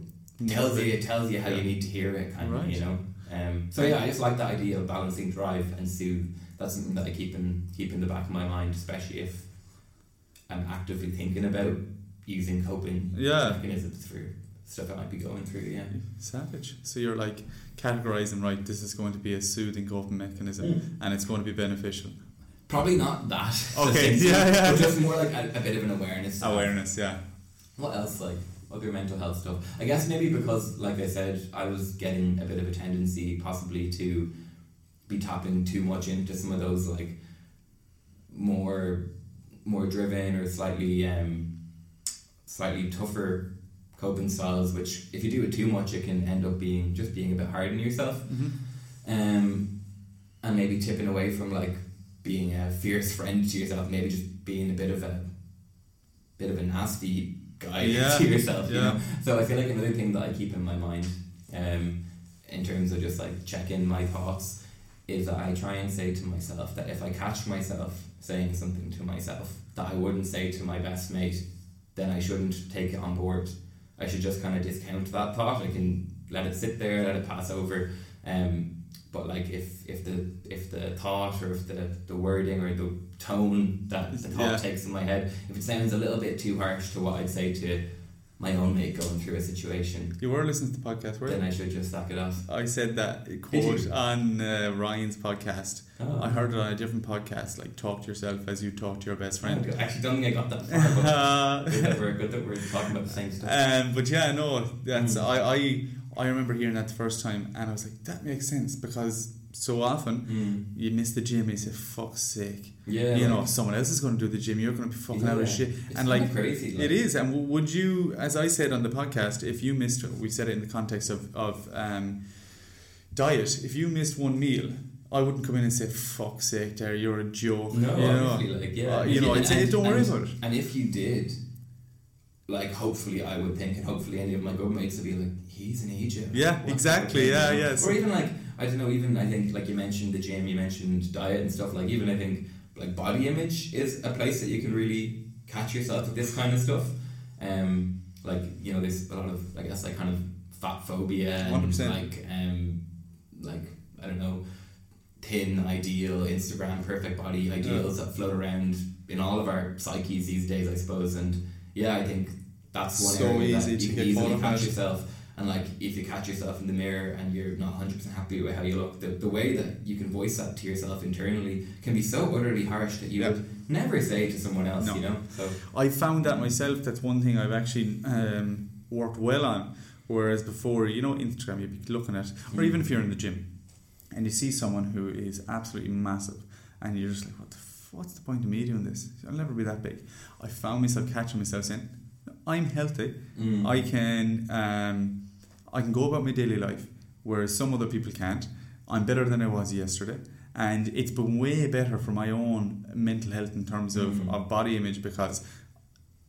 tells 0.47 0.80
you 0.80 1.01
tells 1.01 1.32
you 1.32 1.39
how 1.39 1.49
Yeah. 1.49 1.55
you 1.57 1.64
need 1.64 1.82
to 1.82 1.88
hear 1.88 2.16
it, 2.16 2.34
kind 2.34 2.51
Right. 2.51 2.66
of, 2.66 2.72
you 2.72 2.80
know. 2.82 2.97
Um, 3.32 3.68
so 3.72 3.84
yeah, 3.84 4.03
I 4.03 4.07
just 4.07 4.20
like 4.20 4.38
the 4.38 4.43
idea 4.43 4.78
of 4.80 4.88
balancing 4.88 5.30
drive 5.32 5.72
and 5.78 5.88
soothe. 5.88 6.36
That's 6.57 6.76
something 6.76 6.95
that 6.95 7.05
I 7.05 7.12
keep 7.12 7.34
in 7.36 7.68
keep 7.78 7.93
in 7.93 8.01
the 8.01 8.07
back 8.07 8.26
of 8.26 8.32
my 8.32 8.47
mind, 8.47 8.74
especially 8.76 9.20
if 9.22 9.45
I'm 10.49 10.66
actively 10.70 11.09
thinking 11.12 11.45
about 11.45 11.78
using 12.26 12.64
coping 12.64 13.14
Yeah. 13.18 13.51
mechanisms 13.55 14.05
for 14.05 14.20
stuff 14.66 14.91
I 14.91 14.95
might 14.95 15.09
be 15.12 15.18
going 15.18 15.43
through. 15.43 15.62
Yeah. 15.62 15.84
Savage. 16.18 16.78
So 16.84 16.99
you're 16.99 17.16
like 17.16 17.43
categorizing 17.78 18.41
right. 18.43 18.64
This 18.66 18.82
is 18.84 18.93
going 18.93 19.14
to 19.14 19.20
be 19.20 19.34
a 19.34 19.41
soothing 19.41 19.88
coping 19.88 20.18
mechanism, 20.18 20.66
Mm. 20.66 20.82
and 21.01 21.14
it's 21.14 21.26
going 21.26 21.41
to 21.41 21.45
be 21.45 21.51
beneficial. 21.53 22.12
Probably 22.68 22.95
not 22.95 23.28
that. 23.30 23.55
Okay, 23.78 24.16
yeah, 24.16 24.32
yeah. 24.51 24.72
But 24.72 24.80
just 24.80 25.01
more 25.01 25.16
like 25.18 25.34
a, 25.34 25.51
a 25.55 25.62
bit 25.62 25.76
of 25.78 25.84
an 25.84 25.91
awareness. 25.91 26.41
Awareness, 26.41 26.97
yeah. 26.97 27.18
What 27.78 27.95
else? 27.97 28.22
Like 28.22 28.38
other 28.74 28.92
mental 28.92 29.18
health 29.18 29.38
stuff. 29.38 29.58
I 29.80 29.86
guess 29.86 30.08
maybe 30.08 30.30
because, 30.30 30.78
like 30.80 31.00
I 31.00 31.08
said, 31.08 31.50
I 31.54 31.66
was 31.66 31.94
getting 31.94 32.40
a 32.42 32.46
bit 32.46 32.58
of 32.60 32.68
a 32.68 32.72
tendency, 32.72 33.40
possibly 33.40 33.92
to 33.94 34.32
be 35.08 35.20
tapping 35.20 35.66
too 35.66 35.82
much 35.84 36.08
into 36.08 36.34
some 36.36 36.52
of 36.52 36.60
those 36.60 36.88
like 36.88 37.18
more, 38.34 39.08
more 39.66 39.86
driven 39.88 40.36
or 40.36 40.48
slightly, 40.48 41.08
um, 41.08 41.60
slightly 42.46 42.90
tougher 42.90 43.54
coping 43.98 44.30
styles. 44.30 44.74
Which, 44.74 45.08
if 45.14 45.24
you 45.24 45.32
do 45.32 45.44
it 45.44 45.52
too 45.54 45.68
much, 45.68 45.94
it 45.94 46.04
can 46.06 46.28
end 46.28 46.46
up 46.46 46.60
being 46.60 46.94
just 46.94 47.14
being 47.14 47.34
a 47.34 47.36
bit 47.36 47.48
hard 47.48 47.72
on 47.72 47.80
yourself 47.80 48.18
Mm-hmm. 48.24 49.12
um, 49.12 49.82
and 50.44 50.56
maybe 50.56 50.80
tipping 50.80 51.08
away 51.08 51.30
from 51.32 51.52
like 51.54 51.76
being 52.24 52.56
a 52.56 52.72
fierce 52.72 53.14
friend 53.16 53.48
to 53.50 53.58
yourself, 53.58 53.90
maybe 53.90 54.10
just 54.10 54.46
being 54.46 54.70
a 54.72 54.74
bit 54.74 54.90
of 54.92 55.04
a 55.04 55.26
bit 56.38 56.50
of 56.50 56.58
a 56.58 56.64
nasty 56.64 57.36
Yeah, 57.88 58.18
to 58.18 58.28
yourself. 58.28 58.70
You 58.70 58.76
know? 58.76 58.99
So 59.24 59.39
I 59.39 59.45
feel 59.45 59.57
like 59.57 59.70
another 59.70 59.91
thing 59.91 60.12
that 60.14 60.24
I 60.24 60.34
keep 60.34 60.53
in 60.53 60.64
my 60.64 60.76
mind, 60.76 61.07
um, 61.53 62.05
in 62.49 62.64
terms 62.64 62.91
of 62.91 62.99
just 62.99 63.20
like 63.20 63.45
checking 63.45 63.86
my 63.86 64.05
thoughts, 64.05 64.66
is 65.07 65.26
that 65.26 65.38
I 65.38 65.53
try 65.53 65.76
and 65.76 65.91
say 65.91 66.14
to 66.14 66.26
myself 66.26 66.76
that 66.76 66.89
if 66.89 67.03
I 67.03 67.09
catch 67.09 67.47
myself 67.47 67.99
saying 68.20 68.53
something 68.53 68.91
to 68.91 69.03
myself 69.03 69.53
that 69.76 69.89
I 69.91 69.93
wouldn't 69.95 70.28
say 70.28 70.51
to 70.51 70.64
my 70.64 70.80
best 70.80 71.12
mate, 71.12 71.43
then 71.95 72.09
I 72.09 72.20
shouldn't 72.20 72.72
take 72.72 72.93
it 72.93 72.97
on 72.97 73.16
board. 73.16 73.49
I 73.99 74.07
should 74.07 74.22
just 74.22 74.41
kind 74.41 74.55
of 74.55 74.64
discount 74.64 75.12
that 75.12 75.36
thought. 75.36 75.62
I 75.62 75.68
can 75.68 76.07
let 76.30 76.45
it 76.45 76.55
sit 76.55 76.80
there, 76.80 77.03
let 77.03 77.16
it 77.16 77.28
pass 77.28 77.51
over. 77.51 77.91
Um, 78.26 78.81
but 79.12 79.28
like 79.28 79.50
if 79.50 79.86
if 79.88 80.06
the 80.06 80.32
if 80.50 80.72
the 80.72 80.92
thought 80.96 81.42
or 81.44 81.52
if 81.52 81.68
the, 81.68 81.89
the 82.08 82.16
wording 82.16 82.62
or 82.62 82.74
the 82.74 82.94
tone 83.20 83.86
that 83.88 84.12
the 84.12 84.18
thought 84.30 84.52
Yeah. 84.52 84.58
takes 84.58 84.86
in 84.86 84.92
my 84.92 85.04
head, 85.04 85.32
if 85.50 85.58
it 85.58 85.64
sounds 85.64 85.94
a 85.94 85.98
little 85.98 86.18
bit 86.20 86.39
too 86.39 86.58
harsh 86.60 86.92
to 86.94 87.00
what 87.02 87.16
I'd 87.20 87.30
say 87.30 87.54
to 87.54 87.88
my 88.39 88.56
own 88.56 88.74
mate 88.74 88.98
going 89.00 89.20
through 89.20 89.36
a 89.36 89.42
situation, 89.42 90.18
You 90.20 90.32
were 90.32 90.44
listening 90.44 90.74
to 90.74 90.80
the 90.80 90.84
podcast, 90.89 91.20
were 91.20 91.30
then 91.30 91.42
you? 91.42 91.48
I 91.48 91.50
should 91.52 91.70
just 91.70 91.92
sack 91.92 92.10
it 92.10 92.18
off. 92.18 92.50
I 92.50 92.66
said 92.66 92.96
that 92.96 93.28
quote 93.44 93.92
on 93.92 94.42
uh, 94.42 94.74
Ryan's 94.76 95.16
podcast. 95.16 95.84
Oh. 96.00 96.20
I 96.24 96.30
heard 96.30 96.52
it 96.52 96.58
on 96.60 96.74
a 96.74 96.76
different 96.76 97.06
podcast, 97.06 97.60
like 97.60 97.76
talk 97.76 98.02
to 98.02 98.08
yourself 98.08 98.48
as 98.48 98.64
you 98.64 98.72
talk 98.72 99.00
to 99.02 99.06
your 99.06 99.16
best 99.16 99.42
friend 99.42 99.64
I 99.78 99.84
actually 99.84 100.02
don't 100.02 100.16
think 100.24 100.26
I 100.36 100.42
got 100.42 100.50
that 100.50 100.66
far, 100.66 101.04
but 101.04 101.06
Uh, 101.06 101.64
good 101.70 101.84
that 101.84 102.00
we're 102.00 102.14
good 102.14 102.32
that 102.32 102.44
we're 102.48 102.56
talking 102.56 102.92
about 102.92 103.04
the 103.04 103.14
same 103.14 103.32
stuff. 103.32 103.50
Um, 103.52 103.94
but 103.94 104.10
yeah, 104.10 104.32
no, 104.32 104.64
that's 104.86 105.16
Mm. 105.16 105.24
I, 105.24 105.56
I 105.56 105.86
I 106.18 106.28
remember 106.28 106.53
hearing 106.53 106.76
that 106.76 106.88
the 106.89 106.93
first 106.93 107.22
time, 107.24 107.53
and 107.55 107.70
I 107.70 107.72
was 107.72 107.84
like, 107.86 108.03
that 108.05 108.24
makes 108.24 108.47
sense 108.49 108.76
because 108.76 109.34
so 109.53 109.82
often 109.82 110.16
Mm. 110.22 110.66
you 110.82 110.91
miss 110.91 111.12
the 111.12 111.22
gym, 111.22 111.41
and 111.41 111.51
you 111.51 111.57
say, 111.57 111.72
"Fuck's 111.72 112.22
sake," 112.24 112.74
Yeah, 112.88 113.16
you 113.18 113.28
know, 113.28 113.39
like, 113.39 113.47
someone 113.49 113.76
else 113.76 113.89
is 113.89 113.99
going 113.99 114.18
to 114.18 114.26
do 114.26 114.32
the 114.32 114.38
gym. 114.38 114.59
You're 114.59 114.72
going 114.74 114.89
to 114.89 114.95
be 114.97 115.01
fucking 115.01 115.28
out 115.28 115.41
of 115.41 115.49
shit, 115.49 115.70
It's 115.89 115.99
and 115.99 116.07
like. 116.07 116.32
crazy. 116.34 116.72
Like, 116.72 116.86
It 116.86 116.91
is, 116.91 117.16
and 117.16 117.49
would 117.49 117.74
you, 117.74 118.14
as 118.18 118.36
I 118.38 118.47
said 118.47 118.72
on 118.72 118.82
the 118.84 118.89
podcast, 118.89 119.43
if 119.43 119.62
you 119.62 119.74
missed, 119.74 120.03
we 120.24 120.30
said 120.30 120.47
it 120.47 120.53
in 120.53 120.62
the 120.62 120.68
context 120.78 121.09
of 121.09 121.36
of 121.36 121.68
um, 121.74 122.24
diet. 123.14 123.64
If 123.64 123.76
you 123.76 123.88
missed 123.88 124.18
one 124.18 124.39
meal, 124.39 124.70
I 125.12 125.22
wouldn't 125.22 125.45
come 125.45 125.55
in 125.57 125.64
and 125.64 125.74
say, 125.74 125.88
"Fuck's 125.88 126.47
sake, 126.49 126.78
there, 126.78 126.95
you're 126.95 127.20
a 127.20 127.26
joke." 127.45 127.74
No, 127.76 127.89
you 128.39 128.53
know, 128.53 128.59
like 128.59 128.76
yeah, 128.76 128.99
Uh, 128.99 129.03
you 129.03 129.20
know, 129.22 129.34
I'd 129.36 129.47
say, 129.47 129.70
"Don't 129.70 129.86
worry 129.86 129.99
and- 129.99 130.07
about 130.09 130.24
it." 130.28 130.34
And 130.43 130.53
if 130.55 130.76
you 130.76 130.86
did, 130.91 131.32
like, 132.52 132.74
hopefully, 132.74 133.24
I 133.24 133.38
would 133.38 133.58
think, 133.58 133.78
and 133.78 133.86
hopefully, 133.86 134.20
any 134.20 134.34
of 134.34 134.43
my 134.43 134.54
good 134.54 134.72
mates 134.72 134.97
would 134.97 135.06
be 135.06 135.14
like, 135.14 135.47
"He's 135.47 135.84
in 135.84 135.91
Egypt. 135.91 136.30
Yeah, 136.34 136.62
What 136.62 136.72
exactly, 136.72 137.30
yeah, 137.30 137.52
yes. 137.52 137.86
Or 137.86 137.91
even 137.91 138.10
like, 138.10 138.30
I 138.60 138.66
don't 138.66 138.78
know. 138.78 138.89
Even 138.89 139.18
I 139.18 139.26
think, 139.26 139.54
like 139.54 139.68
you 139.70 139.76
mentioned 139.76 140.14
the 140.14 140.20
gym, 140.20 140.47
you 140.47 140.56
mentioned 140.56 141.12
diet 141.14 141.41
and 141.41 141.52
stuff. 141.52 141.74
Like, 141.74 141.89
even 141.89 142.10
I 142.10 142.18
think, 142.18 142.47
like, 142.76 142.95
body 142.95 143.28
image 143.28 143.74
is 143.74 144.04
a 144.04 144.12
place 144.12 144.41
that 144.41 144.47
you 144.49 144.62
can 144.62 144.74
really 144.74 145.26
catch 145.47 145.74
yourself 145.74 146.06
with 146.06 146.16
this 146.16 146.36
kind 146.36 146.54
of 146.54 146.60
stuff. 146.60 146.86
Um, 147.41 148.02
like 148.24 148.43
you 148.62 148.74
know, 148.74 148.82
there's 148.82 149.10
a 149.10 149.16
lot 149.16 149.30
of, 149.30 149.58
I 149.58 149.64
guess, 149.64 149.84
like 149.84 149.97
kind 149.97 150.10
of 150.14 150.20
fat 150.60 150.80
phobia 150.86 151.38
and 151.38 151.74
100%. 151.74 151.89
like, 151.89 152.26
um, 152.30 152.82
like 153.41 153.64
I 154.02 154.08
don't 154.08 154.20
know 154.20 154.45
thin 155.22 155.66
ideal 155.68 156.22
Instagram 156.26 156.86
perfect 156.86 157.18
body 157.18 157.52
ideals 157.52 157.97
that 157.97 158.16
float 158.16 158.34
around 158.34 158.76
in 159.08 159.20
all 159.20 159.39
of 159.39 159.47
our 159.47 159.78
psyches 159.78 160.28
these 160.28 160.47
days, 160.47 160.68
I 160.68 160.76
suppose. 160.76 161.16
And 161.16 161.47
yeah, 161.74 161.95
I 161.95 162.04
think 162.04 162.30
that's 162.74 163.04
one 163.04 163.14
So 163.16 163.26
area 163.26 163.58
easy 163.58 163.72
that 163.72 163.80
to 163.82 163.86
you 163.88 163.94
can 163.96 164.04
easily 164.08 164.40
catch 164.42 164.64
yourself. 164.66 165.04
And 165.38 165.48
like 165.50 165.66
if 165.80 165.98
you 165.98 166.06
catch 166.06 166.28
yourself 166.28 166.62
in 166.62 166.68
the 166.68 166.74
mirror 166.74 167.12
and 167.14 167.34
you're 167.34 167.56
not 167.58 167.74
hundred 167.74 167.96
percent 167.98 168.14
happy 168.16 168.42
with 168.42 168.56
how 168.56 168.62
you 168.64 168.76
look, 168.76 169.00
the, 169.00 169.08
the 169.08 169.28
way 169.28 169.56
that 169.58 169.70
you 169.86 169.96
can 169.96 170.10
voice 170.10 170.38
that 170.38 170.56
to 170.58 170.68
yourself 170.68 171.04
internally 171.04 171.66
can 171.82 171.94
be 171.94 172.02
so 172.02 172.36
utterly 172.36 172.66
harsh 172.66 172.98
that 172.98 173.10
you 173.10 173.22
Yeah. 173.22 173.30
would 173.30 173.70
never 173.70 174.00
say 174.02 174.30
to 174.32 174.38
someone 174.40 174.68
else. 174.68 174.86
No. 174.86 174.96
You 174.96 175.02
know, 175.02 175.18
so 175.38 175.50
I 175.76 175.90
found 175.90 176.26
that 176.26 176.40
myself. 176.40 176.80
That's 176.84 177.02
one 177.02 177.22
thing 177.22 177.38
I've 177.40 177.54
actually 177.54 178.02
um, 178.06 178.70
worked 178.92 179.18
well 179.18 179.46
on. 179.46 179.76
Whereas 180.08 180.44
before, 180.44 180.88
you 180.88 181.02
know, 181.02 181.14
Instagram, 181.14 181.62
you'd 181.62 181.86
be 181.86 181.94
looking 181.94 182.16
at, 182.18 182.26
or 182.54 182.62
Mm. 182.62 182.66
even 182.66 182.82
if 182.82 182.90
you're 182.90 183.02
in 183.02 183.10
the 183.10 183.16
gym, 183.16 183.38
and 184.14 184.26
you 184.26 184.32
see 184.32 184.52
someone 184.52 184.84
who 184.94 185.08
is 185.08 185.42
absolutely 185.48 185.92
massive, 185.94 186.44
and 186.82 187.00
you're 187.00 187.10
just 187.10 187.26
like, 187.26 187.40
what 187.40 187.50
the 187.50 187.56
f- 187.56 187.88
what's 187.92 188.14
the 188.14 188.22
point 188.22 188.44
of 188.44 188.50
me 188.50 188.66
doing 188.66 188.84
this? 188.84 189.10
I'll 189.26 189.34
never 189.34 189.54
be 189.54 189.64
that 189.64 189.82
big. 189.82 189.98
I 190.42 190.48
found 190.48 190.82
myself 190.82 191.12
catching 191.14 191.40
myself 191.40 191.64
saying, 191.64 191.88
I'm 192.48 192.66
healthy. 192.66 193.16
mm. 193.40 193.66
I 193.68 193.82
can 193.82 194.48
um, 194.50 195.26
I 195.74 195.82
can 195.82 195.92
go 195.92 196.04
about 196.10 196.24
my 196.24 196.32
daily 196.32 196.58
life, 196.58 196.86
whereas 197.24 197.56
some 197.56 197.74
other 197.74 197.88
people 197.88 198.12
can't. 198.12 198.48
I'm 198.88 199.06
better 199.06 199.26
than 199.32 199.42
I 199.42 199.48
was 199.48 199.74
yesterday, 199.74 200.18
and 200.56 200.90
it's 200.90 201.12
been 201.12 201.40
way 201.40 201.68
better 201.68 201.98
for 201.98 202.12
my 202.12 202.30
own 202.30 202.86
mental 202.94 203.32
health 203.32 203.56
in 203.56 203.64
terms 203.66 203.96
of, 203.96 204.10
Mm. 204.16 204.34
of 204.34 204.50
body 204.50 204.76
image 204.76 205.02
because 205.02 205.46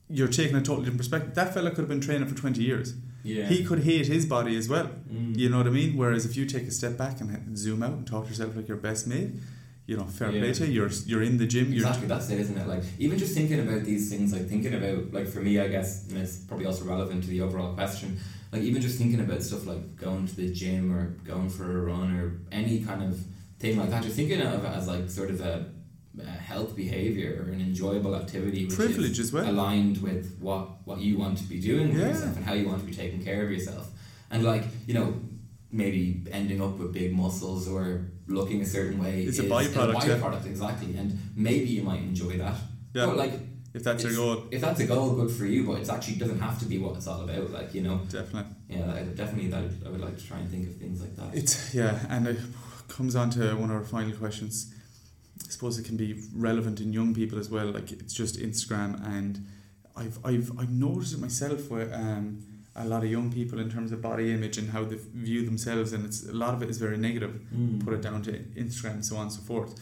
you're 0.09 0.28
taking 0.28 0.57
a 0.57 0.61
totally 0.62 0.84
different 0.84 0.99
perspective. 0.99 1.34
That 1.34 1.53
fella 1.55 1.70
could 1.70 1.78
have 1.86 1.88
been 1.88 2.01
training 2.01 2.28
for 2.28 2.34
twenty 2.36 2.62
years. 2.62 2.95
yeah, 3.24 3.47
He 3.49 3.64
could 3.64 3.82
hate 3.84 4.07
his 4.07 4.26
body 4.26 4.57
as 4.57 4.68
well. 4.68 4.90
Mm. 5.12 5.36
You 5.36 5.49
know 5.49 5.59
what 5.59 5.66
I 5.66 5.70
mean? 5.70 5.97
Whereas 5.97 6.24
if 6.24 6.36
you 6.36 6.45
take 6.47 6.66
a 6.68 6.70
step 6.70 6.97
back 6.99 7.20
and 7.20 7.57
zoom 7.59 7.82
out 7.82 7.93
and 7.99 8.07
talk 8.07 8.24
to 8.24 8.30
yourself 8.30 8.55
like 8.57 8.68
your 8.68 8.76
best 8.88 9.07
mate, 9.07 9.30
you 9.86 9.96
know, 9.96 10.04
fair 10.04 10.30
Yeah. 10.30 10.40
play 10.40 10.52
to 10.52 10.66
you. 10.66 10.72
You're 10.72 10.90
you're 11.06 11.22
in 11.22 11.36
the 11.38 11.46
gym. 11.46 11.66
You're 11.72 11.86
Exactly, 11.86 12.06
that's 12.08 12.30
it, 12.30 12.38
isn't 12.40 12.56
it? 12.56 12.66
Like 12.66 12.82
even 12.98 13.18
just 13.18 13.34
thinking 13.34 13.60
about 13.60 13.84
these 13.84 14.08
things, 14.10 14.32
like 14.32 14.46
thinking 14.48 14.74
about, 14.74 15.12
like 15.12 15.28
for 15.28 15.40
me, 15.40 15.58
I 15.58 15.68
guess, 15.68 16.08
and 16.08 16.18
it's 16.18 16.36
probably 16.38 16.66
also 16.66 16.84
relevant 16.84 17.22
to 17.24 17.28
the 17.30 17.40
overall 17.40 17.74
question. 17.74 18.18
Like 18.52 18.62
even 18.62 18.80
just 18.82 18.98
thinking 18.98 19.20
about 19.20 19.42
stuff 19.42 19.66
like 19.66 19.96
going 19.96 20.26
to 20.26 20.36
the 20.36 20.52
gym 20.52 20.92
or 20.94 21.04
going 21.32 21.48
for 21.50 21.64
a 21.78 21.80
run 21.92 22.14
or 22.18 22.26
any 22.52 22.84
kind 22.84 23.02
of 23.02 23.18
thing 23.58 23.78
like 23.78 23.90
that. 23.90 24.02
Just 24.02 24.16
thinking 24.16 24.40
of 24.40 24.64
it 24.64 24.68
as 24.68 24.86
like 24.86 25.08
sort 25.10 25.30
of 25.30 25.40
a, 25.40 25.66
a 26.20 26.24
health 26.26 26.76
behavior 26.76 27.44
or 27.46 27.50
an 27.52 27.60
enjoyable 27.60 28.14
activity, 28.14 28.66
which 28.66 28.76
privilege 28.76 29.18
is 29.18 29.26
as 29.28 29.32
well. 29.32 29.50
aligned 29.50 29.98
with 30.02 30.36
what 30.38 30.64
what 30.86 30.98
you 31.00 31.18
want 31.18 31.38
to 31.38 31.44
be 31.44 31.58
doing 31.60 31.88
with 31.92 31.98
Yeah. 32.00 32.08
yourself 32.08 32.36
and 32.36 32.44
how 32.44 32.52
you 32.54 32.66
want 32.68 32.80
to 32.80 32.86
be 32.86 32.94
taking 32.94 33.22
care 33.24 33.42
of 33.44 33.50
yourself. 33.50 33.88
And 34.30 34.44
like 34.44 34.64
you 34.86 34.94
know, 34.94 35.08
maybe 35.72 36.22
ending 36.30 36.60
up 36.62 36.78
with 36.78 36.92
big 36.92 37.14
muscles 37.14 37.66
or 37.66 38.06
looking 38.26 38.60
a 38.60 38.66
certain 38.66 39.02
way 39.02 39.24
It's 39.24 39.38
a 39.38 39.44
is 39.44 39.50
byproduct, 39.50 40.06
yeah. 40.06 40.50
exactly. 40.50 40.96
And 40.96 41.18
maybe 41.36 41.66
you 41.66 41.82
might 41.82 42.00
enjoy 42.00 42.38
that. 42.38 42.54
Yeah. 42.94 43.06
But 43.06 43.16
like 43.16 43.32
if 43.74 43.82
that's 43.84 44.04
your 44.04 44.14
goal, 44.14 44.44
if 44.50 44.60
that's 44.60 44.80
a 44.80 44.86
goal, 44.86 45.14
good 45.14 45.30
for 45.30 45.46
you. 45.46 45.66
But 45.66 45.80
it's 45.80 45.88
actually 45.88 46.16
doesn't 46.16 46.40
have 46.40 46.58
to 46.58 46.66
be 46.66 46.78
what 46.78 46.96
it's 46.96 47.06
all 47.06 47.22
about. 47.22 47.50
Like 47.50 47.74
you 47.74 47.82
know, 47.82 48.02
definitely. 48.08 48.52
yeah, 48.68 48.92
I, 48.92 49.02
definitely 49.02 49.48
that 49.48 49.64
I 49.86 49.88
would 49.88 50.00
like 50.00 50.18
to 50.18 50.26
try 50.26 50.38
and 50.38 50.50
think 50.50 50.68
of 50.68 50.76
things 50.76 51.00
like 51.00 51.16
that. 51.16 51.34
It's 51.34 51.74
yeah, 51.74 51.98
and 52.10 52.28
it 52.28 52.38
comes 52.88 53.16
on 53.16 53.30
to 53.30 53.54
one 53.56 53.70
of 53.70 53.76
our 53.76 53.84
final 53.84 54.12
questions. 54.12 54.74
I 55.42 55.50
suppose 55.50 55.78
it 55.78 55.86
can 55.86 55.96
be 55.96 56.22
relevant 56.34 56.80
in 56.80 56.92
young 56.92 57.14
people 57.14 57.38
as 57.38 57.48
well. 57.48 57.66
Like 57.66 57.92
it's 57.92 58.12
just 58.12 58.38
Instagram, 58.38 59.02
and 59.06 59.46
I've 59.96 60.18
I've 60.22 60.52
I've 60.58 60.70
noticed 60.70 61.14
it 61.14 61.20
myself 61.20 61.70
where 61.70 61.92
um, 61.94 62.44
a 62.74 62.86
lot 62.86 63.04
of 63.04 63.10
young 63.10 63.30
people 63.30 63.58
in 63.58 63.70
terms 63.70 63.92
of 63.92 64.00
body 64.00 64.32
image 64.32 64.56
and 64.56 64.70
how 64.70 64.84
they 64.84 64.96
view 64.96 65.44
themselves, 65.44 65.92
and 65.92 66.04
it's 66.06 66.26
a 66.26 66.32
lot 66.32 66.54
of 66.54 66.62
it 66.62 66.70
is 66.70 66.78
very 66.78 66.96
negative. 66.96 67.40
Mm. 67.54 67.84
Put 67.84 67.94
it 67.94 68.02
down 68.02 68.22
to 68.22 68.32
Instagram 68.32 68.94
and 68.94 69.04
so 69.04 69.16
on 69.16 69.22
and 69.22 69.32
so 69.32 69.42
forth. 69.42 69.74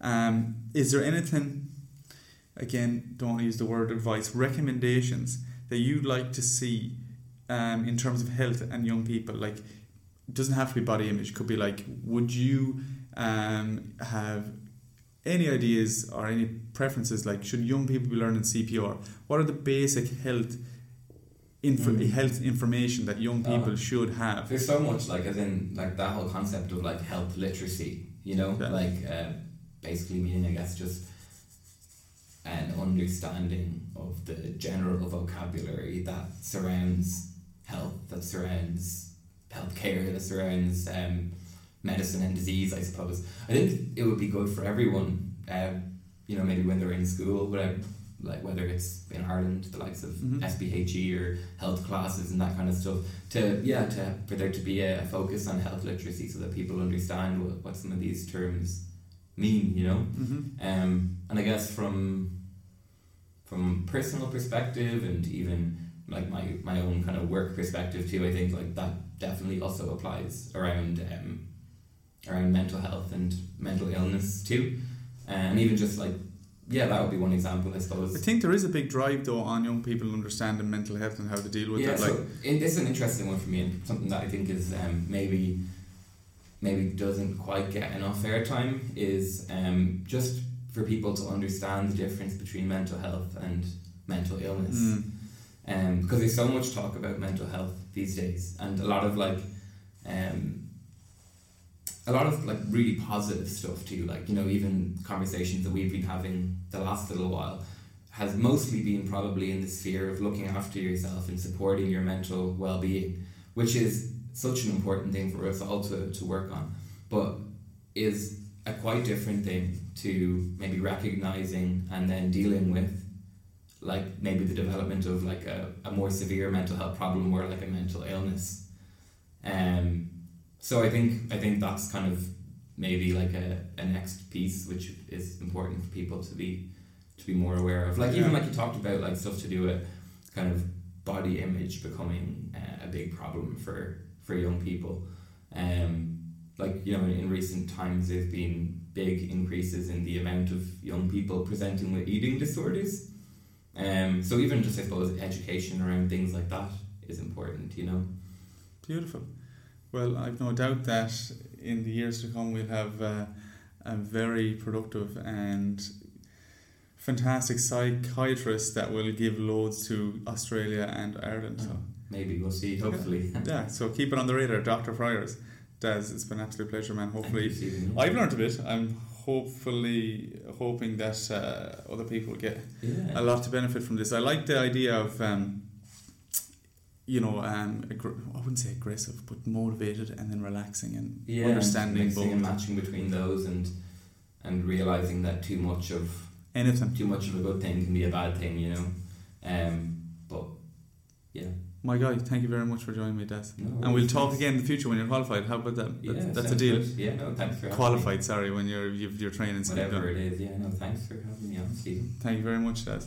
Um, 0.00 0.56
is 0.74 0.92
there 0.92 1.04
anything? 1.04 1.68
Again, 2.56 3.14
don't 3.16 3.30
want 3.30 3.40
to 3.40 3.44
use 3.44 3.58
the 3.58 3.66
word 3.66 3.90
advice. 3.90 4.34
Recommendations 4.34 5.38
that 5.68 5.78
you'd 5.78 6.04
like 6.04 6.32
to 6.32 6.42
see 6.42 6.96
um, 7.48 7.86
in 7.86 7.96
terms 7.96 8.22
of 8.22 8.30
health 8.30 8.60
and 8.60 8.86
young 8.86 9.04
people? 9.04 9.34
Like, 9.34 9.58
it 9.58 10.34
doesn't 10.34 10.54
have 10.54 10.68
to 10.68 10.74
be 10.76 10.80
body 10.80 11.08
image. 11.08 11.30
It 11.30 11.34
could 11.34 11.46
be 11.46 11.56
like, 11.56 11.84
would 12.04 12.32
you 12.32 12.80
um, 13.16 13.94
have 14.00 14.52
any 15.26 15.48
ideas 15.48 16.10
or 16.10 16.26
any 16.26 16.46
preferences? 16.72 17.26
Like, 17.26 17.44
should 17.44 17.60
young 17.60 17.86
people 17.86 18.08
be 18.08 18.16
learning 18.16 18.42
CPR? 18.42 18.96
What 19.26 19.40
are 19.40 19.44
the 19.44 19.52
basic 19.52 20.20
health 20.20 20.56
info- 21.62 21.92
Mm. 21.92 22.10
health 22.10 22.40
information 22.42 23.04
that 23.06 23.20
young 23.20 23.42
people 23.44 23.72
Oh. 23.72 23.76
should 23.76 24.10
have? 24.14 24.48
There's 24.48 24.66
so 24.66 24.78
much 24.80 25.08
like 25.08 25.24
as 25.26 25.36
in 25.36 25.72
like 25.74 25.96
that 25.96 26.10
whole 26.14 26.28
concept 26.28 26.72
of 26.72 26.82
like 26.82 27.00
health 27.02 27.36
literacy, 27.36 28.06
you 28.24 28.36
know, 28.36 28.56
Yeah. 28.60 28.68
like 28.70 28.96
uh, 29.06 29.32
basically 29.82 30.20
meaning 30.20 30.46
I 30.46 30.52
guess 30.58 30.76
just 30.78 31.04
an 32.44 32.72
understanding 32.80 33.86
of 33.94 34.24
the 34.24 34.34
general 34.56 34.96
vocabulary 35.08 36.02
that 36.04 36.26
surrounds 36.40 37.32
health, 37.64 37.94
that 38.08 38.24
surrounds 38.24 39.12
healthcare, 39.50 40.12
that 40.12 40.20
surrounds 40.20 40.88
um, 40.88 41.32
medicine 41.82 42.22
and 42.22 42.34
disease. 42.34 42.72
I 42.72 42.82
suppose 42.82 43.22
I 43.48 43.52
think 43.52 43.98
it 43.98 44.04
would 44.04 44.18
be 44.18 44.28
good 44.28 44.48
for 44.48 44.64
everyone. 44.64 45.34
Uh, 45.50 45.72
you 46.26 46.36
know, 46.38 46.44
maybe 46.44 46.62
when 46.62 46.78
they're 46.80 46.92
in 46.92 47.04
school, 47.06 47.48
whatever, 47.50 47.76
like 48.22 48.42
whether 48.44 48.66
it's 48.66 49.04
in 49.10 49.24
Ireland, 49.24 49.64
the 49.64 49.78
likes 49.78 50.02
of 50.02 50.10
Mhm. 50.10 50.42
SPHE 50.42 51.14
or 51.16 51.38
health 51.58 51.84
classes 51.86 52.30
and 52.32 52.40
that 52.40 52.56
kind 52.56 52.68
of 52.68 52.74
stuff 52.74 52.98
to 53.30 53.60
yeah 53.64 53.86
to 53.86 54.14
for 54.26 54.34
there 54.36 54.52
to 54.52 54.60
be 54.60 54.80
a, 54.80 55.02
focus 55.06 55.46
on 55.46 55.58
health 55.60 55.84
literacy 55.84 56.28
so 56.28 56.38
that 56.40 56.52
people 56.54 56.80
understand 56.80 57.42
what, 57.44 57.64
what 57.64 57.76
some 57.76 57.92
of 57.92 58.00
these 58.00 58.30
terms 58.30 58.86
mean 59.36 59.76
you 59.76 59.86
know 59.88 60.06
Mm-hmm. 60.18 60.40
um, 60.68 61.16
and 61.30 61.38
I 61.38 61.42
guess 61.42 61.70
from 61.74 62.36
from 63.44 63.84
personal 63.86 64.28
perspective 64.28 65.02
and 65.04 65.26
even 65.26 65.90
like 66.08 66.28
my, 66.28 66.56
my 66.62 66.80
own 66.80 67.02
kind 67.04 67.16
of 67.16 67.28
work 67.30 67.54
perspective 67.56 68.10
too 68.10 68.24
I 68.26 68.32
think 68.32 68.52
like 68.52 68.74
that 68.74 69.18
definitely 69.18 69.60
also 69.60 69.94
applies 69.94 70.52
around 70.54 71.00
um, 71.12 71.48
around 72.28 72.52
mental 72.52 72.80
health 72.80 73.12
and 73.12 73.34
mental 73.58 73.88
illness 73.88 74.42
too 74.42 74.78
and 75.26 75.58
even 75.58 75.76
just 75.76 75.98
like 75.98 76.12
yeah 76.70 76.86
that 76.86 77.02
would 77.02 77.10
be 77.10 77.16
one 77.16 77.32
example 77.32 77.72
I 77.74 77.78
suppose 77.78 78.16
I 78.16 78.20
think 78.20 78.42
there 78.42 78.52
is 78.52 78.64
a 78.64 78.68
big 78.68 78.88
drive 78.88 79.24
though 79.24 79.40
on 79.40 79.64
young 79.64 79.82
people 79.82 80.12
understanding 80.12 80.70
mental 80.70 80.96
health 80.96 81.18
and 81.18 81.28
how 81.28 81.36
to 81.36 81.48
deal 81.48 81.72
with 81.72 81.80
yeah, 81.80 81.90
it. 81.90 82.00
Like, 82.00 82.10
so 82.10 82.26
it, 82.44 82.62
it's 82.62 82.78
an 82.78 82.86
interesting 82.86 83.26
one 83.28 83.38
for 83.38 83.50
me 83.50 83.62
and 83.62 83.86
something 83.86 84.08
that 84.08 84.22
I 84.22 84.28
think 84.28 84.48
is 84.48 84.72
um, 84.72 85.06
maybe 85.08 85.60
maybe 86.60 86.90
doesn't 86.90 87.38
quite 87.38 87.70
get 87.70 87.92
enough 87.92 88.22
airtime 88.22 88.80
is 88.96 89.46
um, 89.50 90.02
just 90.06 90.40
for 90.72 90.82
people 90.84 91.14
to 91.14 91.24
understand 91.28 91.90
the 91.90 91.96
difference 91.96 92.34
between 92.34 92.68
mental 92.68 92.98
health 92.98 93.36
and 93.40 93.66
mental 94.06 94.38
illness. 94.42 94.76
mm, 94.76 95.02
Um, 95.66 96.00
because 96.02 96.18
there's 96.20 96.34
so 96.34 96.48
much 96.48 96.74
talk 96.74 96.96
about 96.96 97.18
mental 97.18 97.46
health 97.46 97.74
these 97.92 98.16
days, 98.16 98.56
and 98.60 98.78
a 98.80 98.84
lot 98.84 99.04
of 99.04 99.16
like, 99.16 99.38
um, 100.06 100.69
a 102.06 102.12
lot 102.12 102.26
of 102.26 102.44
like 102.44 102.58
really 102.68 102.96
positive 102.96 103.48
stuff 103.48 103.84
too. 103.84 104.06
Like 104.06 104.28
you 104.28 104.34
know, 104.34 104.48
even 104.48 104.98
conversations 105.04 105.64
that 105.64 105.70
we've 105.72 105.92
been 105.92 106.02
having 106.02 106.56
the 106.70 106.80
last 106.80 107.10
little 107.10 107.28
while 107.28 107.62
has 108.10 108.36
mostly 108.36 108.82
been 108.82 109.08
probably 109.08 109.50
in 109.50 109.60
the 109.60 109.68
sphere 109.68 110.10
of 110.10 110.20
looking 110.20 110.46
after 110.46 110.78
yourself 110.78 111.28
and 111.28 111.38
supporting 111.38 111.86
your 111.86 112.02
mental 112.02 112.52
well-being, 112.54 113.24
which 113.54 113.76
is 113.76 114.12
such 114.32 114.64
an 114.64 114.70
important 114.72 115.12
thing 115.12 115.30
for 115.30 115.48
us 115.48 115.60
all 115.60 115.80
to, 115.82 116.10
to 116.12 116.24
work 116.24 116.50
on, 116.52 116.74
but 117.08 117.36
is 117.94 118.40
a 118.66 118.72
quite 118.74 119.04
different 119.04 119.44
thing 119.44 119.80
to 119.94 120.54
maybe 120.58 120.80
recognizing 120.80 121.88
and 121.92 122.10
then 122.10 122.30
dealing 122.30 122.72
with 122.72 123.04
like 123.80 124.20
maybe 124.20 124.44
the 124.44 124.54
development 124.54 125.06
of 125.06 125.24
like 125.24 125.46
a, 125.46 125.72
a 125.84 125.90
more 125.90 126.10
severe 126.10 126.50
mental 126.50 126.76
health 126.76 126.96
problem 126.98 127.32
or 127.32 127.46
like 127.46 127.62
a 127.62 127.66
mental 127.66 128.02
illness. 128.02 128.66
Um, 129.42 130.09
so 130.60 130.82
I 130.82 130.90
think 130.90 131.32
I 131.32 131.38
think 131.38 131.60
that's 131.60 131.90
kind 131.90 132.12
of 132.12 132.26
maybe 132.76 133.12
like 133.12 133.34
a, 133.34 133.58
a 133.78 133.84
next 133.84 134.30
piece 134.30 134.66
which 134.66 134.92
is 135.08 135.40
important 135.40 135.82
for 135.82 135.90
people 135.90 136.22
to 136.22 136.34
be 136.34 136.70
to 137.18 137.26
be 137.26 137.34
more 137.34 137.56
aware 137.56 137.84
of. 137.86 137.98
Like 137.98 138.12
even 138.14 138.32
like 138.32 138.44
you 138.44 138.52
talked 138.52 138.76
about 138.76 139.00
like 139.00 139.16
stuff 139.16 139.38
to 139.40 139.48
do 139.48 139.62
with 139.62 139.86
kind 140.34 140.52
of 140.52 140.64
body 141.04 141.40
image 141.40 141.82
becoming 141.82 142.54
uh, 142.54 142.84
a 142.84 142.88
big 142.88 143.16
problem 143.16 143.56
for 143.56 143.98
for 144.22 144.34
young 144.34 144.60
people. 144.60 145.02
Um, 145.54 146.18
like 146.58 146.84
you 146.84 146.96
know 146.96 147.04
in, 147.04 147.10
in 147.10 147.30
recent 147.30 147.74
times 147.74 148.08
there's 148.08 148.30
been 148.30 148.80
big 148.92 149.30
increases 149.30 149.88
in 149.88 150.04
the 150.04 150.18
amount 150.18 150.50
of 150.50 150.62
young 150.82 151.08
people 151.08 151.40
presenting 151.40 151.92
with 151.92 152.08
eating 152.08 152.38
disorders. 152.38 153.10
Um, 153.76 154.22
so 154.22 154.38
even 154.38 154.62
just 154.62 154.78
I 154.78 154.82
suppose 154.82 155.18
education 155.20 155.80
around 155.80 156.10
things 156.10 156.34
like 156.34 156.48
that 156.50 156.70
is 157.08 157.18
important, 157.18 157.76
you 157.76 157.86
know. 157.86 158.04
Beautiful. 158.86 159.22
Well, 159.92 160.16
I've 160.16 160.40
no 160.40 160.52
doubt 160.52 160.84
that 160.84 161.12
in 161.62 161.84
the 161.84 161.90
years 161.90 162.22
to 162.22 162.28
come 162.28 162.52
we'll 162.52 162.68
have 162.68 163.02
uh, 163.02 163.26
a 163.84 163.96
very 163.96 164.54
productive 164.54 165.16
and 165.16 165.82
fantastic 166.96 167.58
psychiatrist 167.58 168.74
that 168.74 168.92
will 168.92 169.10
give 169.12 169.38
loads 169.38 169.88
to 169.88 170.20
Australia 170.26 170.92
and 170.94 171.18
Ireland. 171.22 171.60
So 171.60 171.76
Maybe 172.10 172.38
we'll 172.38 172.50
see. 172.50 172.76
Hopefully. 172.76 173.32
yeah, 173.44 173.68
so 173.68 173.88
keep 173.88 174.12
it 174.12 174.18
on 174.18 174.26
the 174.26 174.34
radar, 174.34 174.60
Doctor 174.60 174.92
Friars. 174.92 175.36
Des, 175.78 176.12
it's 176.12 176.24
been 176.24 176.38
an 176.40 176.46
absolute 176.46 176.68
pleasure, 176.68 176.92
man. 176.92 177.10
Hopefully, 177.10 177.48
Thank 177.48 177.62
you, 177.62 177.70
Stephen. 177.70 177.98
I've 177.98 178.14
learned 178.14 178.32
a 178.32 178.36
bit. 178.36 178.60
I'm 178.66 179.00
hopefully 179.24 180.40
hoping 180.58 180.96
that 180.96 181.30
uh, 181.30 181.92
other 181.92 182.04
people 182.04 182.34
get 182.34 182.58
yeah. 182.82 183.12
a 183.14 183.22
lot 183.22 183.42
to 183.44 183.50
benefit 183.50 183.82
from 183.82 183.96
this. 183.96 184.12
I 184.12 184.18
like 184.18 184.44
the 184.46 184.58
idea 184.58 184.94
of, 184.94 185.20
um, 185.22 185.62
you 187.14 187.20
know, 187.24 187.34
um, 187.54 187.72
aggr- 187.94 188.20
I 188.36 188.38
wouldn't 188.38 188.58
say 188.64 188.70
aggressive, 188.80 189.16
but 189.28 189.38
motivated 189.46 190.08
and 190.18 190.24
then 190.30 190.40
relaxing 190.50 190.92
and 190.98 191.06
yeah, 191.26 191.46
understanding 191.52 192.04
mixing 192.04 192.30
and 192.34 192.42
both. 192.42 192.50
matching 192.50 192.74
between 192.82 193.06
those 193.18 193.42
and 193.50 193.64
and 194.46 194.64
realizing 194.74 195.18
that 195.26 195.42
too 195.48 195.58
much 195.70 195.86
of 195.98 196.04
anything. 196.54 196.94
too 197.00 197.06
much 197.14 197.24
of 197.28 197.34
a 197.40 197.42
good 197.46 197.58
thing 197.64 197.74
can 197.84 197.92
be 198.00 198.04
a 198.10 198.12
bad 198.18 198.32
thing, 198.40 198.54
you 198.64 198.70
know. 198.74 198.84
Um, 199.52 199.74
but 200.30 200.44
yeah, 201.38 201.50
My 201.82 201.96
guy, 202.04 202.12
thank 202.30 202.40
you 202.44 202.50
very 202.56 202.66
much 202.72 202.82
for 202.86 202.92
joining 202.92 203.16
me, 203.20 203.24
Des. 203.32 203.48
no, 203.58 203.68
And 203.82 203.90
we'll 203.94 204.06
talk 204.06 204.28
thanks. 204.30 204.36
again 204.38 204.52
in 204.54 204.60
the 204.62 204.66
future 204.70 204.88
when 204.88 204.98
you're 204.98 205.06
qualified. 205.14 205.44
How 205.50 205.56
about 205.62 205.76
that? 205.80 205.90
Yeah, 206.02 206.12
That's, 206.14 206.34
that's 206.36 206.52
a 206.52 206.56
deal. 206.64 206.76
good. 206.76 206.86
Yeah, 207.04 207.14
no, 207.22 207.26
thanks 207.40 207.56
for 207.60 207.68
Qualified, 207.80 208.22
sorry, 208.32 208.50
when 208.56 208.66
you're 208.72 208.90
you've, 209.00 209.16
your 209.24 209.32
training. 209.38 209.62
Me. 209.62 209.68
Whatever 209.68 210.08
it 210.14 210.18
is, 210.28 210.34
yeah, 210.44 210.56
no, 210.62 210.68
thanks 210.82 211.00
for 211.08 211.14
having 211.28 211.48
me 211.50 211.56
on, 211.58 211.74
Stephen. 211.80 212.06
Thank 212.24 212.36
you 212.38 212.44
very 212.50 212.58
much, 212.68 212.78
Des. 212.86 213.04